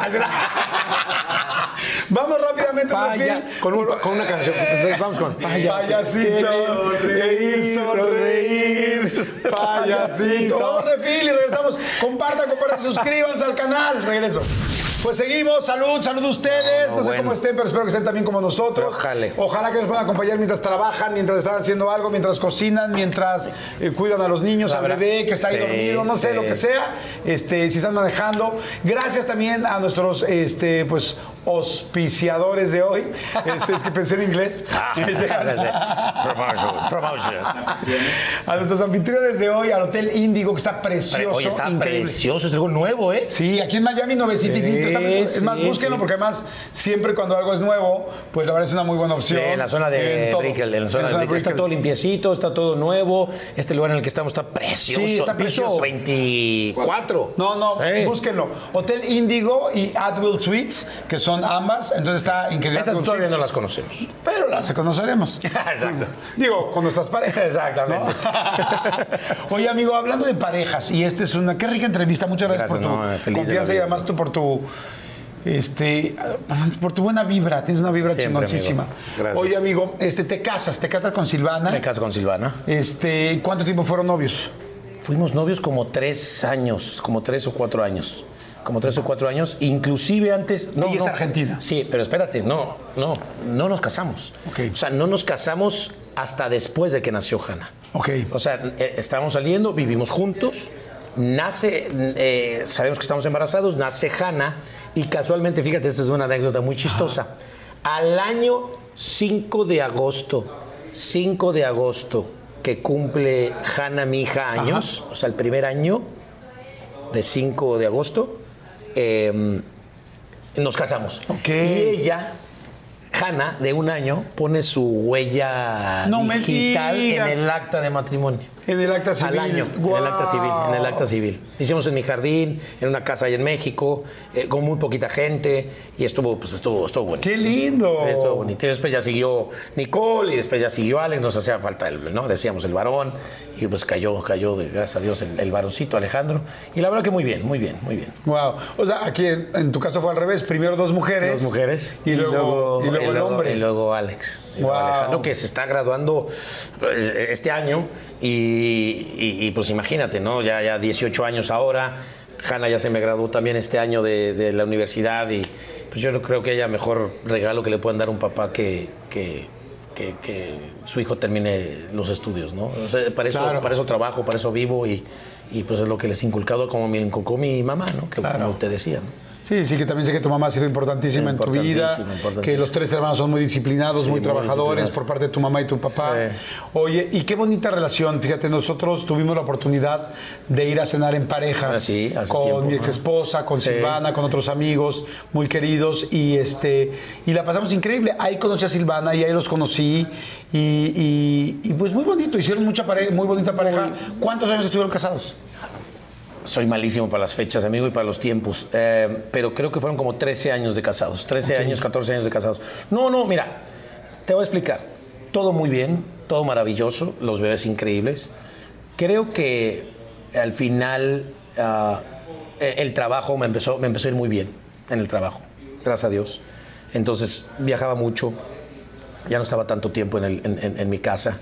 [2.10, 3.60] Vamos rápidamente Paya, refil.
[3.60, 4.54] con, un- con una canción.
[4.58, 9.03] Entonces vamos con Payasito, reír, sonreír,
[9.50, 10.58] payasito.
[10.58, 11.78] Vamos, refil y regresamos.
[12.00, 14.02] Compartan, compartan, suscríbanse al canal.
[14.04, 14.42] Regreso.
[15.04, 16.88] Pues seguimos, salud, salud a ustedes.
[16.88, 17.22] No, No, sé bueno.
[17.24, 18.86] cómo estén, pero espero que estén también como nosotros.
[18.88, 19.26] Ojalá.
[19.36, 23.50] Ojalá que nos puedan acompañar mientras trabajan, mientras están haciendo algo, mientras cocinan, mientras
[23.82, 26.40] eh, cuidan a los niños, al bebé que está ahí Sí, dormido, no sé, lo
[26.46, 26.94] que sea.
[27.26, 28.58] Este, si están manejando.
[28.82, 33.04] Gracias también a nuestros este, pues, auspiciadores de hoy.
[33.44, 34.64] Este, es que pensé en inglés.
[34.96, 35.26] Este,
[36.24, 37.34] Promotion, promotion.
[38.46, 41.36] a nuestros anfitriones de hoy, al Hotel Índigo, que está precioso.
[41.36, 42.04] Oye, está increíble.
[42.04, 43.26] precioso, es algo nuevo, ¿eh?
[43.28, 44.93] Sí, aquí en Miami, nuevecititito.
[44.98, 46.00] Es más, sí, búsquenlo sí.
[46.00, 49.40] porque además, siempre cuando algo es nuevo, pues la verdad es una muy buena opción.
[49.40, 50.38] Sí, en la zona de En.
[50.38, 51.36] Brickell, en la zona de Brickell.
[51.36, 53.30] Está todo limpiecito, está todo nuevo.
[53.56, 55.06] Este lugar en el que estamos está precioso.
[55.06, 55.80] Sí, está precioso.
[55.80, 57.34] 24.
[57.36, 58.48] No, no, búsquenlo.
[58.72, 61.92] Hotel Índigo y Adwell Suites, que son ambas.
[61.96, 62.80] Entonces está increíble.
[62.80, 64.06] Esas todavía no las conocemos.
[64.24, 65.40] Pero las conoceremos.
[65.44, 66.06] Exacto.
[66.36, 67.44] Digo, con nuestras parejas.
[67.46, 68.12] Exactamente.
[68.24, 69.14] ¿no?
[69.50, 71.56] Oye, amigo, hablando de parejas, y esta es una.
[71.56, 72.26] Qué rica entrevista.
[72.26, 74.60] Muchas gracias, Gracias, por tu no, confianza y además tú por tu.
[75.44, 76.14] Este,
[76.80, 78.86] por tu buena vibra, tienes una vibra chingoncísima.
[79.34, 81.70] Oye, amigo, este, te casas, te casas con Silvana.
[81.70, 82.62] Me caso con Silvana.
[82.66, 84.50] Este, ¿cuánto tiempo fueron novios?
[85.00, 88.24] Fuimos novios como tres años, como tres o cuatro años.
[88.62, 90.74] Como tres o cuatro años, inclusive antes.
[90.74, 91.58] No, Ella es argentina.
[91.60, 94.32] Sí, pero espérate, no, no, no nos casamos.
[94.72, 97.70] O sea, no nos casamos hasta después de que nació Hanna.
[97.92, 98.08] Ok.
[98.30, 100.70] O sea, eh, estábamos saliendo, vivimos juntos,
[101.16, 104.56] nace, eh, sabemos que estamos embarazados, nace Hanna
[104.94, 107.34] y casualmente, fíjate, esta es una anécdota muy chistosa.
[107.82, 110.44] Al año 5 de agosto,
[110.92, 112.30] 5 de agosto,
[112.62, 116.02] que cumple Hanna, mi hija, años, o sea, el primer año
[117.12, 118.38] de 5 de agosto,
[118.94, 119.60] eh,
[120.56, 121.20] nos casamos.
[121.46, 122.32] Y ella
[123.12, 128.53] Hanna, de un año, pone su huella No digital en el acta de matrimonio.
[128.66, 129.32] En el acta civil.
[129.32, 131.40] Al año, en el acta civil, en el acta civil.
[131.58, 134.04] Hicimos en mi jardín, en una casa ahí en México,
[134.34, 135.68] eh, con muy poquita gente,
[135.98, 137.28] y estuvo, pues estuvo, estuvo bonito.
[137.28, 137.98] ¡Qué lindo!
[138.02, 138.66] Sí, estuvo bonito.
[138.66, 142.26] Y después ya siguió Nicole y después ya siguió Alex, nos hacía falta el, ¿no?
[142.26, 143.14] Decíamos el varón,
[143.60, 146.40] y pues cayó, cayó, gracias a Dios, el, el varoncito Alejandro.
[146.74, 148.12] Y la verdad que muy bien, muy bien, muy bien.
[148.24, 148.54] Wow.
[148.76, 150.42] O sea, aquí en, en tu caso fue al revés.
[150.42, 151.34] Primero dos mujeres.
[151.34, 153.52] Dos mujeres Y luego, y luego el hombre.
[153.52, 154.40] Y luego Alex.
[154.56, 154.84] Y luego Wow.
[154.84, 156.28] Alejandro, que se está graduando
[156.82, 157.86] eh, este año.
[158.28, 160.40] Y, y- y, pues imagínate, ¿no?
[160.40, 161.98] Ya, ya 18 años ahora.
[162.50, 165.28] Hanna ya se me graduó también este año de, de la universidad.
[165.30, 165.42] Y
[165.90, 168.52] pues yo no creo que haya mejor regalo que le puedan dar a un papá
[168.52, 168.88] que.
[169.10, 169.52] que
[169.94, 172.64] que, que su hijo termine los estudios, ¿no?
[172.64, 173.60] O sea, para, eso, Claro.
[173.60, 175.04] para eso trabajo, para eso vivo y,
[175.52, 178.10] y, pues es lo que les inculcado como me inculcó mi mamá, ¿no?
[178.10, 179.06] Que como te decía, ¿no?
[179.46, 181.98] Sí, sí, que también sé que tu mamá ha sido importantísima en tu vida,
[182.42, 184.94] que los tres hermanos son muy disciplinados, Sí, muy muy trabajadores disciplinados.
[184.94, 186.12] por parte de tu mamá y tu papá.
[186.14, 186.36] Sí.
[186.72, 188.20] Oye, y qué bonita relación.
[188.22, 190.08] Fíjate, nosotros tuvimos la oportunidad
[190.48, 193.58] de ir a cenar en parejas Ah, sí, hace con tiempo, mi ex esposa, con
[193.58, 195.04] Silvana, con otros amigos
[195.34, 196.92] muy queridos y este
[197.26, 198.16] y la pasamos increíble.
[198.18, 200.06] Ahí conocí a Silvana y ahí los conocí
[200.52, 202.38] y, y- y, pues muy bonito.
[202.38, 203.90] Hicieron mucha pareja, muy bonita pareja.
[204.20, 205.34] ¿Cuántos años estuvieron casados?
[206.44, 208.66] Soy malísimo para las fechas, amigo, y para los tiempos.
[208.72, 211.26] Eh, pero creo que fueron como 13 años de casados.
[211.26, 212.60] 13 años, 14 años de casados.
[212.90, 213.62] No, no, mira,
[214.26, 214.80] te voy a explicar.
[215.32, 218.30] Todo muy bien, todo maravilloso, los bebés increíbles.
[218.96, 219.88] Creo que
[220.34, 221.24] al final
[221.58, 222.02] ah,
[222.60, 224.48] eh, el trabajo me empezó, me empezó a ir muy bien
[224.90, 225.40] en el trabajo,
[225.82, 226.40] gracias a Dios.
[226.92, 228.32] Entonces viajaba mucho,
[229.28, 231.38] ya no estaba tanto tiempo en, el- en- en- en mi casa.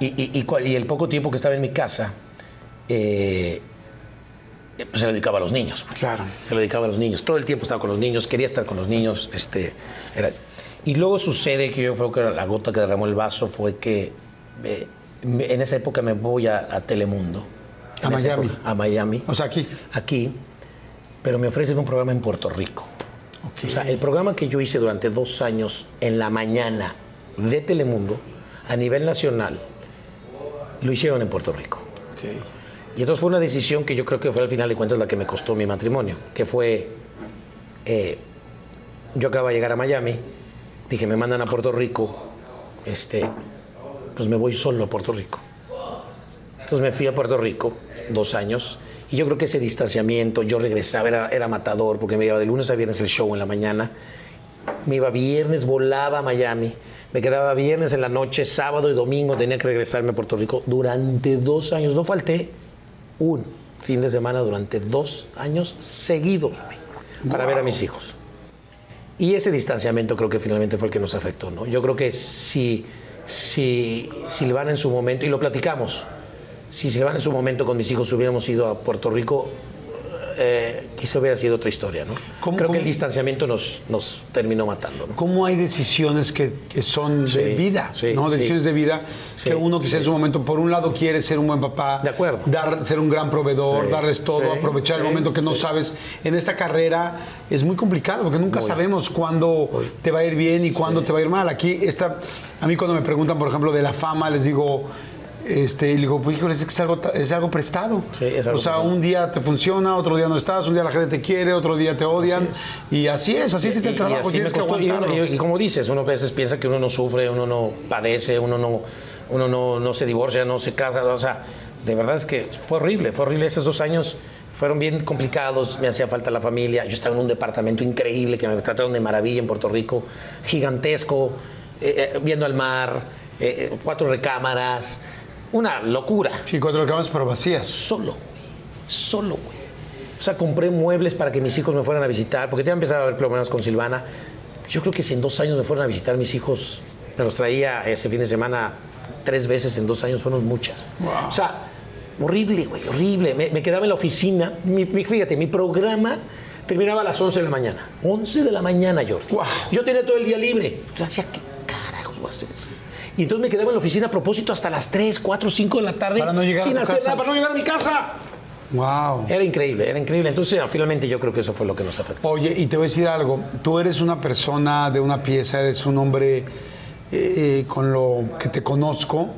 [0.00, 2.12] Y, y- y cual- y el poco tiempo que estaba en mi casa,
[2.88, 3.60] eh,
[4.76, 5.86] pues se lo dedicaba a los niños.
[5.98, 6.24] Claro.
[6.42, 7.24] Se lo dedicaba a los niños.
[7.24, 9.30] Todo el tiempo estaba con los niños, quería estar con los niños.
[9.32, 9.72] Este,
[10.16, 10.30] era-
[10.84, 14.12] Y luego sucede que yo creo que la gota que derramó el vaso fue que
[14.64, 14.86] eh,
[15.22, 17.44] en esa época me voy a, a Telemundo.
[18.02, 18.46] A Miami.
[18.48, 19.22] época, a Miami.
[19.26, 19.66] O sea, aquí.
[19.92, 20.32] Aquí.
[21.22, 22.86] Pero me ofrecen un programa en Puerto Rico.
[23.64, 26.94] O sea, el programa que yo hice durante dos años en la mañana
[27.38, 28.18] de Telemundo,
[28.68, 29.58] a nivel nacional,
[30.82, 31.82] lo hicieron en Puerto Rico.
[32.96, 35.08] Y entonces fue una decisión que yo creo que fue al final de cuentas la
[35.08, 36.88] que me costó mi matrimonio, que fue,
[37.84, 38.18] eh,
[39.16, 40.16] yo acababa de llegar a Miami,
[40.88, 42.14] dije, me mandan a Puerto Rico,
[42.86, 43.28] este,
[44.14, 45.40] pues me voy solo a Puerto Rico.
[46.52, 47.72] Entonces me fui a Puerto Rico
[48.10, 48.78] dos años
[49.10, 52.46] y yo creo que ese distanciamiento, yo regresaba, era, era matador porque me iba de
[52.46, 53.90] lunes a viernes el show en la mañana,
[54.86, 56.72] me iba viernes, volaba a Miami,
[57.12, 60.62] me quedaba viernes en la noche, sábado y domingo tenía que regresarme a Puerto Rico
[60.64, 62.50] durante dos años, no falté
[63.18, 63.44] un
[63.78, 68.14] fin de semana durante dos años seguidos güey, para ver a mis hijos.
[69.18, 71.66] Y ese distanciamiento creo que finalmente fue el que nos afectó, ¿no?
[71.66, 72.84] Yo creo que si,
[73.26, 76.04] si Silvana en su momento, y lo platicamos,
[76.70, 79.48] si Silvana en su momento con mis hijos hubiéramos ido a Puerto Rico,
[80.36, 82.14] eh, quizá hubiera sido otra historia, ¿no?
[82.40, 82.72] ¿Cómo- creo cómo?
[82.74, 85.16] que el distanciamiento nos, nos terminó matando, ¿no?
[85.16, 87.90] ¿Cómo hay decisiones que, que son de vida?
[87.92, 88.28] sí, ¿no?
[88.28, 88.36] sí.
[88.36, 89.02] Decisiones de vida
[89.42, 92.10] que uno quizá en su momento, por un lado, quiere ser un buen papá, De
[92.10, 92.40] acuerdo.
[92.46, 95.94] dar, ser un gran proveedor, darles todo, aprovechar el momento que no sabes.
[96.24, 97.18] En esta carrera
[97.50, 98.68] es muy complicado porque nunca Muy.
[98.68, 99.68] sabemos cuándo
[100.02, 101.48] te va a ir bien y cuándo te va a ir mal.
[101.48, 102.18] Aquí está,
[102.60, 104.84] a mí cuando me preguntan, por ejemplo, de la fama, les digo.
[105.46, 108.02] Este, y le digo, pues híjole, es que es algo, es algo prestado.
[108.12, 108.82] Sí, es algo o sea, prestado.
[108.94, 111.76] un día te funciona, otro día no estás, un día la gente te quiere, otro
[111.76, 112.48] día te odian.
[112.90, 114.80] Y así es, así es este Y- y trabajo, así me costó.
[114.80, 118.56] Y como dices, uno a veces piensa que uno no sufre, uno no padece, uno
[118.56, 118.80] no,
[119.30, 121.04] uno no, no se divorcia, no se casa.
[121.04, 121.42] O sea,
[121.84, 123.44] de verdad es que fue horrible, fue horrible.
[123.44, 124.16] Esos dos años
[124.50, 126.84] fueron bien complicados, me hacía falta la familia.
[126.86, 130.04] Yo estaba en un departamento increíble que me trataron de maravilla en Puerto Rico,
[130.44, 131.32] gigantesco,
[131.82, 133.02] eh, eh, viendo al mar,
[133.40, 135.00] eh, eh, cuatro recámaras,
[135.54, 137.66] una locura Sí, cuatro camas, pero vacías.
[137.66, 138.34] solo, güey.
[138.86, 139.58] Solo, güey.
[140.18, 143.00] O sea, compré muebles para que mis hijos me fueran a visitar, porque ya empezaba
[143.00, 144.04] a haber problemas con Silvana.
[144.70, 146.80] Yo creo que si en dos años me fueron a visitar mis hijos,
[147.18, 148.72] me los traía ese fin de semana
[149.24, 150.88] tres veces en dos años, fueron muchas.
[151.28, 151.58] O sea,
[152.20, 153.34] horrible, güey, horrible.
[153.34, 154.54] Me, me quedaba en la oficina.
[154.64, 156.16] Mi- mi- fíjate, mi programa
[156.66, 157.88] terminaba a las 11 de la mañana.
[158.02, 159.34] 11 de la mañana, Jordi.
[159.34, 159.44] Wow.
[159.72, 160.80] Yo tenía todo el día libre.
[160.96, 162.48] Yo decía, ¿qué carajos voy a hacer?
[163.16, 165.82] Y entonces me quedaba en la oficina a propósito hasta las 3, 4, 5 de
[165.84, 167.08] la tarde Para no llegar a sin tu hacer casa.
[167.08, 168.12] nada, para no llegar a mi casa.
[168.72, 169.26] Wow.
[169.28, 170.30] Era increíble, era increíble.
[170.30, 172.28] Entonces, finalmente yo creo que eso fue lo que nos afectó.
[172.28, 173.40] Oye, y te voy a decir algo.
[173.62, 176.44] Tú eres una persona de una pieza, eres un hombre
[177.12, 179.28] eh, con lo que te conozco.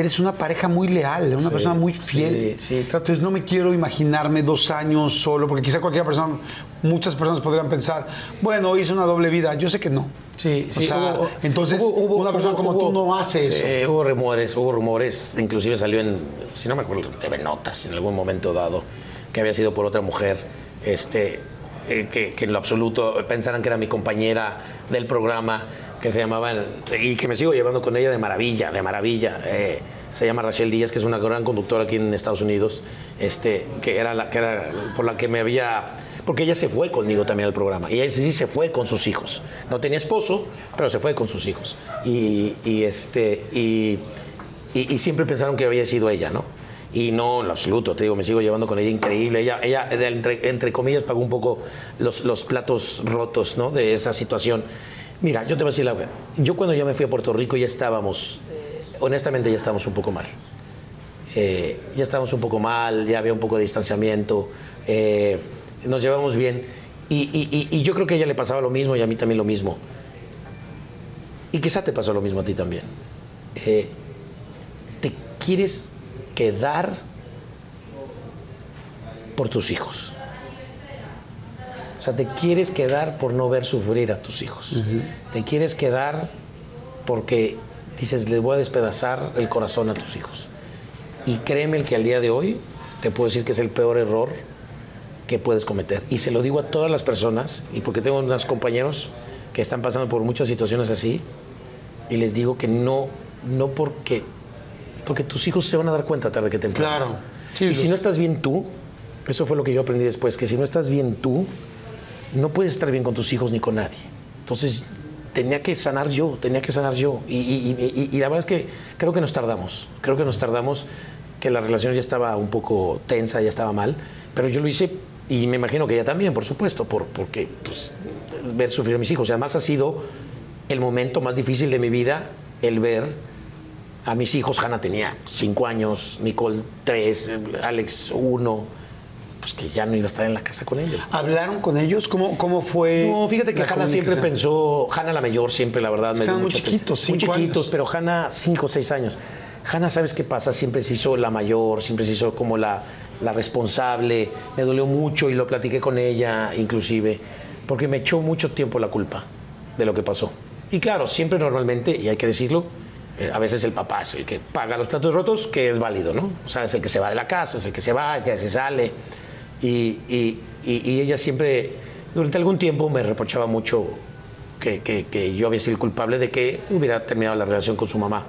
[0.00, 2.56] Eres una pareja muy leal, una Sí, persona muy fiel.
[2.58, 6.38] sí, sí, Entonces no me quiero imaginarme dos años solo, porque quizá cualquier persona,
[6.82, 8.06] muchas personas podrían pensar,
[8.42, 9.54] bueno, hice una doble vida.
[9.54, 10.06] Yo sé que no.
[10.36, 10.86] Sí, O sí.
[10.86, 13.90] sea, hubo- entonces, una persona como tú no hace eso.
[13.90, 16.18] hubo rumores, hubo rumores, inclusive salió en,
[16.54, 18.82] si no me acuerdo, TV Notas en algún momento dado,
[19.32, 20.36] que había sido por otra mujer,
[20.84, 21.40] este,
[21.88, 24.58] eh, que, que en lo absoluto pensaran que era mi compañera
[24.90, 25.64] del programa,
[26.00, 26.52] que se llamaba,
[27.00, 29.40] y que me sigo llevando con ella de maravilla, de maravilla.
[29.44, 32.82] Eh, se llama Rachel Díaz, que es una gran conductora aquí en Estados Unidos,
[33.18, 35.92] este, que, era la, que era por la que me había
[36.24, 37.88] porque ella se fue conmigo también al programa.
[37.90, 39.42] Y ella sí se fue con sus hijos.
[39.70, 41.76] No tenía esposo, pero se fue con sus hijos.
[42.04, 43.98] Y, y, este, y,
[44.74, 46.44] y- y siempre pensaron que había sido ella, ¿no?
[46.92, 49.40] Y no, en lo absoluto, te digo, me sigo llevando con ella increíble.
[49.40, 51.60] Ella, ella entre, entre comillas, pagó un poco
[52.00, 53.70] los, los platos rotos, ¿no?
[53.70, 54.64] De esa situación.
[55.22, 56.12] Mira, yo te voy a decir la verdad.
[56.36, 59.94] Yo cuando ya me fui a Puerto Rico ya estábamos, eh, honestamente ya estábamos un
[59.94, 60.26] poco mal.
[61.34, 64.48] Eh, ya estábamos un poco mal, ya había un poco de distanciamiento,
[64.86, 65.38] eh,
[65.84, 66.64] nos llevamos bien.
[67.08, 69.38] Y, y- yo creo que a ella le pasaba lo mismo y a mí también
[69.38, 69.78] lo mismo.
[71.52, 72.82] Y quizá te pasó lo mismo a ti también.
[75.00, 75.92] Te quieres
[76.34, 76.92] quedar
[79.36, 80.12] por tus hijos.
[81.98, 84.82] O sea, te quieres quedar por no ver sufrir a tus hijos.
[85.32, 86.30] Te quieres quedar
[87.06, 87.56] porque
[87.98, 90.48] dices, les voy a despedazar el corazón a tus hijos.
[91.24, 92.58] Y créeme el que al día de hoy
[93.00, 94.30] te puedo decir que es el peor error
[95.26, 96.04] que puedes cometer.
[96.10, 99.08] Y se lo digo a todas las personas, y porque tengo unos compañeros
[99.52, 101.20] que están pasando por muchas situaciones así,
[102.10, 103.08] y les digo que no,
[103.44, 104.22] no porque,
[105.04, 106.96] porque tus hijos se van a dar cuenta tarde que temprano.
[106.96, 107.16] Claro.
[107.58, 108.66] Sí, y si no estás bien tú,
[109.26, 111.46] eso fue lo que yo aprendí después, que si no estás bien tú,
[112.36, 113.98] no puedes estar bien con tus hijos ni con nadie.
[114.40, 114.84] Entonces,
[115.32, 117.20] tenía que sanar yo, tenía que sanar yo.
[117.28, 117.36] Y,
[118.12, 120.86] y- la verdad es que creo que nos tardamos, creo que nos tardamos,
[121.40, 123.96] que la relación ya estaba un poco tensa, ya estaba mal,
[124.34, 124.90] pero yo lo hice
[125.28, 127.92] y me imagino que ella también, por supuesto, por, porque pues,
[128.54, 129.28] ver sufrir a mis hijos.
[129.30, 130.02] Además ha sido
[130.68, 132.30] el momento más difícil de mi vida,
[132.62, 133.04] el ver
[134.06, 134.58] a mis hijos.
[134.60, 137.30] Hannah tenía cinco años, Nicole tres,
[137.62, 138.64] Alex uno,
[139.46, 141.00] pues que ya no iba a estar en la casa con ellos.
[141.12, 142.08] ¿Hablaron con ellos?
[142.08, 143.06] ¿Cómo, cómo fue?
[143.08, 146.50] No, fíjate que Hanna siempre pensó, Hanna la mayor siempre, la verdad, me dio muy
[146.50, 147.12] chiquitos, tristeza.
[147.12, 147.68] Muy cinco chiquitos, años.
[147.70, 149.16] pero Hanna cinco o seis años.
[149.70, 150.52] Hanna, ¿sabes qué pasa?
[150.52, 152.82] Siempre se hizo la mayor, siempre se hizo como la,
[153.20, 154.30] la responsable.
[154.56, 157.20] Me dolió mucho y lo platiqué con ella, inclusive,
[157.68, 159.22] porque me echó mucho tiempo la culpa
[159.78, 160.32] de lo que pasó.
[160.72, 162.64] Y claro, siempre normalmente, y hay que decirlo,
[163.20, 166.12] eh, a veces el papá es el que paga los platos rotos, que es válido,
[166.12, 166.32] ¿no?
[166.44, 168.16] O sea, es el que se va de la casa, es el que se va,
[168.16, 168.90] el que se sale.
[169.62, 171.72] Y, y- y- ella siempre,
[172.14, 173.86] durante algún tiempo, me reprochaba mucho
[174.60, 177.88] que, que- que yo había sido el culpable de que hubiera terminado la relación con
[177.88, 178.26] su mamá.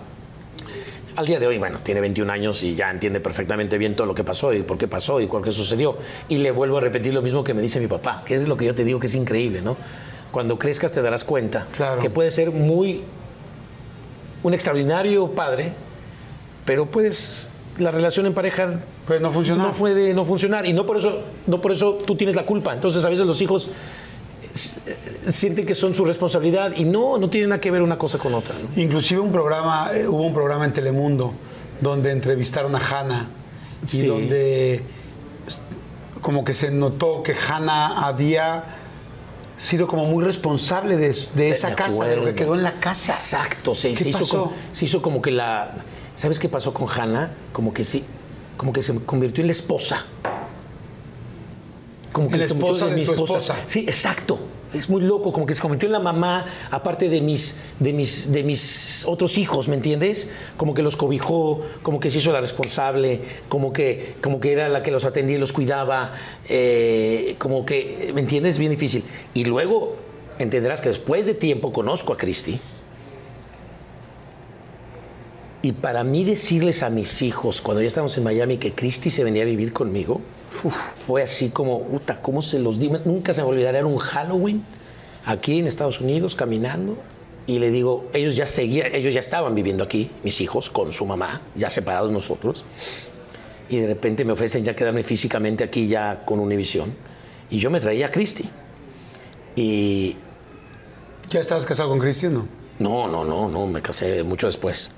[1.16, 4.14] Al día de hoy, bueno, tiene 21 años y ya entiende perfectamente bien todo lo
[4.14, 5.98] que pasó y por qué pasó y por qué sucedió.
[6.30, 8.56] Y le vuelvo a repetir lo mismo que me dice mi papá, que es lo
[8.56, 9.76] que yo te digo que es increíble, ¿no?
[10.32, 12.00] Cuando crezcas te darás cuenta Claro.
[12.00, 13.02] que puede ser muy
[14.44, 15.74] un extraordinario padre,
[16.66, 19.68] pero puedes la relación en pareja Puede no funcionar.
[19.68, 22.74] no puede no funcionar y no por eso no por eso tú tienes la culpa.
[22.74, 23.70] Entonces a veces los hijos
[24.86, 28.18] eh, sienten que son su responsabilidad y no no tiene nada que ver una cosa
[28.18, 28.56] con otra.
[28.56, 28.82] ¿no?
[28.82, 31.34] Inclusive un programa, eh, hubo un programa en Telemundo
[31.82, 33.28] donde entrevistaron a Hanna
[33.94, 34.82] y donde
[36.22, 38.64] como que se notó que Hanna había
[39.58, 42.74] sido como muy responsable de, de esa De casa, de lo que quedó en la
[42.74, 43.12] casa.
[43.12, 45.74] Exacto, se, ¿Qué se hizo como, se hizo como que la.
[46.18, 47.32] ¿Sabes qué pasó con Hannah?
[47.54, 48.04] Como que sí,
[48.58, 50.04] como que se convirtió en la esposa.
[52.12, 53.56] Como En la esposa de tu esposa.
[53.68, 54.40] Sí, exacto.
[54.74, 58.32] Es muy loco, como que se convirtió en la mamá, aparte de mis, de mis,
[58.32, 60.32] de mis otros hijos, ¿me entiendes?
[60.58, 64.70] Como que los cobijó, como que se hizo la responsable, como que, como que era
[64.70, 66.14] la que los atendía y los cuidaba,
[66.50, 68.58] eh, como que, ¿me entiendes?
[68.58, 69.04] Bien difícil.
[69.36, 69.96] Y luego
[70.40, 72.60] entenderás que después de tiempo conozco a Cristi.
[75.68, 79.26] Y para mí decirles a mis hijos, cuando ya estábamos en Miami, que Cristi se
[79.26, 80.22] venía a vivir conmigo,
[80.64, 82.88] uf, fue así como, puta, ¿cómo se los di?
[83.04, 84.64] Nunca se me olvidará, era un Halloween
[85.26, 86.98] aquí en Estados Unidos caminando.
[87.48, 91.06] Y le digo, ellos ya seguían, ellos ya estaban viviendo aquí, mis hijos, con su
[91.06, 92.64] mamá, ya separados nosotros.
[93.68, 96.94] Y de repente me ofrecen ya quedarme físicamente aquí ya con Univision.
[97.50, 98.50] Y yo me traía a Cristi.
[99.58, 100.16] Y
[101.30, 102.36] ¿Ya estabas casado con Cristian?
[102.36, 102.48] No.
[102.80, 104.92] no, no, no, no, me casé mucho después.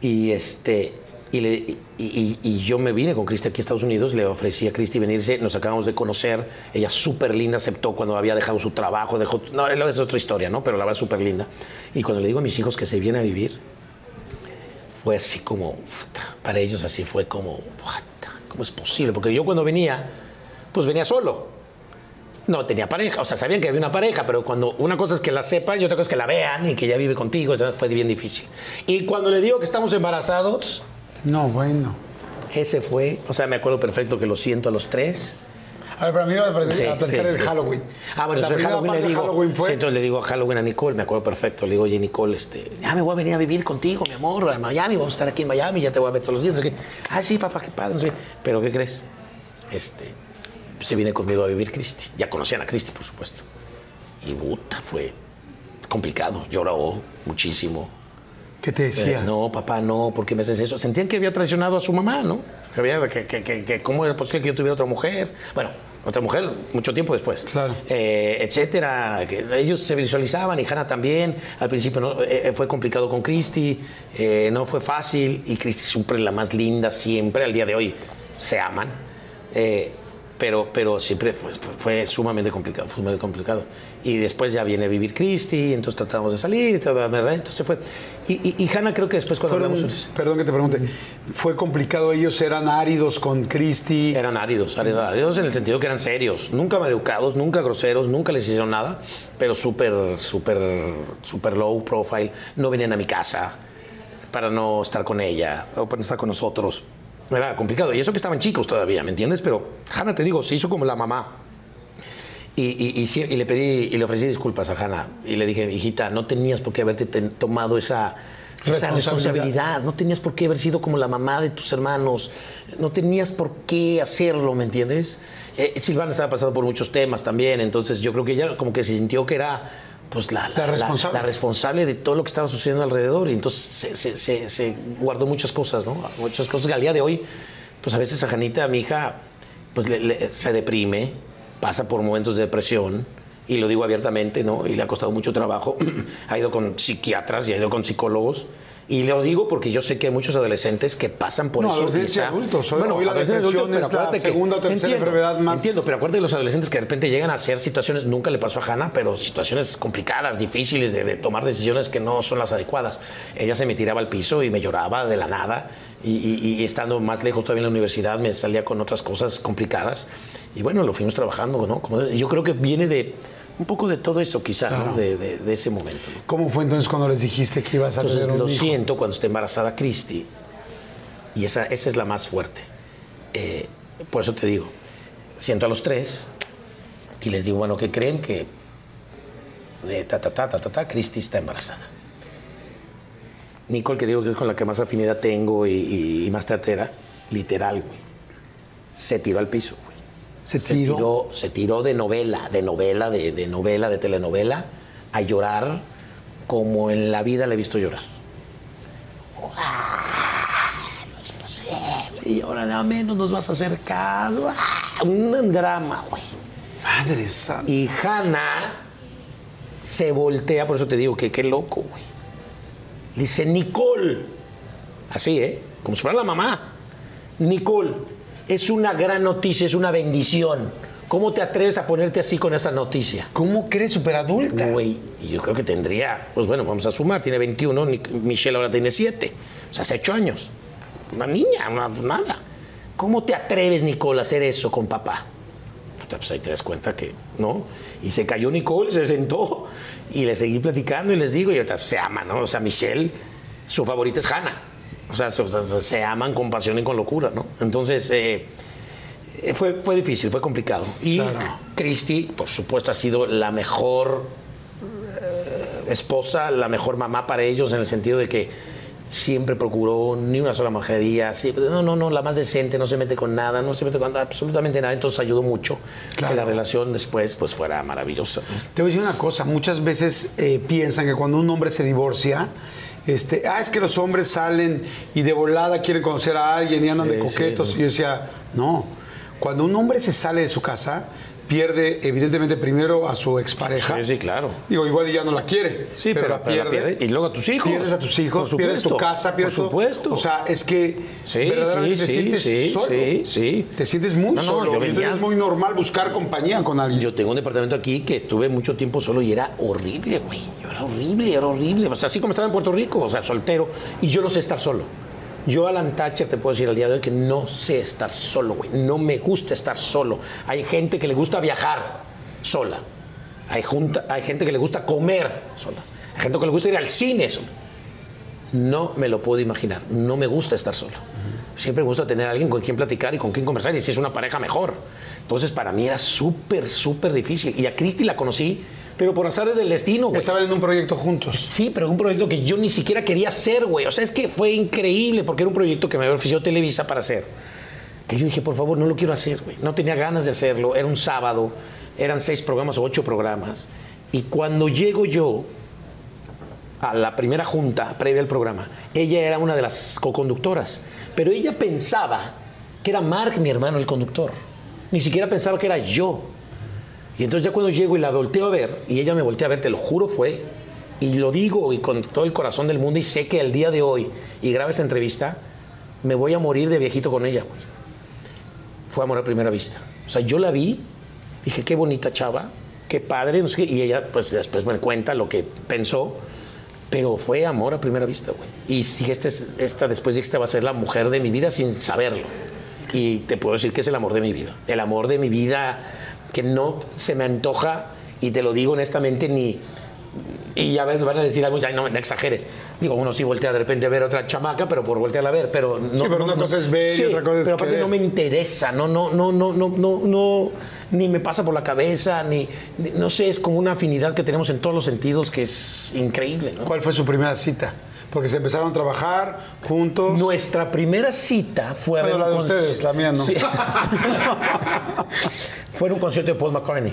[0.00, 0.94] Y este
[1.32, 5.38] y, yo me vine con Cristi aquí a Estados Unidos, le ofrecí a Cristi venirse,
[5.38, 9.68] nos acabamos de conocer, ella súper linda, aceptó cuando había dejado su trabajo, dejó, no,
[9.68, 10.64] es otra historia, ¿no?
[10.64, 11.46] Pero la verdad súper linda.
[11.94, 13.58] Y cuando le digo a mis hijos que se viene a vivir,
[15.02, 15.76] fue así como,
[16.42, 17.60] para ellos así fue como,
[18.48, 19.12] ¿cómo es posible?
[19.12, 20.10] Porque yo cuando venía,
[20.72, 21.59] pues venía solo.
[22.46, 25.20] No tenía pareja, o sea, sabían que había una pareja, pero cuando una cosa es
[25.20, 27.52] que la sepan y otra cosa es que la vean y que ya vive contigo,
[27.52, 28.46] entonces fue bien difícil.
[28.86, 30.82] Y cuando le digo que estamos embarazados,
[31.24, 31.94] No, bueno.
[32.54, 35.36] ese fue, o sea, me acuerdo perfecto que lo siento a los tres.
[35.98, 37.42] A ver, mí a platicar Sí, a platicar sí, sí.
[37.42, 37.82] Halloween.
[38.16, 39.20] Ah, bueno, entonces Halloween le digo.
[39.20, 39.72] Halloween fue.
[39.74, 41.66] entonces le digo a Halloween a Nicole, me acuerdo perfecto.
[41.66, 44.50] Le digo, oye, Nicole, este, ya me voy a venir a vivir contigo, mi amor,
[44.50, 46.42] a Miami, vamos a estar aquí en Miami, ya te voy a ver todos los
[46.42, 46.54] días.
[46.56, 46.76] no sé qué.
[47.10, 48.12] Ah, sí, papá, qué padre, no sé qué.
[48.42, 49.02] Pero, ¿qué crees?
[49.70, 50.14] Este,
[50.80, 52.06] se viene conmigo a vivir Cristi.
[52.18, 53.42] Ya conocían a Cristi, por supuesto.
[54.26, 55.12] Y puta, fue
[55.88, 56.46] complicado.
[56.50, 57.88] Lloró muchísimo.
[58.60, 59.20] ¿Qué te decía?
[59.20, 60.78] Eh, no, papá, no, ¿por qué me haces eso?
[60.78, 62.40] Sentían que había traicionado a su mamá, ¿no?
[62.74, 65.32] Sabía que, que, que, que cómo era posible que yo tuviera otra mujer.
[65.54, 65.70] Bueno,
[66.04, 67.44] otra mujer mucho tiempo después.
[67.44, 67.74] Claro.
[67.88, 69.22] Eh, etcétera.
[69.22, 71.36] Ellos se visualizaban y Hannah también.
[71.58, 72.22] Al principio ¿no?
[72.22, 73.80] Eh, fue complicado con Christy,
[74.16, 75.42] eh, no fue fácil.
[75.46, 77.44] Y Christy siempre la más linda, siempre.
[77.44, 77.94] Al día de hoy
[78.38, 78.88] se aman.
[80.40, 83.64] Pero, pero siempre fue, sumamente complicado, fue muy complicado.
[84.02, 87.34] Y después ya viene a vivir Christy, entonces tratamos de salir, ¿verdad?
[87.34, 87.78] entonces fue.
[88.26, 90.08] Y, y, y Hannah creo que después cuando Fueron- hablamos...
[90.16, 90.80] perdón que te pregunte.
[91.26, 92.12] ¿Fue complicado?
[92.14, 94.14] ¿Ellos eran áridos con Cristi?
[94.16, 98.32] Eran áridos, áridos, áridos en el sentido que eran serios, nunca maleducados, nunca groseros, nunca
[98.32, 99.02] les hicieron nada,
[99.38, 100.56] pero súper, súper,
[101.20, 102.32] súper low profile.
[102.56, 103.56] No venían a mi casa
[104.32, 106.82] para no estar con ella o para no estar con nosotros.
[107.30, 107.94] Era complicado.
[107.94, 109.40] Y eso que estaban chicos todavía, ¿me entiendes?
[109.40, 111.36] Pero Hannah, te digo, se hizo como la mamá.
[112.56, 115.08] Y, y- y sí- y le pedí y le ofrecí disculpas a Hannah.
[115.24, 118.16] Y le dije, hijita, no tenías por qué haberte ten- tomado esa,
[118.66, 118.94] esa Responsabilidad.
[118.94, 119.82] responsabilidad.
[119.82, 122.30] No tenías por qué haber sido como la mamá de tus hermanos.
[122.78, 125.20] No tenías por qué hacerlo, ¿me entiendes?
[125.56, 127.60] Eh, Silvana estaba pasando por muchos temas también.
[127.60, 129.70] Entonces yo creo que ella como que se sintió que era
[130.10, 131.18] pues la, La responsable.
[131.18, 133.28] la responsable de todo lo que estaba sucediendo alrededor.
[133.28, 135.96] Y entonces se, se- se- se guardó muchas cosas, ¿no?
[136.18, 137.22] Muchas cosas que al día de hoy,
[137.80, 139.16] pues a veces a Janita, a mi hija,
[139.74, 141.12] pues le- le- se deprime,
[141.60, 143.06] pasa por momentos de depresión.
[143.48, 144.66] Y lo digo abiertamente, ¿no?
[144.66, 145.76] Y le ha costado mucho trabajo.
[146.28, 148.46] ha ido con psiquiatras y ha ido con psicólogos.
[148.90, 151.78] Y lo digo porque yo sé que hay muchos adolescentes que pasan por No, eso.
[151.82, 152.72] adolescentes y adultos.
[152.72, 155.82] Hoy- hoy la adolescentes depresión pero es la que- segunda o tercera enfermedad más- Entiendo,
[155.84, 158.58] pero acuérdate de los adolescentes que de repente llegan a hacer situaciones, nunca le pasó
[158.58, 162.98] a Hannah, pero situaciones complicadas, difíciles de, de tomar decisiones que no son las adecuadas.
[163.36, 165.70] Ella se me tiraba al piso y me lloraba de la nada.
[166.02, 169.38] Y, y- y estando más lejos todavía en la universidad me salía con otras cosas
[169.38, 170.08] complicadas.
[170.56, 171.80] Y bueno, lo fuimos trabajando, ¿no?
[171.80, 173.14] Como- yo creo que viene de
[173.60, 174.94] un poco de todo eso, quizá, ¿no?
[174.96, 176.08] de, de- de ese momento.
[176.14, 176.22] ¿no?
[176.26, 178.58] ¿Cómo fue entonces cuando les dijiste que ibas a Entonces tener un lo hijo?
[178.64, 180.24] siento cuando esté embarazada Cristi.
[181.34, 182.62] Y esa, esa es la más fuerte.
[183.34, 183.68] Eh,
[184.10, 184.66] por eso te digo,
[185.38, 186.28] siento a los tres
[187.20, 188.22] y les digo, bueno, ¿qué creen?
[188.22, 188.46] Que
[189.86, 191.86] de ta, ta, ta, ta, ta, ta, Cristi está embarazada.
[193.68, 196.46] Nicole, que digo que es con la que más afinidad tengo y, y- y más
[196.46, 196.90] teatera,
[197.30, 197.98] literal, güey.
[198.94, 199.76] Se tiró al piso,
[200.58, 201.30] ¿Se tiró?
[201.32, 204.64] se tiró de novela, de novela, de, de novela, de telenovela,
[205.12, 205.80] a llorar
[206.48, 208.02] como en la vida la he visto llorar.
[209.56, 212.28] Ah, no es posible.
[212.28, 214.48] Y ahora nada menos nos vas a hacer caso.
[214.48, 216.22] Ah, un drama, güey.
[216.82, 217.70] Madre santa.
[217.70, 218.72] Y Hannah
[219.84, 222.02] se voltea, por eso te digo que qué loco, güey.
[223.14, 224.26] Le dice, Nicole.
[225.10, 225.62] Así, ¿eh?
[225.84, 226.72] Como si fuera la mamá.
[227.38, 227.92] Nicole,
[228.54, 230.72] es una gran noticia, es una bendición.
[231.08, 233.28] ¿Cómo te atreves a ponerte así con esa noticia?
[233.32, 234.66] ¿Cómo crees súper adulta?
[234.70, 234.98] Güey,
[235.28, 238.90] yo creo que tendría, pues bueno, vamos a sumar, tiene 21, Nic- Michelle ahora tiene
[238.90, 239.32] 7,
[239.70, 240.50] o sea, hace 8 años.
[241.14, 242.38] Una niña, una- nada.
[242.96, 245.26] ¿Cómo te atreves, Nicole, a hacer eso con papá?
[246.08, 247.64] Pues ahí te das cuenta que, ¿no?
[248.02, 249.68] Y se cayó Nicole, se sentó
[250.12, 252.40] y le seguí platicando y les digo, y ahorita se aman, ¿no?
[252.40, 253.10] O sea, Michelle,
[253.64, 254.60] su favorita es Hannah.
[255.10, 257.46] O sea, se, aman con pasión y con locura, ¿no?
[257.60, 258.46] Entonces, eh,
[259.42, 260.84] eh, fue, fue difícil, fue complicado.
[261.02, 261.20] Y
[261.74, 264.24] Christy, por supuesto, ha sido la mejor
[265.20, 268.48] eh, esposa, la mejor mamá para ellos en el sentido de que
[269.08, 271.34] siempre procuró ni una sola mojería.
[271.34, 273.98] siempre- no, no, no, la más decente, no se mete con nada, no se mete
[273.98, 274.92] con absolutamente nada.
[274.94, 275.78] Entonces ayudó mucho
[276.14, 276.32] Claro.
[276.32, 278.42] que la relación después pues fuera maravillosa.
[278.72, 281.82] Te voy a decir una cosa, muchas veces eh, piensan que cuando un hombre se
[281.82, 282.48] divorcia,
[283.12, 284.82] este, ah, es que los hombres salen
[285.14, 287.68] y de volada quieren conocer a alguien y andan Sí, de coquetos.
[287.70, 287.74] sí.
[287.76, 288.84] Y yo decía, no,
[289.38, 291.04] cuando un hombre se sale de su casa,
[291.50, 293.96] pierde evidentemente primero a su expareja.
[293.96, 294.50] Sí, sí, claro.
[294.68, 295.88] Digo, igual ya no la quiere.
[295.94, 296.96] Sí, pero, la pero la pierde.
[297.00, 297.68] Y luego a tus hijos.
[297.68, 300.14] Pierdes a tus hijos, Por pierdes tu casa, pierdes Por supuesto.
[300.14, 302.86] O sea, es que Sí, sí, te sí, sientes sí, solo.
[302.86, 303.66] sí, sí.
[303.76, 304.72] Te sientes muy No, no, solo.
[304.74, 307.00] yo venía- es muy normal buscar compañía con alguien.
[307.00, 310.40] Yo tengo un departamento aquí que estuve mucho tiempo solo y era horrible, güey.
[310.62, 311.88] Yo era horrible, era horrible.
[311.88, 313.68] O sea, así como estaba en Puerto Rico, o sea, soltero.
[314.00, 314.84] Y yo no sé estar solo.
[315.46, 318.54] Yo, Alan Thatcher, te puedo decir al día de hoy que no sé estar solo,
[318.54, 318.70] güey.
[318.70, 320.18] No me gusta estar solo.
[320.46, 322.02] Hay gente que le gusta viajar
[322.42, 322.80] sola.
[323.48, 325.82] Hay, junta, hay gente que le gusta comer sola.
[326.14, 327.48] Hay gente que le gusta ir al cine sola.
[328.52, 329.82] No me lo puedo imaginar.
[329.90, 330.96] No me gusta estar solo.
[331.56, 333.74] Siempre me gusta tener a alguien con quien platicar y con quien conversar.
[333.74, 334.74] Y si es una pareja, mejor.
[335.20, 337.58] Entonces, para mí era súper, súper difícil.
[337.58, 338.64] Y a Cristi la conocí,
[339.00, 340.18] pero por azares del destino, güey.
[340.18, 341.46] Estaban en un proyecto juntos.
[341.48, 343.86] Sí, pero un proyecto que yo ni siquiera quería hacer, güey.
[343.86, 347.00] O sea, es que fue increíble porque era un proyecto que me ofrecido Televisa para
[347.00, 347.24] hacer.
[348.06, 349.56] Que yo dije, por favor, no lo quiero hacer, güey.
[349.62, 350.76] No tenía ganas de hacerlo.
[350.76, 351.50] Era un sábado,
[351.96, 353.68] eran seis programas o ocho programas.
[354.12, 355.44] Y cuando llego yo
[356.82, 360.82] a la primera junta previa al programa, ella era una de las coconductoras.
[361.16, 362.34] Pero ella pensaba
[362.82, 364.30] que era Mark, mi hermano, el conductor.
[364.90, 366.20] Ni siquiera pensaba que era yo.
[367.20, 369.50] Y entonces ya cuando llego y la volteo a ver, y ella me voltea a
[369.50, 370.42] ver, te lo juro fue,
[371.00, 373.70] y lo digo y con todo el corazón del mundo, y sé que el día
[373.70, 374.08] de hoy,
[374.40, 375.36] y grabo esta entrevista,
[376.02, 377.60] me voy a morir de viejito con ella, güey.
[378.88, 379.76] Fue amor a primera vista.
[380.06, 380.80] O sea, yo la vi,
[381.44, 382.48] dije, qué bonita chava,
[382.88, 386.16] qué padre, no sé qué, y ella pues después me cuenta lo que pensó,
[386.88, 388.48] pero fue amor a primera vista, güey.
[388.66, 391.20] Y dije, esta, es- esta después de que esta va a ser la mujer de
[391.20, 392.24] mi vida sin saberlo.
[392.94, 394.56] Y te puedo decir que es el amor de mi vida.
[394.66, 395.80] El amor de mi vida
[396.32, 397.86] que no se me antoja,
[398.20, 399.58] y te lo digo honestamente, ni...
[400.56, 402.44] Y ya ves, van a decir algo, ya no, no exageres.
[402.80, 405.32] Digo, uno sí voltea de repente a ver a otra chamaca, pero por voltearla a
[405.32, 405.90] ver, pero no...
[405.92, 407.70] Sí, pero no- una no- cosa es ver y Sí, otra cosa es pero aparte
[407.74, 407.80] querer.
[407.84, 410.50] no me interesa, no, no, no, no, no, no, no,
[410.90, 412.48] ni me pasa por la cabeza, ni,
[412.78, 415.94] ni- no sé, es como una afinidad que tenemos en todos los sentidos que es
[415.94, 416.64] increíble, ¿no?
[416.64, 417.72] ¿Cuál fue su primera cita?
[418.10, 420.18] Porque se empezaron a trabajar juntos.
[420.18, 423.24] Nuestra primera cita fue a Bueno, ver la un de ustedes, la mía no.
[423.24, 423.34] Sí.
[425.70, 426.92] fue en un concierto de Paul McCartney,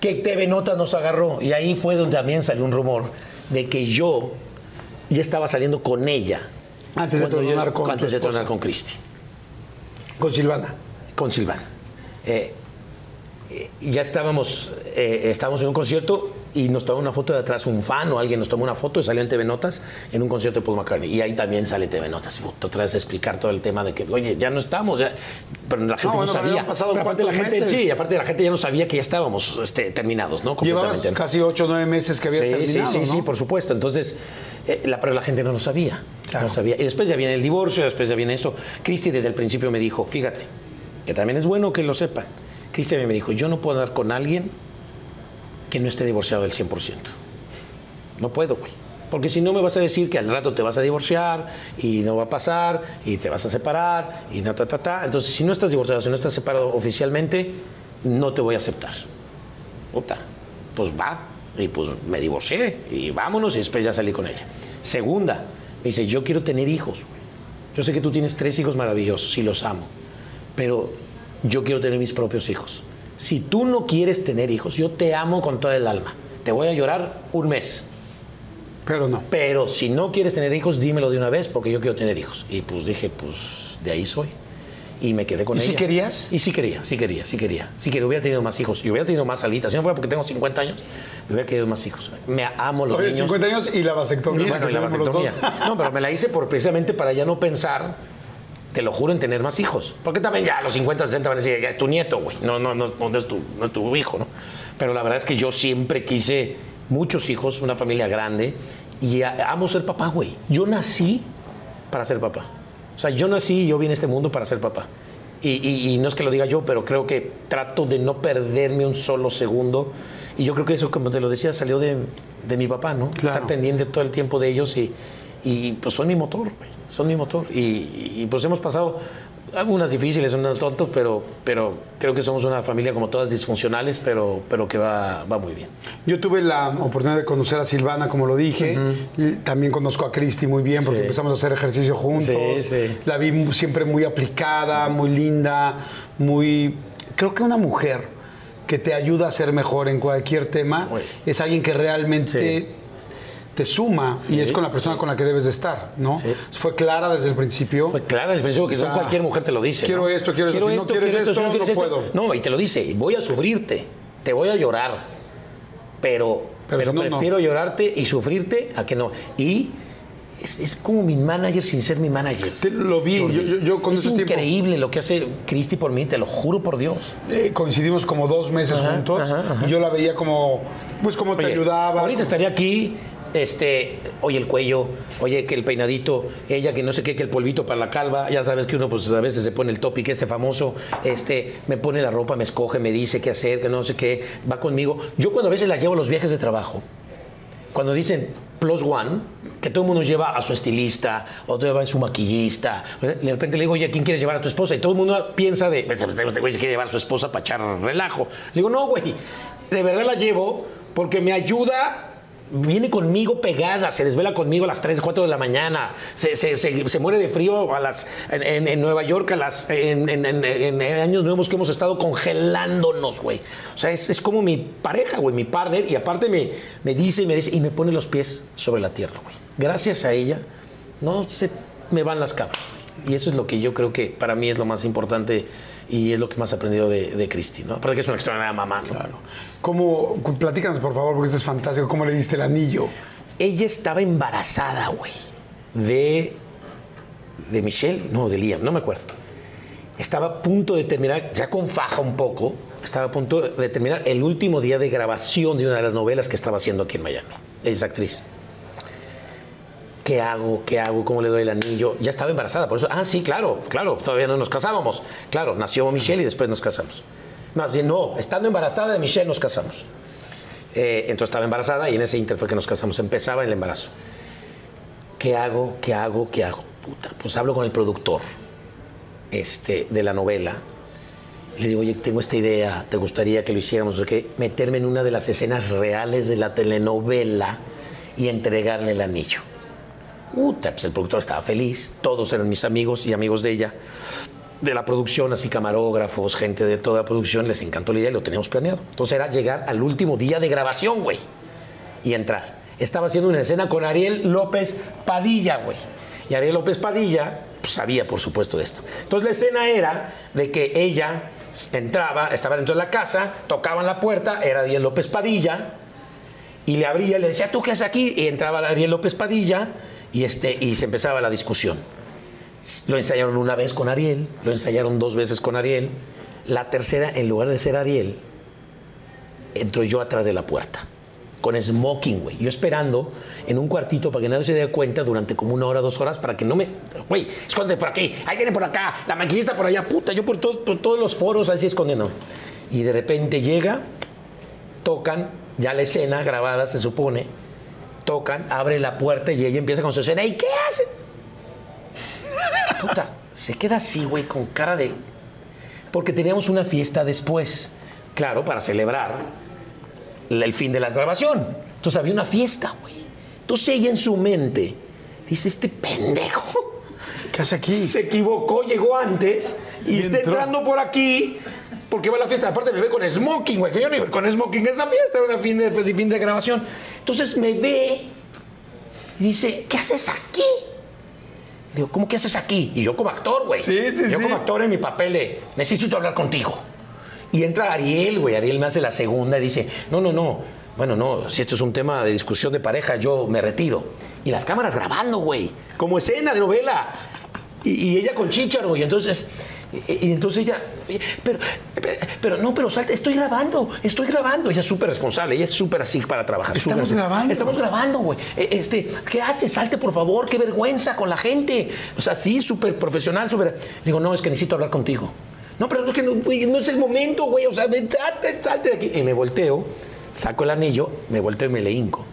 [0.00, 3.04] que TV Notas nos agarró y ahí fue donde también salió un rumor
[3.50, 4.32] de que yo
[5.10, 6.40] ya estaba saliendo con ella.
[6.94, 8.92] Antes de tronar con antes de tronar con Cristi.
[10.18, 10.74] Con Silvana.
[11.14, 11.62] con Silvana.
[12.26, 12.52] Eh,
[13.50, 17.66] eh, ya estábamos, eh, estábamos en un concierto y nos tomó una foto de atrás
[17.66, 20.28] un fan o alguien nos tomó una foto y salió en TV Notas en un
[20.28, 21.14] concierto de Paul McCartney.
[21.14, 22.40] Y ahí también sale TV Notas.
[22.40, 25.12] Y otra vez explicar todo el tema de que, oye, ya no estamos, ya-
[25.68, 26.66] pero la gente no, bueno, sabía.
[26.66, 27.70] pasado Pero aparte la gente, meses.
[27.70, 30.56] sí, aparte la gente ya no sabía que ya estábamos este, terminados, ¿no?
[30.56, 31.12] Completamente.
[31.12, 33.16] casi ocho o nueve meses que habías sí, terminado, Sí, sí, ¿no?
[33.18, 33.72] sí, por supuesto.
[33.72, 34.16] Entonces,
[34.66, 36.02] eh, la, pero la gente no lo sabía.
[36.32, 36.76] No sabía.
[36.78, 38.54] Y después ya viene el divorcio, después ya viene esto.
[38.82, 40.40] Cristi desde el principio me dijo, fíjate,
[41.06, 42.26] que también es bueno que lo sepan.
[42.72, 44.50] Cristi me dijo, yo no puedo andar con alguien
[45.70, 46.94] que no esté divorciado del 100%.
[48.20, 48.72] No puedo, güey.
[49.10, 51.46] Porque si no me vas a decir que al rato te vas a divorciar
[51.78, 55.04] y no va a pasar y te vas a separar y na, ta, ta, ta.
[55.04, 57.50] Entonces, si no estás divorciado, si no estás separado oficialmente,
[58.04, 58.92] no te voy a aceptar.
[59.92, 60.18] Puta,
[60.74, 61.20] pues va.
[61.56, 64.46] Y pues me divorcié y vámonos y después ya salí con ella.
[64.82, 65.44] Segunda,
[65.82, 67.04] me dice, yo quiero tener hijos.
[67.74, 69.86] Yo sé que tú tienes tres hijos maravillosos y los amo,
[70.54, 70.92] pero
[71.42, 72.82] yo quiero tener mis propios hijos.
[73.18, 76.14] Si tú no quieres tener hijos, yo te amo con toda el alma.
[76.44, 77.84] Te voy a llorar un mes.
[78.86, 79.22] Pero no.
[79.28, 82.46] Pero si no quieres tener hijos, dímelo de una vez porque yo quiero tener hijos.
[82.48, 84.28] Y pues dije, pues de ahí soy.
[85.00, 85.70] Y me quedé con ¿Y ella.
[85.70, 86.28] si querías?
[86.30, 87.70] Y sí quería, sí quería, sí quería.
[87.76, 88.84] Sí quería, hubiera tenido más hijos.
[88.84, 89.72] Y hubiera tenido más alitas.
[89.72, 90.76] Si no fuera porque tengo 50 años,
[91.28, 92.12] me hubiera querido más hijos.
[92.28, 93.26] Me amo los Oye, niños.
[93.26, 94.46] 50 años y la vasectomía.
[94.48, 95.34] Bueno, y la vasectomía.
[95.66, 97.96] No, pero me la hice por, precisamente para ya no pensar,
[98.72, 99.94] te lo juro, en tener más hijos.
[100.04, 102.36] Porque también ya a los 50, 60 van a decir, ya es tu nieto, güey.
[102.42, 104.26] No, no, no, no es tu, no es tu hijo, ¿no?
[104.78, 106.56] Pero la verdad es que yo siempre quise
[106.88, 108.54] muchos hijos, una familia grande,
[109.00, 110.34] y a- amo ser papá, güey.
[110.48, 111.22] Yo nací
[111.90, 112.44] para ser papá.
[112.94, 114.86] O sea, yo nací y yo vine a este mundo para ser papá.
[115.40, 118.20] Y, y- y no es que lo diga yo, pero creo que trato de no
[118.20, 119.92] perderme un solo segundo.
[120.36, 121.96] Y yo creo que eso, como te lo decía, salió de,
[122.46, 123.10] de mi papá, ¿no?
[123.12, 123.34] Claro.
[123.36, 124.92] Estar pendiente todo el tiempo de ellos y,
[125.44, 126.70] y pues son mi motor, güey.
[126.88, 127.46] Son mi motor.
[127.50, 128.98] Y, y, pues hemos pasado
[129.54, 134.42] algunas difíciles, unas tontos, pero, pero creo que somos una familia como todas disfuncionales, pero,
[134.48, 135.68] pero que va, va muy bien.
[136.06, 138.78] Yo tuve la oportunidad de conocer a Silvana, como lo dije.
[139.44, 141.04] También conozco a Cristi muy bien porque Sí.
[141.04, 142.26] empezamos a hacer ejercicio juntos.
[142.58, 142.96] Sí, sí.
[143.06, 145.78] La vi siempre muy aplicada, muy linda,
[146.18, 146.74] muy...
[147.16, 148.02] Creo que una mujer
[148.66, 151.00] que te ayuda a ser mejor en cualquier tema Uy.
[151.24, 152.76] es alguien que realmente.
[153.58, 156.16] Te suma y es con la persona con la que debes de estar, ¿no?
[156.20, 156.28] Sí.
[156.52, 157.88] Fue clara desde el principio.
[157.88, 159.84] Fue claro, es principio que O sea, cualquier mujer te lo dice.
[159.84, 160.08] quiero ¿no?
[160.08, 162.02] esto, quiero esto, no quieres quiero esto, si no puedo.
[162.14, 163.84] No, y te lo dice, voy a sufrirte,
[164.22, 164.92] te voy a llorar,
[166.00, 167.10] pero, Pero pero, si no, no.
[167.10, 169.10] prefiero llorarte y sufrirte a que no.
[169.36, 169.70] Y
[170.40, 172.52] es, es como mi manager sin ser mi manager.
[172.60, 175.74] Te- lo vi, yo- yo- yo con es ese tiempo- increíble lo que hace Cristi
[175.76, 177.14] por mí, te lo juro por Dios.
[177.28, 179.66] Eh, coincidimos como dos meses Ajá, juntos ajá, ajá.
[179.66, 180.60] y yo la veía como,
[181.02, 182.00] pues como te ayudaba.
[182.02, 182.94] Ahorita estaría aquí,
[183.34, 184.88] este, oye el cuello,
[185.20, 188.30] oye que el peinadito, ella que no sé qué, que el polvito para la calva,
[188.30, 190.74] ya sabes que uno pues a veces se pone el topic este famoso,
[191.04, 194.22] este, me pone la ropa, me escoge, me dice qué hacer, que no sé qué,
[194.50, 194.98] va conmigo.
[195.16, 196.82] Yo cuando a veces las llevo a los viajes de trabajo,
[197.72, 198.28] cuando dicen
[198.58, 199.20] plus one,
[199.60, 203.56] que todo el mundo lleva a su estilista, o lleva a su maquillista, de repente
[203.56, 204.74] le digo, oye, ¿a quién quieres llevar a tu esposa?
[204.74, 207.40] Y todo el mundo piensa de, este güey se quiere llevar a su esposa para
[207.40, 208.26] echar relajo.
[208.48, 209.14] Le digo, no, güey,
[209.70, 212.07] de verdad la llevo porque me ayuda.
[212.50, 216.56] Viene conmigo pegada, se desvela conmigo a las 3, 4 de la mañana, se, se-
[216.98, 221.48] muere de frío a las, en, en- Nueva York a las, en, en- años nuevos
[221.48, 223.40] que hemos estado congelándonos, güey.
[223.74, 226.52] O sea, es, es como mi pareja, güey, mi partner, y aparte me,
[226.84, 229.34] me dice, me dice, y me pone los pies sobre la tierra, güey.
[229.58, 230.40] Gracias a ella,
[231.00, 231.50] no se
[231.90, 233.12] me van las güey.
[233.12, 235.46] Y eso es lo que yo creo que para mí es lo más importante
[235.88, 237.74] y es lo que más he aprendido de, de Cristi, ¿no?
[237.74, 239.18] Aparte que es una extraordinaria mamá, ¿no?
[239.60, 242.86] ¿Cómo, platícanos por favor, porque esto es fantástico, ¿cómo le diste el anillo?
[243.38, 245.12] Ella estaba embarazada, güey,
[245.74, 246.36] de,
[247.50, 249.04] de Michelle, no, de Liam, no me acuerdo.
[249.98, 254.02] Estaba a punto de terminar, ya con faja un poco, estaba a punto de terminar
[254.06, 257.02] el último día de grabación de una de las novelas que estaba haciendo aquí en
[257.02, 257.28] Miami.
[257.62, 258.22] Ella es actriz.
[260.08, 260.62] ¿Qué hago?
[260.64, 261.04] ¿Qué hago?
[261.04, 261.94] ¿Cómo le doy el anillo?
[262.00, 262.88] Ya estaba embarazada, por eso.
[262.90, 265.02] Ah, sí, claro, claro, todavía no nos casábamos.
[265.30, 267.02] Claro, nació Michelle y después nos casamos.
[267.54, 269.84] Más no, estando embarazada de Michelle nos casamos.
[270.74, 272.98] Eh, entonces estaba embarazada y en ese inter fue que nos casamos.
[273.00, 273.90] Empezaba el embarazo.
[275.18, 275.76] ¿Qué hago?
[275.82, 276.30] ¿Qué hago?
[276.30, 276.64] ¿Qué hago?
[276.82, 278.22] Puta, pues hablo con el productor
[279.30, 280.56] este, de la novela.
[281.58, 284.00] Le digo, oye, tengo esta idea, ¿te gustaría que lo hiciéramos?
[284.00, 284.30] O qué?
[284.38, 287.58] Meterme en una de las escenas reales de la telenovela
[288.16, 289.42] y entregarle el anillo.
[290.34, 293.74] Puta, pues el productor estaba feliz, todos eran mis amigos y amigos de ella,
[294.60, 298.12] de la producción, así camarógrafos, gente de toda la producción, les encantó la idea y
[298.12, 298.80] lo teníamos planeado.
[298.90, 301.18] Entonces era llegar al último día de grabación, güey,
[302.04, 302.58] y entrar.
[302.78, 305.76] Estaba haciendo una escena con Ariel López Padilla, güey.
[306.28, 308.82] Y Ariel López Padilla pues, sabía, por supuesto, esto.
[309.02, 311.30] Entonces la escena era de que ella
[311.72, 315.74] entraba, estaba dentro de la casa, tocaban la puerta, era Ariel López Padilla,
[316.66, 318.12] y le abría, le decía, ¿tú qué haces aquí?
[318.16, 319.68] Y entraba Ariel López Padilla
[320.12, 321.78] y, este, y se empezaba la discusión.
[322.88, 325.90] Lo ensayaron una vez con Ariel, lo ensayaron dos veces con Ariel.
[326.46, 328.16] La tercera, en lugar de ser Ariel,
[329.54, 330.80] entro yo atrás de la puerta.
[331.40, 332.36] Con smoking, güey.
[332.38, 333.12] Yo esperando
[333.46, 336.18] en un cuartito para que nadie se dé cuenta durante como una hora, dos horas,
[336.18, 336.66] para que no me.
[337.08, 340.40] Güey, esconde por aquí, ahí viene por acá, la maquillista por allá, puta, yo por,
[340.40, 342.10] por todos los foros así escondiendo.
[342.72, 343.82] Y de repente llega,
[344.82, 347.26] tocan, ya la escena grabada se supone,
[348.08, 350.24] tocan, abre la puerta y ella empieza con su escena.
[350.24, 350.84] ¿Y qué hace?
[352.80, 354.92] Puta, se queda así, güey, con cara de.
[355.92, 357.70] Porque teníamos una fiesta después,
[358.14, 359.14] claro, para celebrar
[360.30, 361.54] el fin de la grabación.
[361.76, 362.94] Entonces había una fiesta, güey.
[363.42, 364.74] Entonces ella en su mente
[365.28, 366.80] dice: Este pendejo
[367.30, 367.76] ¿Qué hace aquí?
[367.76, 369.54] se equivocó, llegó antes
[369.84, 370.32] y, Y está entró.
[370.32, 371.36] entrando por aquí
[371.88, 372.48] porque va a la fiesta.
[372.48, 375.18] Aparte me ve con smoking, güey, que yo no iba con smoking a esa fiesta,
[375.18, 376.62] era una fin de, fin de grabación.
[376.98, 378.02] Entonces me ve
[379.20, 380.44] y dice, ¿qué haces aquí?
[381.70, 382.72] Le digo, ¿cómo que haces aquí?
[382.74, 383.62] Y yo como actor, güey.
[383.62, 384.22] Sí, sí, yo sí.
[384.22, 386.58] como actor en mi papel de, necesito hablar contigo.
[387.32, 388.36] Y entra Ariel, güey.
[388.36, 390.40] Ariel me hace la segunda y dice, no, no, no.
[390.76, 393.84] Bueno, no, si esto es un tema de discusión de pareja, yo me retiro.
[394.24, 395.50] Y las cámaras grabando, güey.
[395.76, 397.07] Como escena de novela.
[397.64, 399.26] Y, y ella con chícharo, y entonces...
[399.86, 400.62] Y, y entonces ella,
[401.22, 401.38] pero,
[402.22, 404.50] pero, no, pero salte, estoy grabando, estoy grabando.
[404.50, 406.56] Ella es súper responsable, ella es súper así para trabajar.
[406.56, 407.30] Estamos grabando.
[407.30, 408.18] Estamos grabando, güey.
[408.34, 409.52] Eh, Este, ¿qué haces?
[409.52, 411.68] Salte, por favor, qué vergüenza con la gente.
[411.98, 413.58] O sea, sí, súper profesional, súper.
[413.84, 415.12] Digo, no, es que necesito hablar contigo.
[415.58, 417.44] No, pero no, es que no, güey, no es el momento, güey.
[417.44, 418.90] O sea, salte, salte de aquí.
[418.94, 419.66] Y me volteo,
[420.14, 422.06] saco el anillo, me volteo y me le hinco.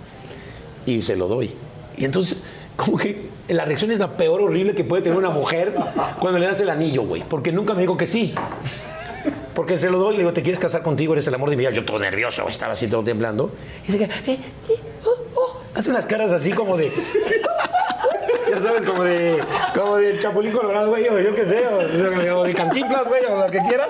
[0.85, 1.51] Y se lo doy.
[1.95, 2.39] Y entonces,
[2.75, 5.73] como que la reacción es la peor horrible que puede tener una mujer
[6.19, 7.23] cuando le das el anillo, güey.
[7.23, 8.33] Porque nunca me dijo que sí.
[9.53, 11.13] Porque se lo doy y le digo, ¿te quieres casar contigo?
[11.13, 11.71] Eres el amor de mi vida.
[11.71, 13.49] Yo todo nervioso, estaba así todo temblando.
[13.87, 14.39] Y dice, que, eh,
[14.69, 15.61] eh, oh, oh.
[15.73, 16.91] hace unas caras así como de...
[18.47, 19.43] Ya sabes, como de,
[19.73, 23.37] como de Chapulín Colorado, güey, o yo qué sé, o, o de Cantinflas, güey, o
[23.43, 23.89] lo que quieras.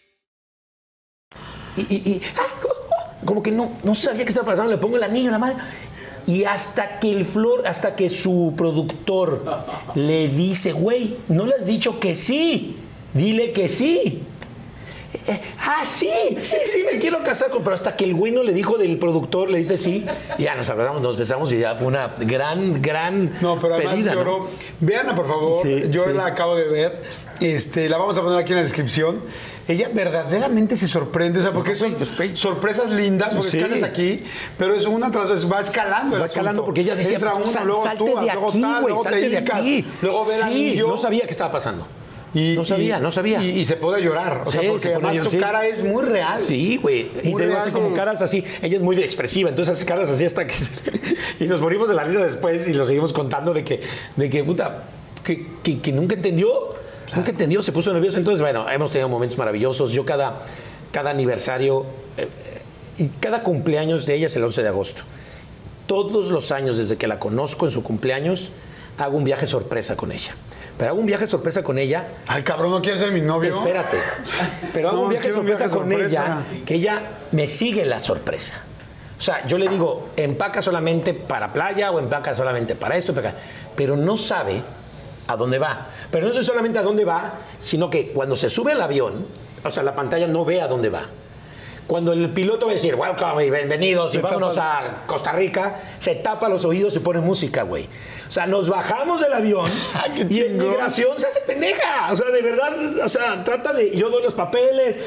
[1.77, 4.77] Y, y- y- ah, oh, oh, como que no, no sabía qué estaba pasando, le
[4.77, 5.59] pongo el anillo en la mano.
[6.27, 9.43] Y hasta que el flor, hasta que su productor
[9.95, 12.77] le dice, güey, no le has dicho que sí,
[13.13, 14.23] dile que sí.
[15.27, 17.63] Eh, ah, sí, sí, sí, me quiero casar con.
[17.63, 20.05] Pero hasta que el güey no le dijo del productor, le dice sí,
[20.37, 23.33] y ya nos abrazamos, nos besamos y ya fue una gran, gran.
[23.41, 24.19] No, pero además pedida, ¿no?
[24.21, 24.47] lloró.
[24.79, 25.55] Veanla, por favor.
[25.63, 26.13] Sí, Yo sí.
[26.13, 27.03] la acabo de ver.
[27.41, 29.21] Este, la vamos a poner aquí en la descripción.
[29.71, 31.95] Ella verdaderamente se sorprende, o sea, porque son
[32.33, 33.59] sorpresas lindas, porque Sí.
[33.59, 34.23] casas aquí,
[34.57, 36.19] pero es una tras otra, va escalando.
[36.19, 38.81] Va escalando porque ella decía, Entra uno, sal- luego salte tú, de luego aquí, tal,
[38.81, 39.85] güey, luego te salte de hincas, aquí.
[40.01, 40.87] luego ve el Sí, anillo.
[40.87, 41.87] no sabía qué estaba pasando.
[42.33, 43.43] Y- no sabía, y- no sabía.
[43.43, 45.37] Y, y se puede llorar, o sea, Sí, porque se además yo- su sí.
[45.37, 46.39] cara es muy real.
[46.39, 47.11] Sí, güey.
[47.23, 48.43] Y te digo así como- caras así.
[48.61, 50.53] Ella es muy expresiva, entonces hace caras así hasta que...
[50.53, 50.69] se-
[51.39, 53.81] y nos morimos de la risa después y lo seguimos contando de que,
[54.15, 54.83] de que puta,
[55.23, 56.47] que, que- que nunca entendió.
[57.15, 58.17] Nunca entendió, se puso nervioso.
[58.17, 59.91] Entonces, bueno, hemos tenido momentos maravillosos.
[59.91, 60.41] Yo cada,
[60.91, 61.85] cada aniversario
[62.17, 62.27] eh,
[62.97, 65.01] y cada cumpleaños de ella es el 11 de agosto.
[65.87, 68.51] Todos los años, desde que la conozco en su cumpleaños,
[68.97, 70.31] hago un viaje sorpresa con ella.
[70.77, 73.53] Pero hago un viaje sorpresa con ella Ay, cabrón, ¿no quieres ser mi novio?
[73.53, 73.97] Espérate.
[74.73, 76.43] Pero hago No, un viaje un sorpresa viaje con sorpresa.
[76.53, 77.01] ella, que ella
[77.31, 78.63] me sigue la sorpresa.
[79.17, 83.13] O sea, yo le digo, empaca solamente para playa o empaca solamente para esto,
[83.75, 84.63] pero no sabe
[85.31, 85.87] a dónde va.
[86.11, 89.25] Pero no es solamente a dónde va, sino que cuando se sube al avión,
[89.63, 91.05] o sea, la pantalla no ve a dónde va.
[91.87, 96.15] Cuando el piloto va a decir, welcome y bienvenidos y vámonos a Costa Rica, se
[96.15, 97.89] tapa los oídos y pone música, güey.
[98.29, 99.69] O sea, nos bajamos del avión
[100.15, 102.07] Qué y en migración se hace pendeja.
[102.09, 103.93] O sea, de verdad, o sea, trata de.
[103.93, 104.97] Yo doy los papeles,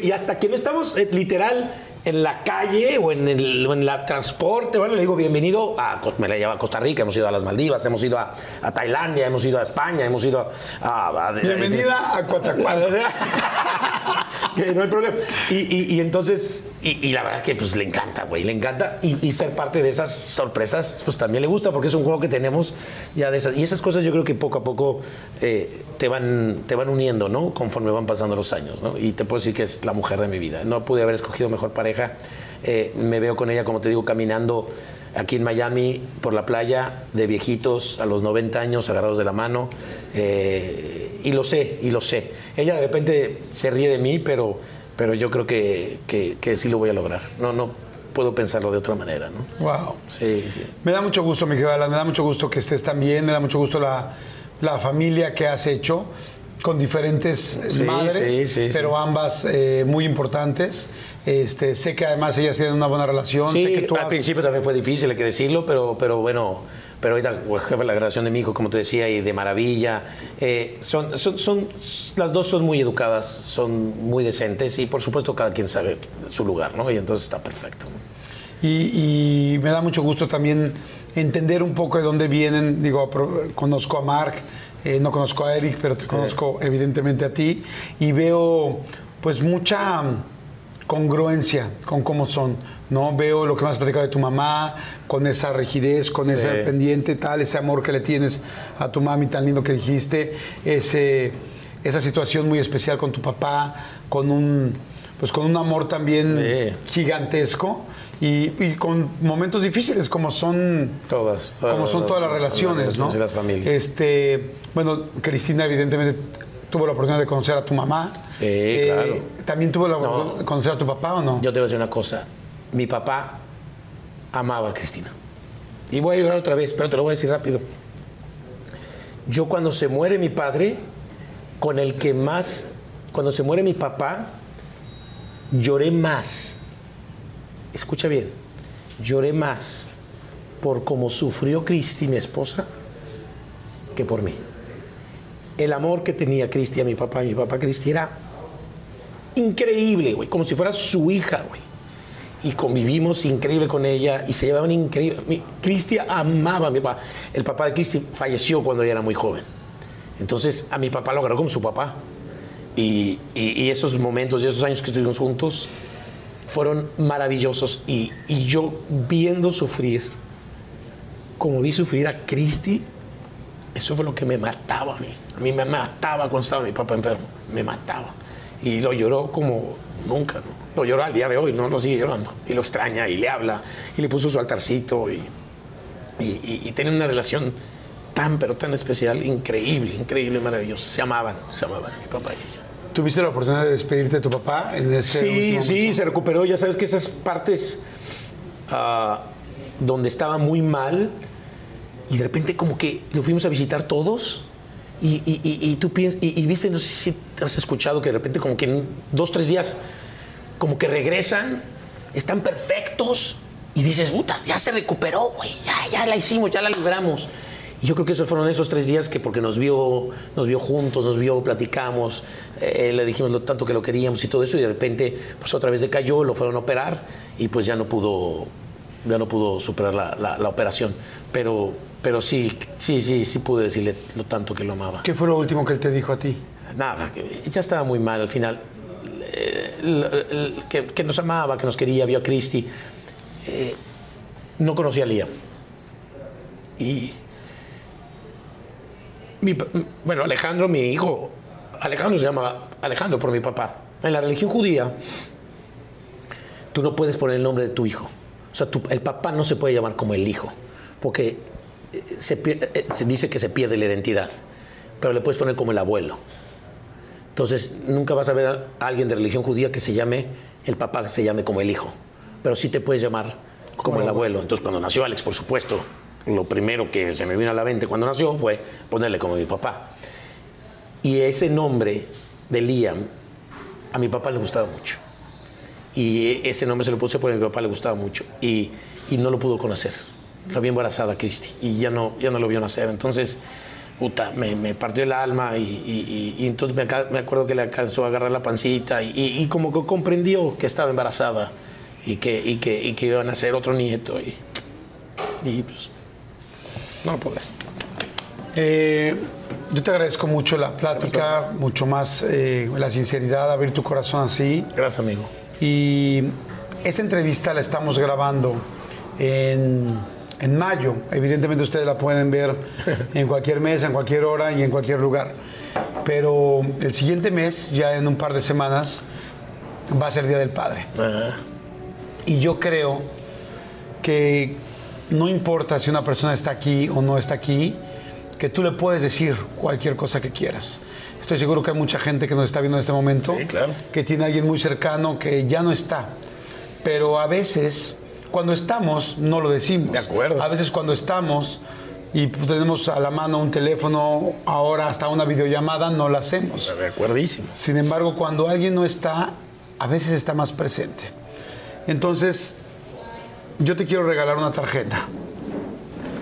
[0.00, 1.74] y hasta que no estamos eh, literal
[2.04, 6.00] en la calle o en el o en la transporte, bueno, le digo bienvenido a.
[6.18, 8.72] Me la lleva a Costa Rica, hemos ido a las Maldivas, hemos ido a, a
[8.72, 10.50] Tailandia, hemos ido a España, hemos ido a.
[10.86, 12.90] a- a- Bienvenida a Coatzacoalcos.
[14.56, 15.16] que no hay problema.
[15.50, 18.98] Y, y- y entonces, y, y la verdad que pues le encanta, güey, le encanta.
[19.02, 22.18] Y, y ser parte de esas sorpresas, pues también le gusta, porque es un juego
[22.20, 22.74] que tenemos
[23.14, 23.56] ya de esas.
[23.56, 25.00] Y esas cosas yo creo que poco a poco
[25.40, 27.52] eh, te, van, te van uniendo, ¿no?
[27.54, 28.96] Conforme van pasando los años, ¿no?
[28.98, 30.64] Y te puedo decir que es la mujer de mi vida.
[30.64, 31.89] No pude haber escogido mejor pareja.
[32.62, 34.68] Eh, me veo con ella, como te digo, caminando
[35.14, 39.32] aquí en Miami por la playa de viejitos a los 90 años agarrados de la
[39.32, 39.68] mano
[40.14, 42.30] eh, y lo sé, y lo sé.
[42.56, 44.58] Ella de repente se ríe de mí, pero,
[44.96, 47.20] pero yo creo que, que, que sí lo voy a lograr.
[47.38, 47.70] No, no
[48.12, 49.64] puedo pensarlo de otra manera, ¿no?
[49.64, 49.94] Wow.
[50.08, 50.62] Sí, sí.
[50.84, 53.32] Me da mucho gusto, mi querida me da mucho gusto que estés tan bien, me
[53.32, 54.14] da mucho gusto la,
[54.60, 56.06] la familia que has hecho
[56.62, 60.90] con diferentes Sí, madres, sí, sí, pero ambas eh, muy importantes.
[61.26, 63.48] Este, sé que además ellas tienen una buena relación.
[63.48, 66.16] sé Sí, que tú al has- principio también fue difícil, hay que decirlo, pero, pero
[66.18, 66.62] bueno,
[67.00, 70.02] pero ahorita por ejemplo, la grabación de mi hijo, como te decía, y de maravilla.
[70.40, 71.68] eh, son, son, son,
[72.16, 75.98] las dos son muy educadas, son muy decentes y por supuesto cada quien sabe
[76.28, 76.90] su lugar, ¿no?
[76.90, 77.86] Y entonces está perfecto.
[78.62, 80.72] Y, y me da mucho gusto también
[81.14, 82.82] entender un poco de dónde vienen.
[82.82, 83.10] Digo,
[83.54, 84.34] conozco a Mark,
[84.84, 87.62] eh, no conozco a Eric, pero te conozco evidentemente a ti.
[87.98, 88.80] Y veo
[89.22, 90.02] pues mucha
[90.94, 92.56] congruencia con cómo son.
[92.90, 93.16] ¿no?
[93.16, 94.74] Veo lo que me has platicado de tu mamá,
[95.06, 96.64] con esa rigidez, con ese Sí.
[96.64, 98.42] pendiente, tal, ese amor que le tienes
[98.80, 101.30] a tu mami tan lindo que dijiste, ese,
[101.84, 103.76] esa situación muy especial con tu papá,
[104.08, 104.72] con un,
[105.20, 106.36] pues con un amor también
[106.84, 107.00] Sí.
[107.02, 107.84] gigantesco
[108.20, 112.98] y, y con momentos difíciles como son Todas, todas como son las- todas las relaciones,
[112.98, 113.14] ¿no?
[113.14, 113.68] y las familias.
[113.68, 116.18] Este, bueno, Cristina evidentemente
[116.70, 118.12] tuvo la oportunidad de conocer a tu mamá.
[118.40, 119.22] Eh, Sí, claro.
[119.44, 120.00] También tuvo la No.
[120.00, 121.40] oportunidad de conocer a tu papá o no?
[121.42, 122.24] Yo te voy a decir una cosa.
[122.72, 123.38] Mi papá
[124.32, 125.10] amaba a Cristina.
[125.90, 127.60] Y voy a llorar otra vez, pero te lo voy a decir rápido.
[129.28, 130.76] Yo cuando se muere mi padre,
[131.58, 132.66] con el que más
[133.12, 134.26] cuando se muere mi papá,
[135.52, 136.60] lloré más.
[137.74, 138.30] Escucha bien,
[139.02, 139.88] lloré más
[140.60, 142.66] por cómo sufrió Cristi, mi esposa,
[143.96, 144.34] que por mí.
[145.60, 148.10] El amor que tenía Cristi a mi papá mi papá Cristi era
[149.34, 151.60] increíble, güey, como si fuera su hija, güey.
[152.42, 155.42] Y convivimos increíble con ella y se llevaban increíble.
[155.60, 157.02] Cristi amaba a mi papá.
[157.34, 159.44] El papá de Cristi falleció cuando ella era muy joven.
[160.18, 161.94] Entonces a mi papá lo agarró como su papá.
[162.74, 165.68] Y esos momentos y esos años que estuvimos juntos
[166.48, 167.82] fueron maravillosos.
[167.86, 170.04] Y, y yo viendo sufrir,
[171.36, 172.82] como vi sufrir a Cristi,
[173.74, 175.08] eso fue lo que me mataba a mí.
[175.40, 177.24] A mí me mataba cuando estaba mi papá enfermo.
[177.50, 178.08] Me mataba.
[178.62, 179.74] Y lo lloró como
[180.06, 180.60] nunca, ¿no?
[180.76, 182.30] Lo lloró al día de hoy, no lo sigue llorando.
[182.46, 183.62] Y lo extraña y le habla.
[183.96, 185.10] Y le puso su altarcito.
[185.10, 185.22] Y,
[186.18, 187.54] y, y, y tienen una relación
[188.12, 190.90] tan, pero tan especial, increíble, increíble, maravillosa.
[190.90, 192.60] Se amaban, se amaban, mi papá y ella.
[192.92, 196.44] ¿Tuviste la oportunidad de despedirte de tu papá en ese Sí, sí, se recuperó.
[196.44, 197.82] Ya sabes que esas partes
[198.68, 199.24] ah,
[199.78, 201.08] donde estaba muy mal
[202.10, 204.44] y de repente como que lo fuimos a visitar todos
[205.02, 205.22] y,
[205.72, 208.56] y- tú piensas, y, y viste, no sé si has escuchado que de repente como
[208.56, 209.76] que en dos, tres días
[210.58, 211.62] como que regresan,
[212.14, 213.36] están perfectos
[213.74, 217.28] y dices, puta, ya se recuperó, güey, ya, ya la hicimos, ya la libramos.
[217.82, 220.58] Y yo creo que esos fueron esos tres días que porque nos vio, nos vio
[220.58, 222.22] juntos, nos vio, platicamos,
[222.60, 225.54] eh, le dijimos lo tanto que lo queríamos y todo eso, y de repente, pues
[225.54, 227.06] otra vez decayó, lo fueron a operar
[227.38, 228.46] y pues ya no pudo,
[229.04, 230.94] ya no pudo superar la, la- la operación.
[231.32, 231.72] Pero,
[232.02, 235.02] pero sí, sí, sí, sí pude decirle lo tanto que lo amaba.
[235.02, 236.36] ¿Qué fue lo último que él te dijo a ti?
[236.76, 237.10] Nada,
[237.46, 238.60] ya estaba muy mal al final.
[239.32, 242.66] Eh, que, que nos amaba, que nos quería, vio a Cristi.
[243.46, 243.74] Eh,
[244.58, 245.28] no conocía a Liam.
[246.78, 247.12] Y.
[249.42, 249.56] mi
[250.04, 251.30] bueno, Alejandro, mi hijo.
[251.80, 253.76] Alejandro se llama Alejandro por mi papá.
[254.02, 254.94] En la religión judía,
[256.72, 258.08] tú no puedes poner el nombre de tu hijo.
[258.52, 260.48] O sea, tu- el papá no se puede llamar como el hijo.
[261.00, 261.38] Porque
[261.92, 264.30] eh, se, pier- eh, se dice que se pierde la identidad.
[265.00, 266.18] Pero le puedes poner como el abuelo.
[267.30, 270.26] Entonces, nunca vas a ver a alguien de religión judía que se llame,
[270.64, 271.90] el papá se llame como el hijo.
[272.42, 273.34] Pero sí te puedes llamar
[273.76, 274.40] como el abuelo.
[274.40, 275.80] Entonces, cuando nació Alex, por supuesto,
[276.26, 278.60] lo primero que se me vino a la mente cuando nació fue
[278.90, 279.90] ponerle como mi papá.
[281.02, 282.06] Y ese nombre
[282.50, 282.98] de Liam,
[283.92, 284.98] a mi papá le gustaba mucho.
[285.94, 288.24] Y ese nombre se lo puse porque a mi papá le gustaba mucho.
[288.40, 288.70] Y,
[289.10, 289.92] y no lo pudo conocer.
[290.52, 291.50] La vi embarazada, Cristi.
[291.60, 292.88] Y ya no, ya no lo vio nacer.
[292.88, 293.38] Entonces,
[293.98, 295.56] puta, me, me partió el alma.
[295.58, 299.02] Y, y- y- entonces me, me acuerdo que le alcanzó a agarrar la pancita.
[299.02, 301.50] Y, como que comprendió que estaba embarazada.
[302.06, 304.18] Y que, y que, que iba a nacer otro nieto.
[304.20, 304.34] Y,
[305.44, 305.90] y pues,
[307.04, 307.50] no lo puedes.
[308.56, 309.14] Eh,
[309.72, 314.64] yo te agradezco mucho la plática, mucho más eh, la sinceridad, abrir tu corazón así.
[314.74, 315.28] Gracias, amigo.
[315.60, 316.24] Y
[316.84, 318.54] esta entrevista la estamos grabando
[319.18, 319.98] en,
[320.40, 320.96] en mayo.
[321.10, 322.56] Evidentemente ustedes la pueden ver
[323.14, 325.34] en cualquier mes, en cualquier hora y en cualquier lugar.
[326.04, 329.04] Pero el siguiente mes, ya en un par de semanas,
[330.00, 330.86] va a ser Día del Padre.
[332.26, 333.02] Y yo creo
[334.02, 334.56] que
[335.10, 337.74] no importa si una persona está aquí o no está aquí,
[338.38, 340.80] que tú le puedes decir cualquier cosa que quieras.
[341.20, 343.72] Estoy seguro que hay mucha gente que nos está viendo en este momento, Sí, claro.
[343.92, 346.08] que tiene a alguien muy cercano que ya no está.
[346.82, 347.98] Pero a veces,
[348.30, 349.92] cuando estamos, no lo decimos.
[349.92, 350.42] De acuerdo.
[350.42, 351.60] A veces cuando estamos
[352.12, 356.74] y tenemos a la mano un teléfono, ahora hasta una videollamada, no la hacemos.
[356.76, 357.48] de acuerdísimo.
[357.54, 359.30] Sin embargo, cuando alguien no está,
[359.78, 361.04] a veces está más presente.
[361.86, 362.58] Entonces,
[363.60, 365.04] yo te quiero regalar una tarjeta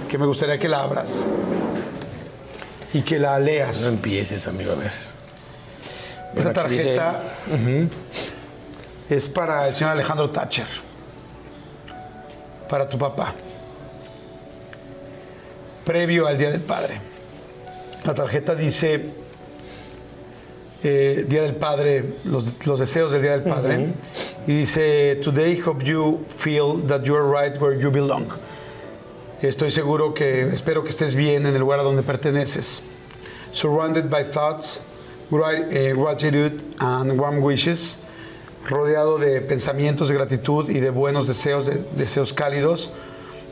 [0.09, 1.25] que me gustaría que la abras
[2.94, 3.85] y que la No leas.
[3.86, 4.93] empieces, amigo, a ver.
[6.35, 7.20] Dice- tarjeta
[9.09, 10.66] es para el señor Alejandro Thatcher,
[12.69, 13.35] para tu papá,
[15.85, 17.01] previo al Día del Padre.
[18.05, 19.06] La tarjeta dice
[20.82, 23.93] eh, Día del Padre, los, los deseos del Día del Padre,
[24.47, 28.27] y dice, Today hope you feel that you are right where you belong.
[29.43, 32.82] Estoy seguro que, espero que estés bien en el lugar a donde perteneces.
[33.52, 34.82] Surrounded by thoughts,
[35.70, 37.98] eh, gratitude and warm wishes,
[38.69, 42.90] rodeado de pensamientos de gratitud y de buenos deseos, de deseos cálidos,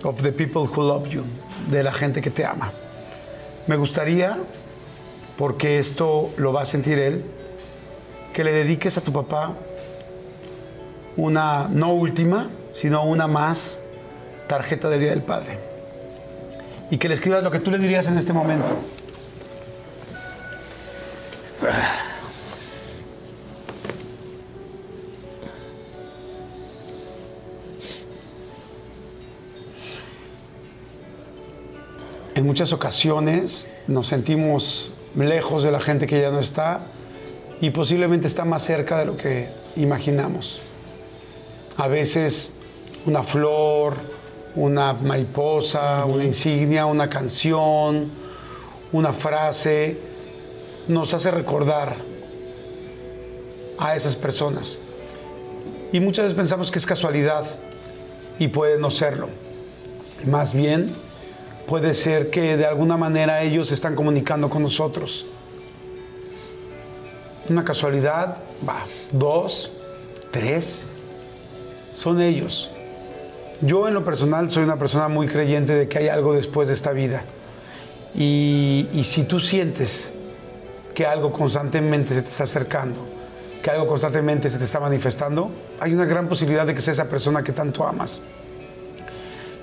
[0.02, 1.22] of the people who love you,
[1.70, 2.72] de la gente que te ama.
[3.68, 4.38] Me gustaría,
[5.38, 7.22] porque esto lo va a sentir él,
[8.34, 9.52] que le dediques a tu papá
[11.16, 13.78] una, no última, sino una más
[14.48, 15.65] tarjeta del Día del Padre
[16.90, 18.76] y que le escribas lo que tú le dirías en este momento.
[32.34, 36.80] En muchas ocasiones nos sentimos lejos de la gente que ya no está
[37.62, 40.60] y posiblemente está más cerca de lo que imaginamos.
[41.78, 42.52] A veces
[43.06, 43.96] una flor,
[44.56, 48.10] una mariposa, una insignia, una canción,
[48.90, 49.98] una frase,
[50.88, 51.96] nos hace recordar
[53.78, 54.78] a esas personas.
[55.92, 57.44] Y muchas veces pensamos que es casualidad
[58.38, 59.28] y puede no serlo.
[60.24, 60.94] Más bien,
[61.66, 65.26] puede ser que de alguna manera ellos están comunicando con nosotros.
[67.48, 69.70] Una casualidad, va, dos,
[70.32, 70.86] tres,
[71.94, 72.70] son ellos.
[73.62, 76.74] Yo en lo personal soy una persona muy creyente de que hay algo después de
[76.74, 77.22] esta vida.
[78.14, 80.12] Y, si tú sientes
[80.94, 83.00] que algo constantemente se te está acercando,
[83.62, 85.50] que algo constantemente se te está manifestando,
[85.80, 88.20] hay una gran posibilidad de que sea esa persona que tanto amas.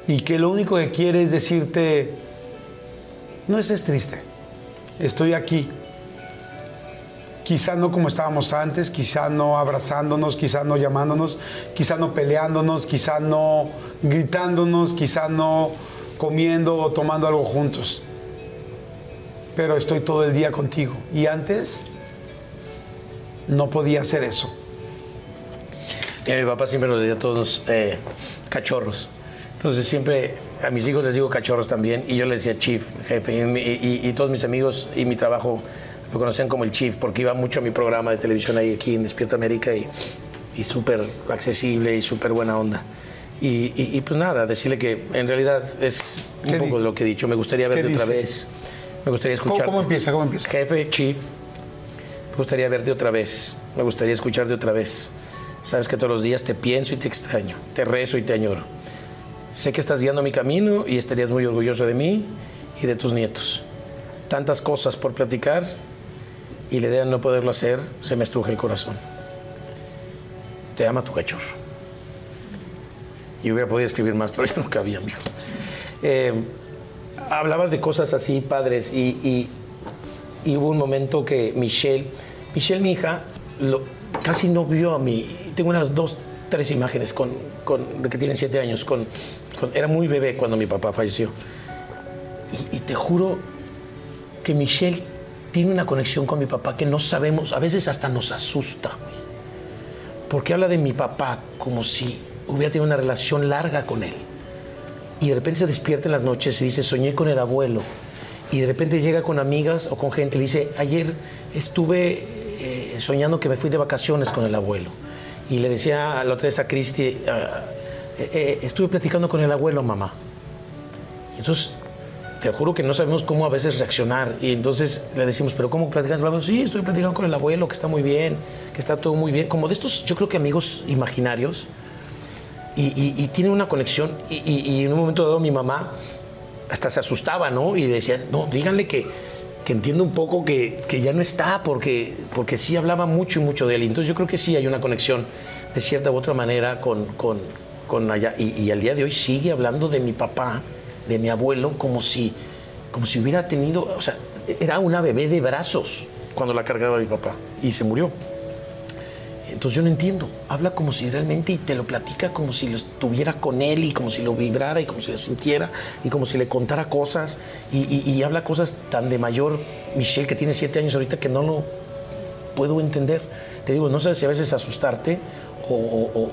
[0.08, 2.14] Y que lo único que quiere es decirte,
[3.48, 4.22] no estés triste,
[5.00, 5.70] estoy aquí.
[7.44, 11.38] Quizá no como estábamos antes, quizá no abrazándonos, quizá no llamándonos,
[11.76, 13.68] quizá no peleándonos, quizá no
[14.02, 15.72] gritándonos, quizá no
[16.18, 18.02] comiendo o tomando algo juntos.
[19.58, 20.94] Pero estoy todo el día contigo.
[21.14, 21.82] Y antes
[23.48, 24.54] no podía hacer eso.
[26.26, 27.98] Mira, mi papá siempre nos decía a todos eh,
[28.50, 29.10] cachorros.
[29.58, 33.34] Entonces siempre a mis hijos les digo cachorros también y yo les decía chief, jefe.
[33.34, 35.62] Y, y- y todos mis amigos y mi trabajo
[36.14, 38.94] lo conocían como el chief porque iba mucho a mi programa de televisión ahí aquí
[38.96, 39.88] en Despierta América y,
[40.56, 42.84] y súper accesible y súper buena onda.
[43.42, 46.94] Y, y- y, pues nada, decirle que en realidad es un ¿Qué poco de lo
[46.94, 47.28] que he dicho.
[47.28, 48.48] Me gustaría verte otra vez.
[49.06, 49.66] Me gustaría ¿Cómo, escuchar.
[49.66, 50.12] cómo empieza?
[50.12, 50.50] ¿Cómo empieza?
[50.50, 51.18] Jefe, chief,
[52.32, 53.58] me gustaría verte otra vez.
[53.76, 55.12] Me gustaría escucharte otra vez.
[55.64, 57.56] Sabes que todos los días te pienso y te extraño.
[57.74, 58.64] Te rezo y te añoro.
[59.52, 62.26] Sé que estás guiando mi camino y estarías muy orgulloso de mí
[62.82, 63.64] y de tus nietos.
[64.30, 65.64] Tantas cosas por platicar
[66.74, 68.98] y la idea de no poderlo hacer se me estruje el corazón.
[70.76, 71.46] Te ama tu cachorro.
[73.44, 75.20] Y hubiera podido escribir más, pero ya no cabía, amigo.
[76.02, 76.34] Eh,
[77.30, 79.48] hablabas de cosas así, padres, y,
[80.48, 82.08] hubo un momento que Michelle,
[82.56, 83.22] Michelle, mi hija,
[83.60, 83.84] lo-
[84.24, 85.54] casi no vio a mí.
[85.56, 86.18] Tengo unas dos,
[86.50, 87.30] tres imágenes con,
[87.64, 88.84] con- de que tiene siete años.
[88.84, 89.06] Con,
[89.76, 91.30] era muy bebé cuando mi papá falleció.
[92.72, 93.38] Y te juro
[94.44, 95.13] que Michelle
[95.54, 98.92] tiene una conexión con mi papá que no sabemos, a veces hasta nos asusta.
[100.28, 104.16] Porque habla de mi papá como si hubiera tenido una relación larga con él
[105.22, 107.82] y de repente se despierta en las noches y dice, soñé con el abuelo.
[108.52, 111.14] Y de repente llega con amigas o con gente y dice, ayer
[111.56, 112.26] estuve
[112.60, 114.90] eh, soñando que me fui de vacaciones con el abuelo.
[115.50, 117.62] Y le decía a la otra vez a Cristi, "Ah,
[118.20, 120.14] eh, eh, estuve platicando con el abuelo, mamá.
[121.38, 121.78] Entonces,
[122.44, 124.36] te juro que no sabemos cómo a veces reaccionar.
[124.42, 126.20] Y entonces le decimos, ¿pero cómo platicas?
[126.46, 128.36] Sí, estoy platicando con el abuelo, que está muy bien,
[128.74, 129.48] que está todo muy bien.
[129.48, 131.70] Como de estos, yo creo que amigos imaginarios
[132.76, 134.12] y, y- y tiene una conexión.
[134.30, 135.94] Y, y- en un momento dado mi mamá
[136.70, 137.78] hasta se asustaba, ¿no?
[137.78, 139.08] Y decía, no, díganle que,
[139.64, 143.44] que entiendo un poco que, que ya no está, porque, porque sí hablaba mucho y
[143.44, 143.84] mucho de él.
[143.84, 145.26] Entonces yo creo que sí hay una conexión
[145.74, 147.40] de cierta u otra manera con, con,
[147.88, 148.36] con allá.
[148.38, 150.62] Y al día de hoy sigue hablando de mi papá,
[151.08, 152.34] de mi abuelo, como si,
[152.92, 154.16] como si hubiera tenido, o sea,
[154.60, 156.06] era una bebé de brazos
[156.36, 158.12] cuando la cargaba mi papá y se murió.
[159.50, 160.28] Entonces yo no entiendo.
[160.50, 163.92] Habla como si realmente y te lo platica como si lo estuviera con él y
[163.92, 165.70] como si lo vibrara y como si lo sintiera
[166.04, 167.38] y como si le contara cosas
[167.72, 169.60] y, habla cosas tan de mayor
[169.96, 171.64] Michelle que tiene siete años ahorita que no lo
[172.56, 173.22] puedo entender.
[173.64, 175.20] Te digo, no sabes si a veces asustarte
[175.70, 176.32] o- o-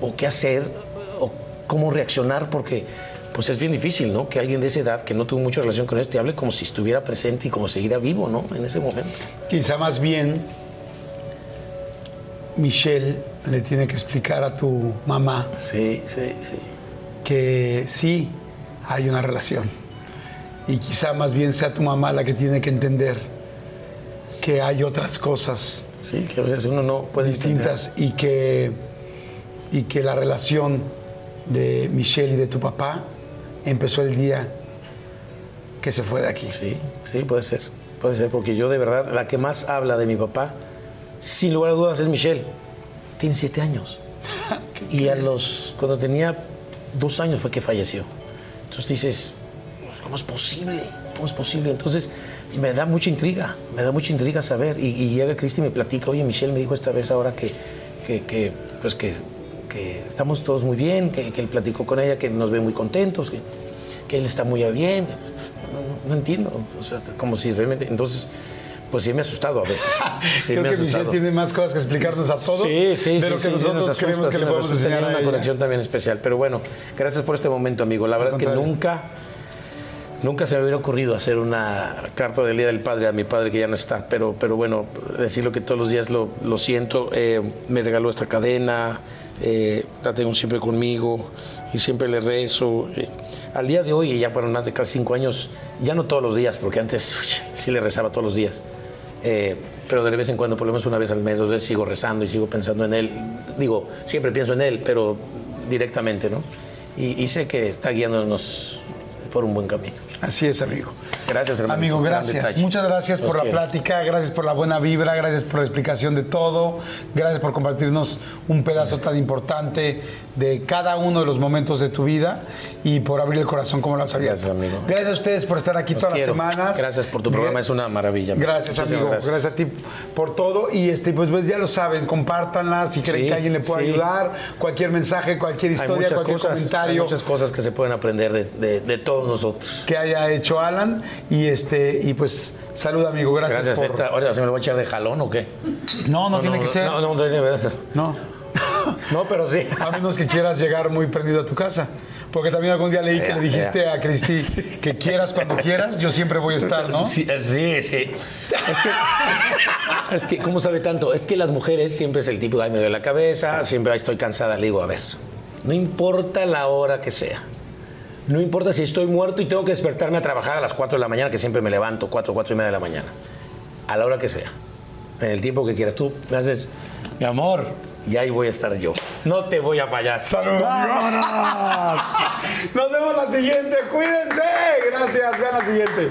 [0.00, 0.70] o qué hacer
[1.20, 1.30] o
[1.66, 2.84] cómo reaccionar porque
[3.32, 4.28] pues es bien difícil, ¿no?
[4.28, 6.50] Que alguien de esa edad que no tuvo mucha relación con esto te hable como
[6.50, 8.44] si estuviera presente y como si siguiera vivo, ¿no?
[8.56, 9.10] En ese momento.
[9.48, 10.42] Quizá más bien
[12.56, 13.16] Michelle
[13.50, 16.56] le tiene que explicar a tu mamá Sí, sí, sí.
[17.24, 18.28] que sí
[18.86, 19.68] hay una relación.
[20.66, 23.16] Y quizá más bien sea tu mamá la que tiene que entender
[24.40, 28.72] que hay otras cosas Sí, que a veces uno no puede distintas y que,
[29.72, 30.82] y que la relación
[31.46, 33.04] de Michelle y de tu papá
[33.70, 34.48] empezó el día
[35.80, 36.48] que se fue de aquí.
[36.50, 36.76] Sí,
[37.10, 37.60] sí, puede ser.
[38.00, 40.54] Puede ser, porque yo de verdad, la que más habla de mi papá,
[41.18, 42.44] sin lugar a dudas, es Michelle.
[43.18, 44.00] Tiene siete años.
[44.90, 46.44] y a los, cuando tenía
[46.98, 48.04] dos años fue que falleció.
[48.64, 49.32] Entonces dices,
[50.02, 50.82] ¿cómo es posible?
[51.14, 51.70] ¿Cómo es posible?
[51.70, 52.08] Entonces
[52.60, 54.78] me da mucha intriga, me da mucha intriga saber.
[54.78, 57.52] Y, y llega Cristi y me platica, oye, Michelle me dijo esta vez ahora que,
[58.06, 59.14] que, que, pues que,
[59.68, 62.72] que estamos todos muy bien, que, que él platicó con ella, que nos ve muy
[62.72, 63.30] contentos.
[63.30, 63.40] que-
[64.08, 65.06] que él está muy bien.
[65.70, 66.50] No, no entiendo.
[66.80, 67.86] O sea, como si realmente.
[67.90, 68.26] Entonces,
[68.90, 69.90] pues sí me ha asustado a veces.
[70.40, 72.62] Sí Creo me ha que Michelle tiene más cosas que explicarnos a todos.
[72.62, 75.08] Sí, sí, de sí, que sí, nosotros nos asusta, creemos que le podemos enseñar a
[75.08, 75.26] una ella.
[75.26, 76.20] conexión también especial.
[76.22, 76.62] Pero bueno,
[76.96, 78.06] gracias por este momento, amigo.
[78.06, 79.02] La verdad es que nunca,
[80.22, 83.50] nunca se me hubiera ocurrido hacer una carta del Día del Padre a mi padre
[83.50, 84.08] que ya no está.
[84.08, 84.86] Pero, pero bueno,
[85.18, 87.10] decirlo que todos los días lo, lo siento.
[87.12, 89.00] Eh, me regaló esta cadena,
[89.42, 91.30] eh, la tengo siempre conmigo
[91.72, 92.88] y siempre le rezo.
[92.96, 93.08] Eh,
[93.54, 95.50] al día de hoy, y ya fueron más de casi cinco años,
[95.82, 98.64] ya no todos los días, porque antes uy, sí le rezaba todos los días.
[99.24, 99.56] Eh,
[99.88, 101.84] pero de vez en cuando, por lo menos una vez al mes, dos veces sigo
[101.84, 103.10] rezando y sigo pensando en él.
[103.58, 105.16] Digo, siempre pienso en él, pero
[105.68, 106.42] directamente, ¿no?
[106.96, 108.80] Y, y sé que está guiándonos
[109.32, 110.07] por un buen camino.
[110.20, 110.90] Así es, amigo.
[111.28, 111.78] Gracias, hermano.
[111.78, 112.56] Amigo, gracias.
[112.58, 113.58] Muchas gracias Los por la quiero.
[113.58, 116.80] plática, gracias por la buena vibra, gracias por la explicación de todo,
[117.14, 118.18] gracias por compartirnos
[118.48, 120.02] un pedazo tan importante
[120.34, 122.42] de cada uno de los momentos de tu vida
[122.84, 124.38] y por abrir el corazón como lo has abierto.
[124.40, 124.78] Gracias, amigo.
[124.86, 126.34] Gracias a ustedes por estar aquí Los todas quiero.
[126.34, 126.78] las semanas.
[126.78, 128.32] Gracias por tu programa, es una maravilla.
[128.34, 128.46] amigo.
[128.48, 129.08] Gracias, amigo.
[129.10, 129.44] Gracias.
[129.44, 129.66] a ti
[130.14, 130.68] por todo.
[130.72, 133.84] Y este, pues, pues, ya lo saben, compártanla si creen Sí, que alguien le puede
[133.86, 133.90] sí.
[133.92, 134.32] ayudar.
[134.58, 138.32] Cualquier mensaje, cualquier Hay historia, cualquier cosas, hay comentario muchas cosas que se pueden aprender
[138.32, 139.84] de, de- de todos nosotros.
[139.86, 141.02] que haya hecho Alan.
[141.30, 143.32] Y este, y pues, salud, amigo.
[143.34, 143.92] Gracias, Gracias.
[143.92, 144.00] por.
[144.00, 145.46] Esta, se me lo voy a echar de jalón o qué?
[146.08, 146.86] No, no, tiene que ser.
[146.86, 147.72] No, no, no tiene que ser.
[147.94, 148.16] No.
[149.12, 149.66] No, pero sí.
[149.80, 151.88] A menos que quieras llegar muy prendido a tu casa.
[152.32, 156.12] Porque también algún día leí que le dijiste a Cristi que quieras cuando quieras, yo
[156.12, 157.06] siempre voy a estar, ¿no?
[157.06, 158.10] Sí, sí, sí.
[158.10, 161.14] Es que, es que, ¿cómo sabe tanto?
[161.14, 163.96] Es que las mujeres siempre es el tipo, ay, me duele la cabeza, siempre ay,
[163.96, 164.56] estoy cansada.
[164.56, 165.00] Le digo, a ver,
[165.64, 167.42] no importa la hora que sea.
[168.28, 171.00] No importa si estoy muerto y tengo que despertarme a trabajar a las 4 de
[171.00, 173.08] la mañana, que siempre me levanto, 4, 4 y media de la mañana.
[173.86, 174.52] A la hora que sea.
[175.20, 175.94] En el tiempo que quieras.
[175.94, 176.68] Tú me haces,
[177.18, 177.64] mi amor,
[178.06, 178.92] y ahí voy a estar yo.
[179.24, 180.22] No te voy a fallar.
[180.22, 180.62] ¡Salud!
[180.62, 182.02] amigo!
[182.74, 183.76] Nos vemos la siguiente.
[183.90, 184.42] Cuídense.
[184.90, 185.38] Gracias.
[185.38, 186.10] Vean la siguiente.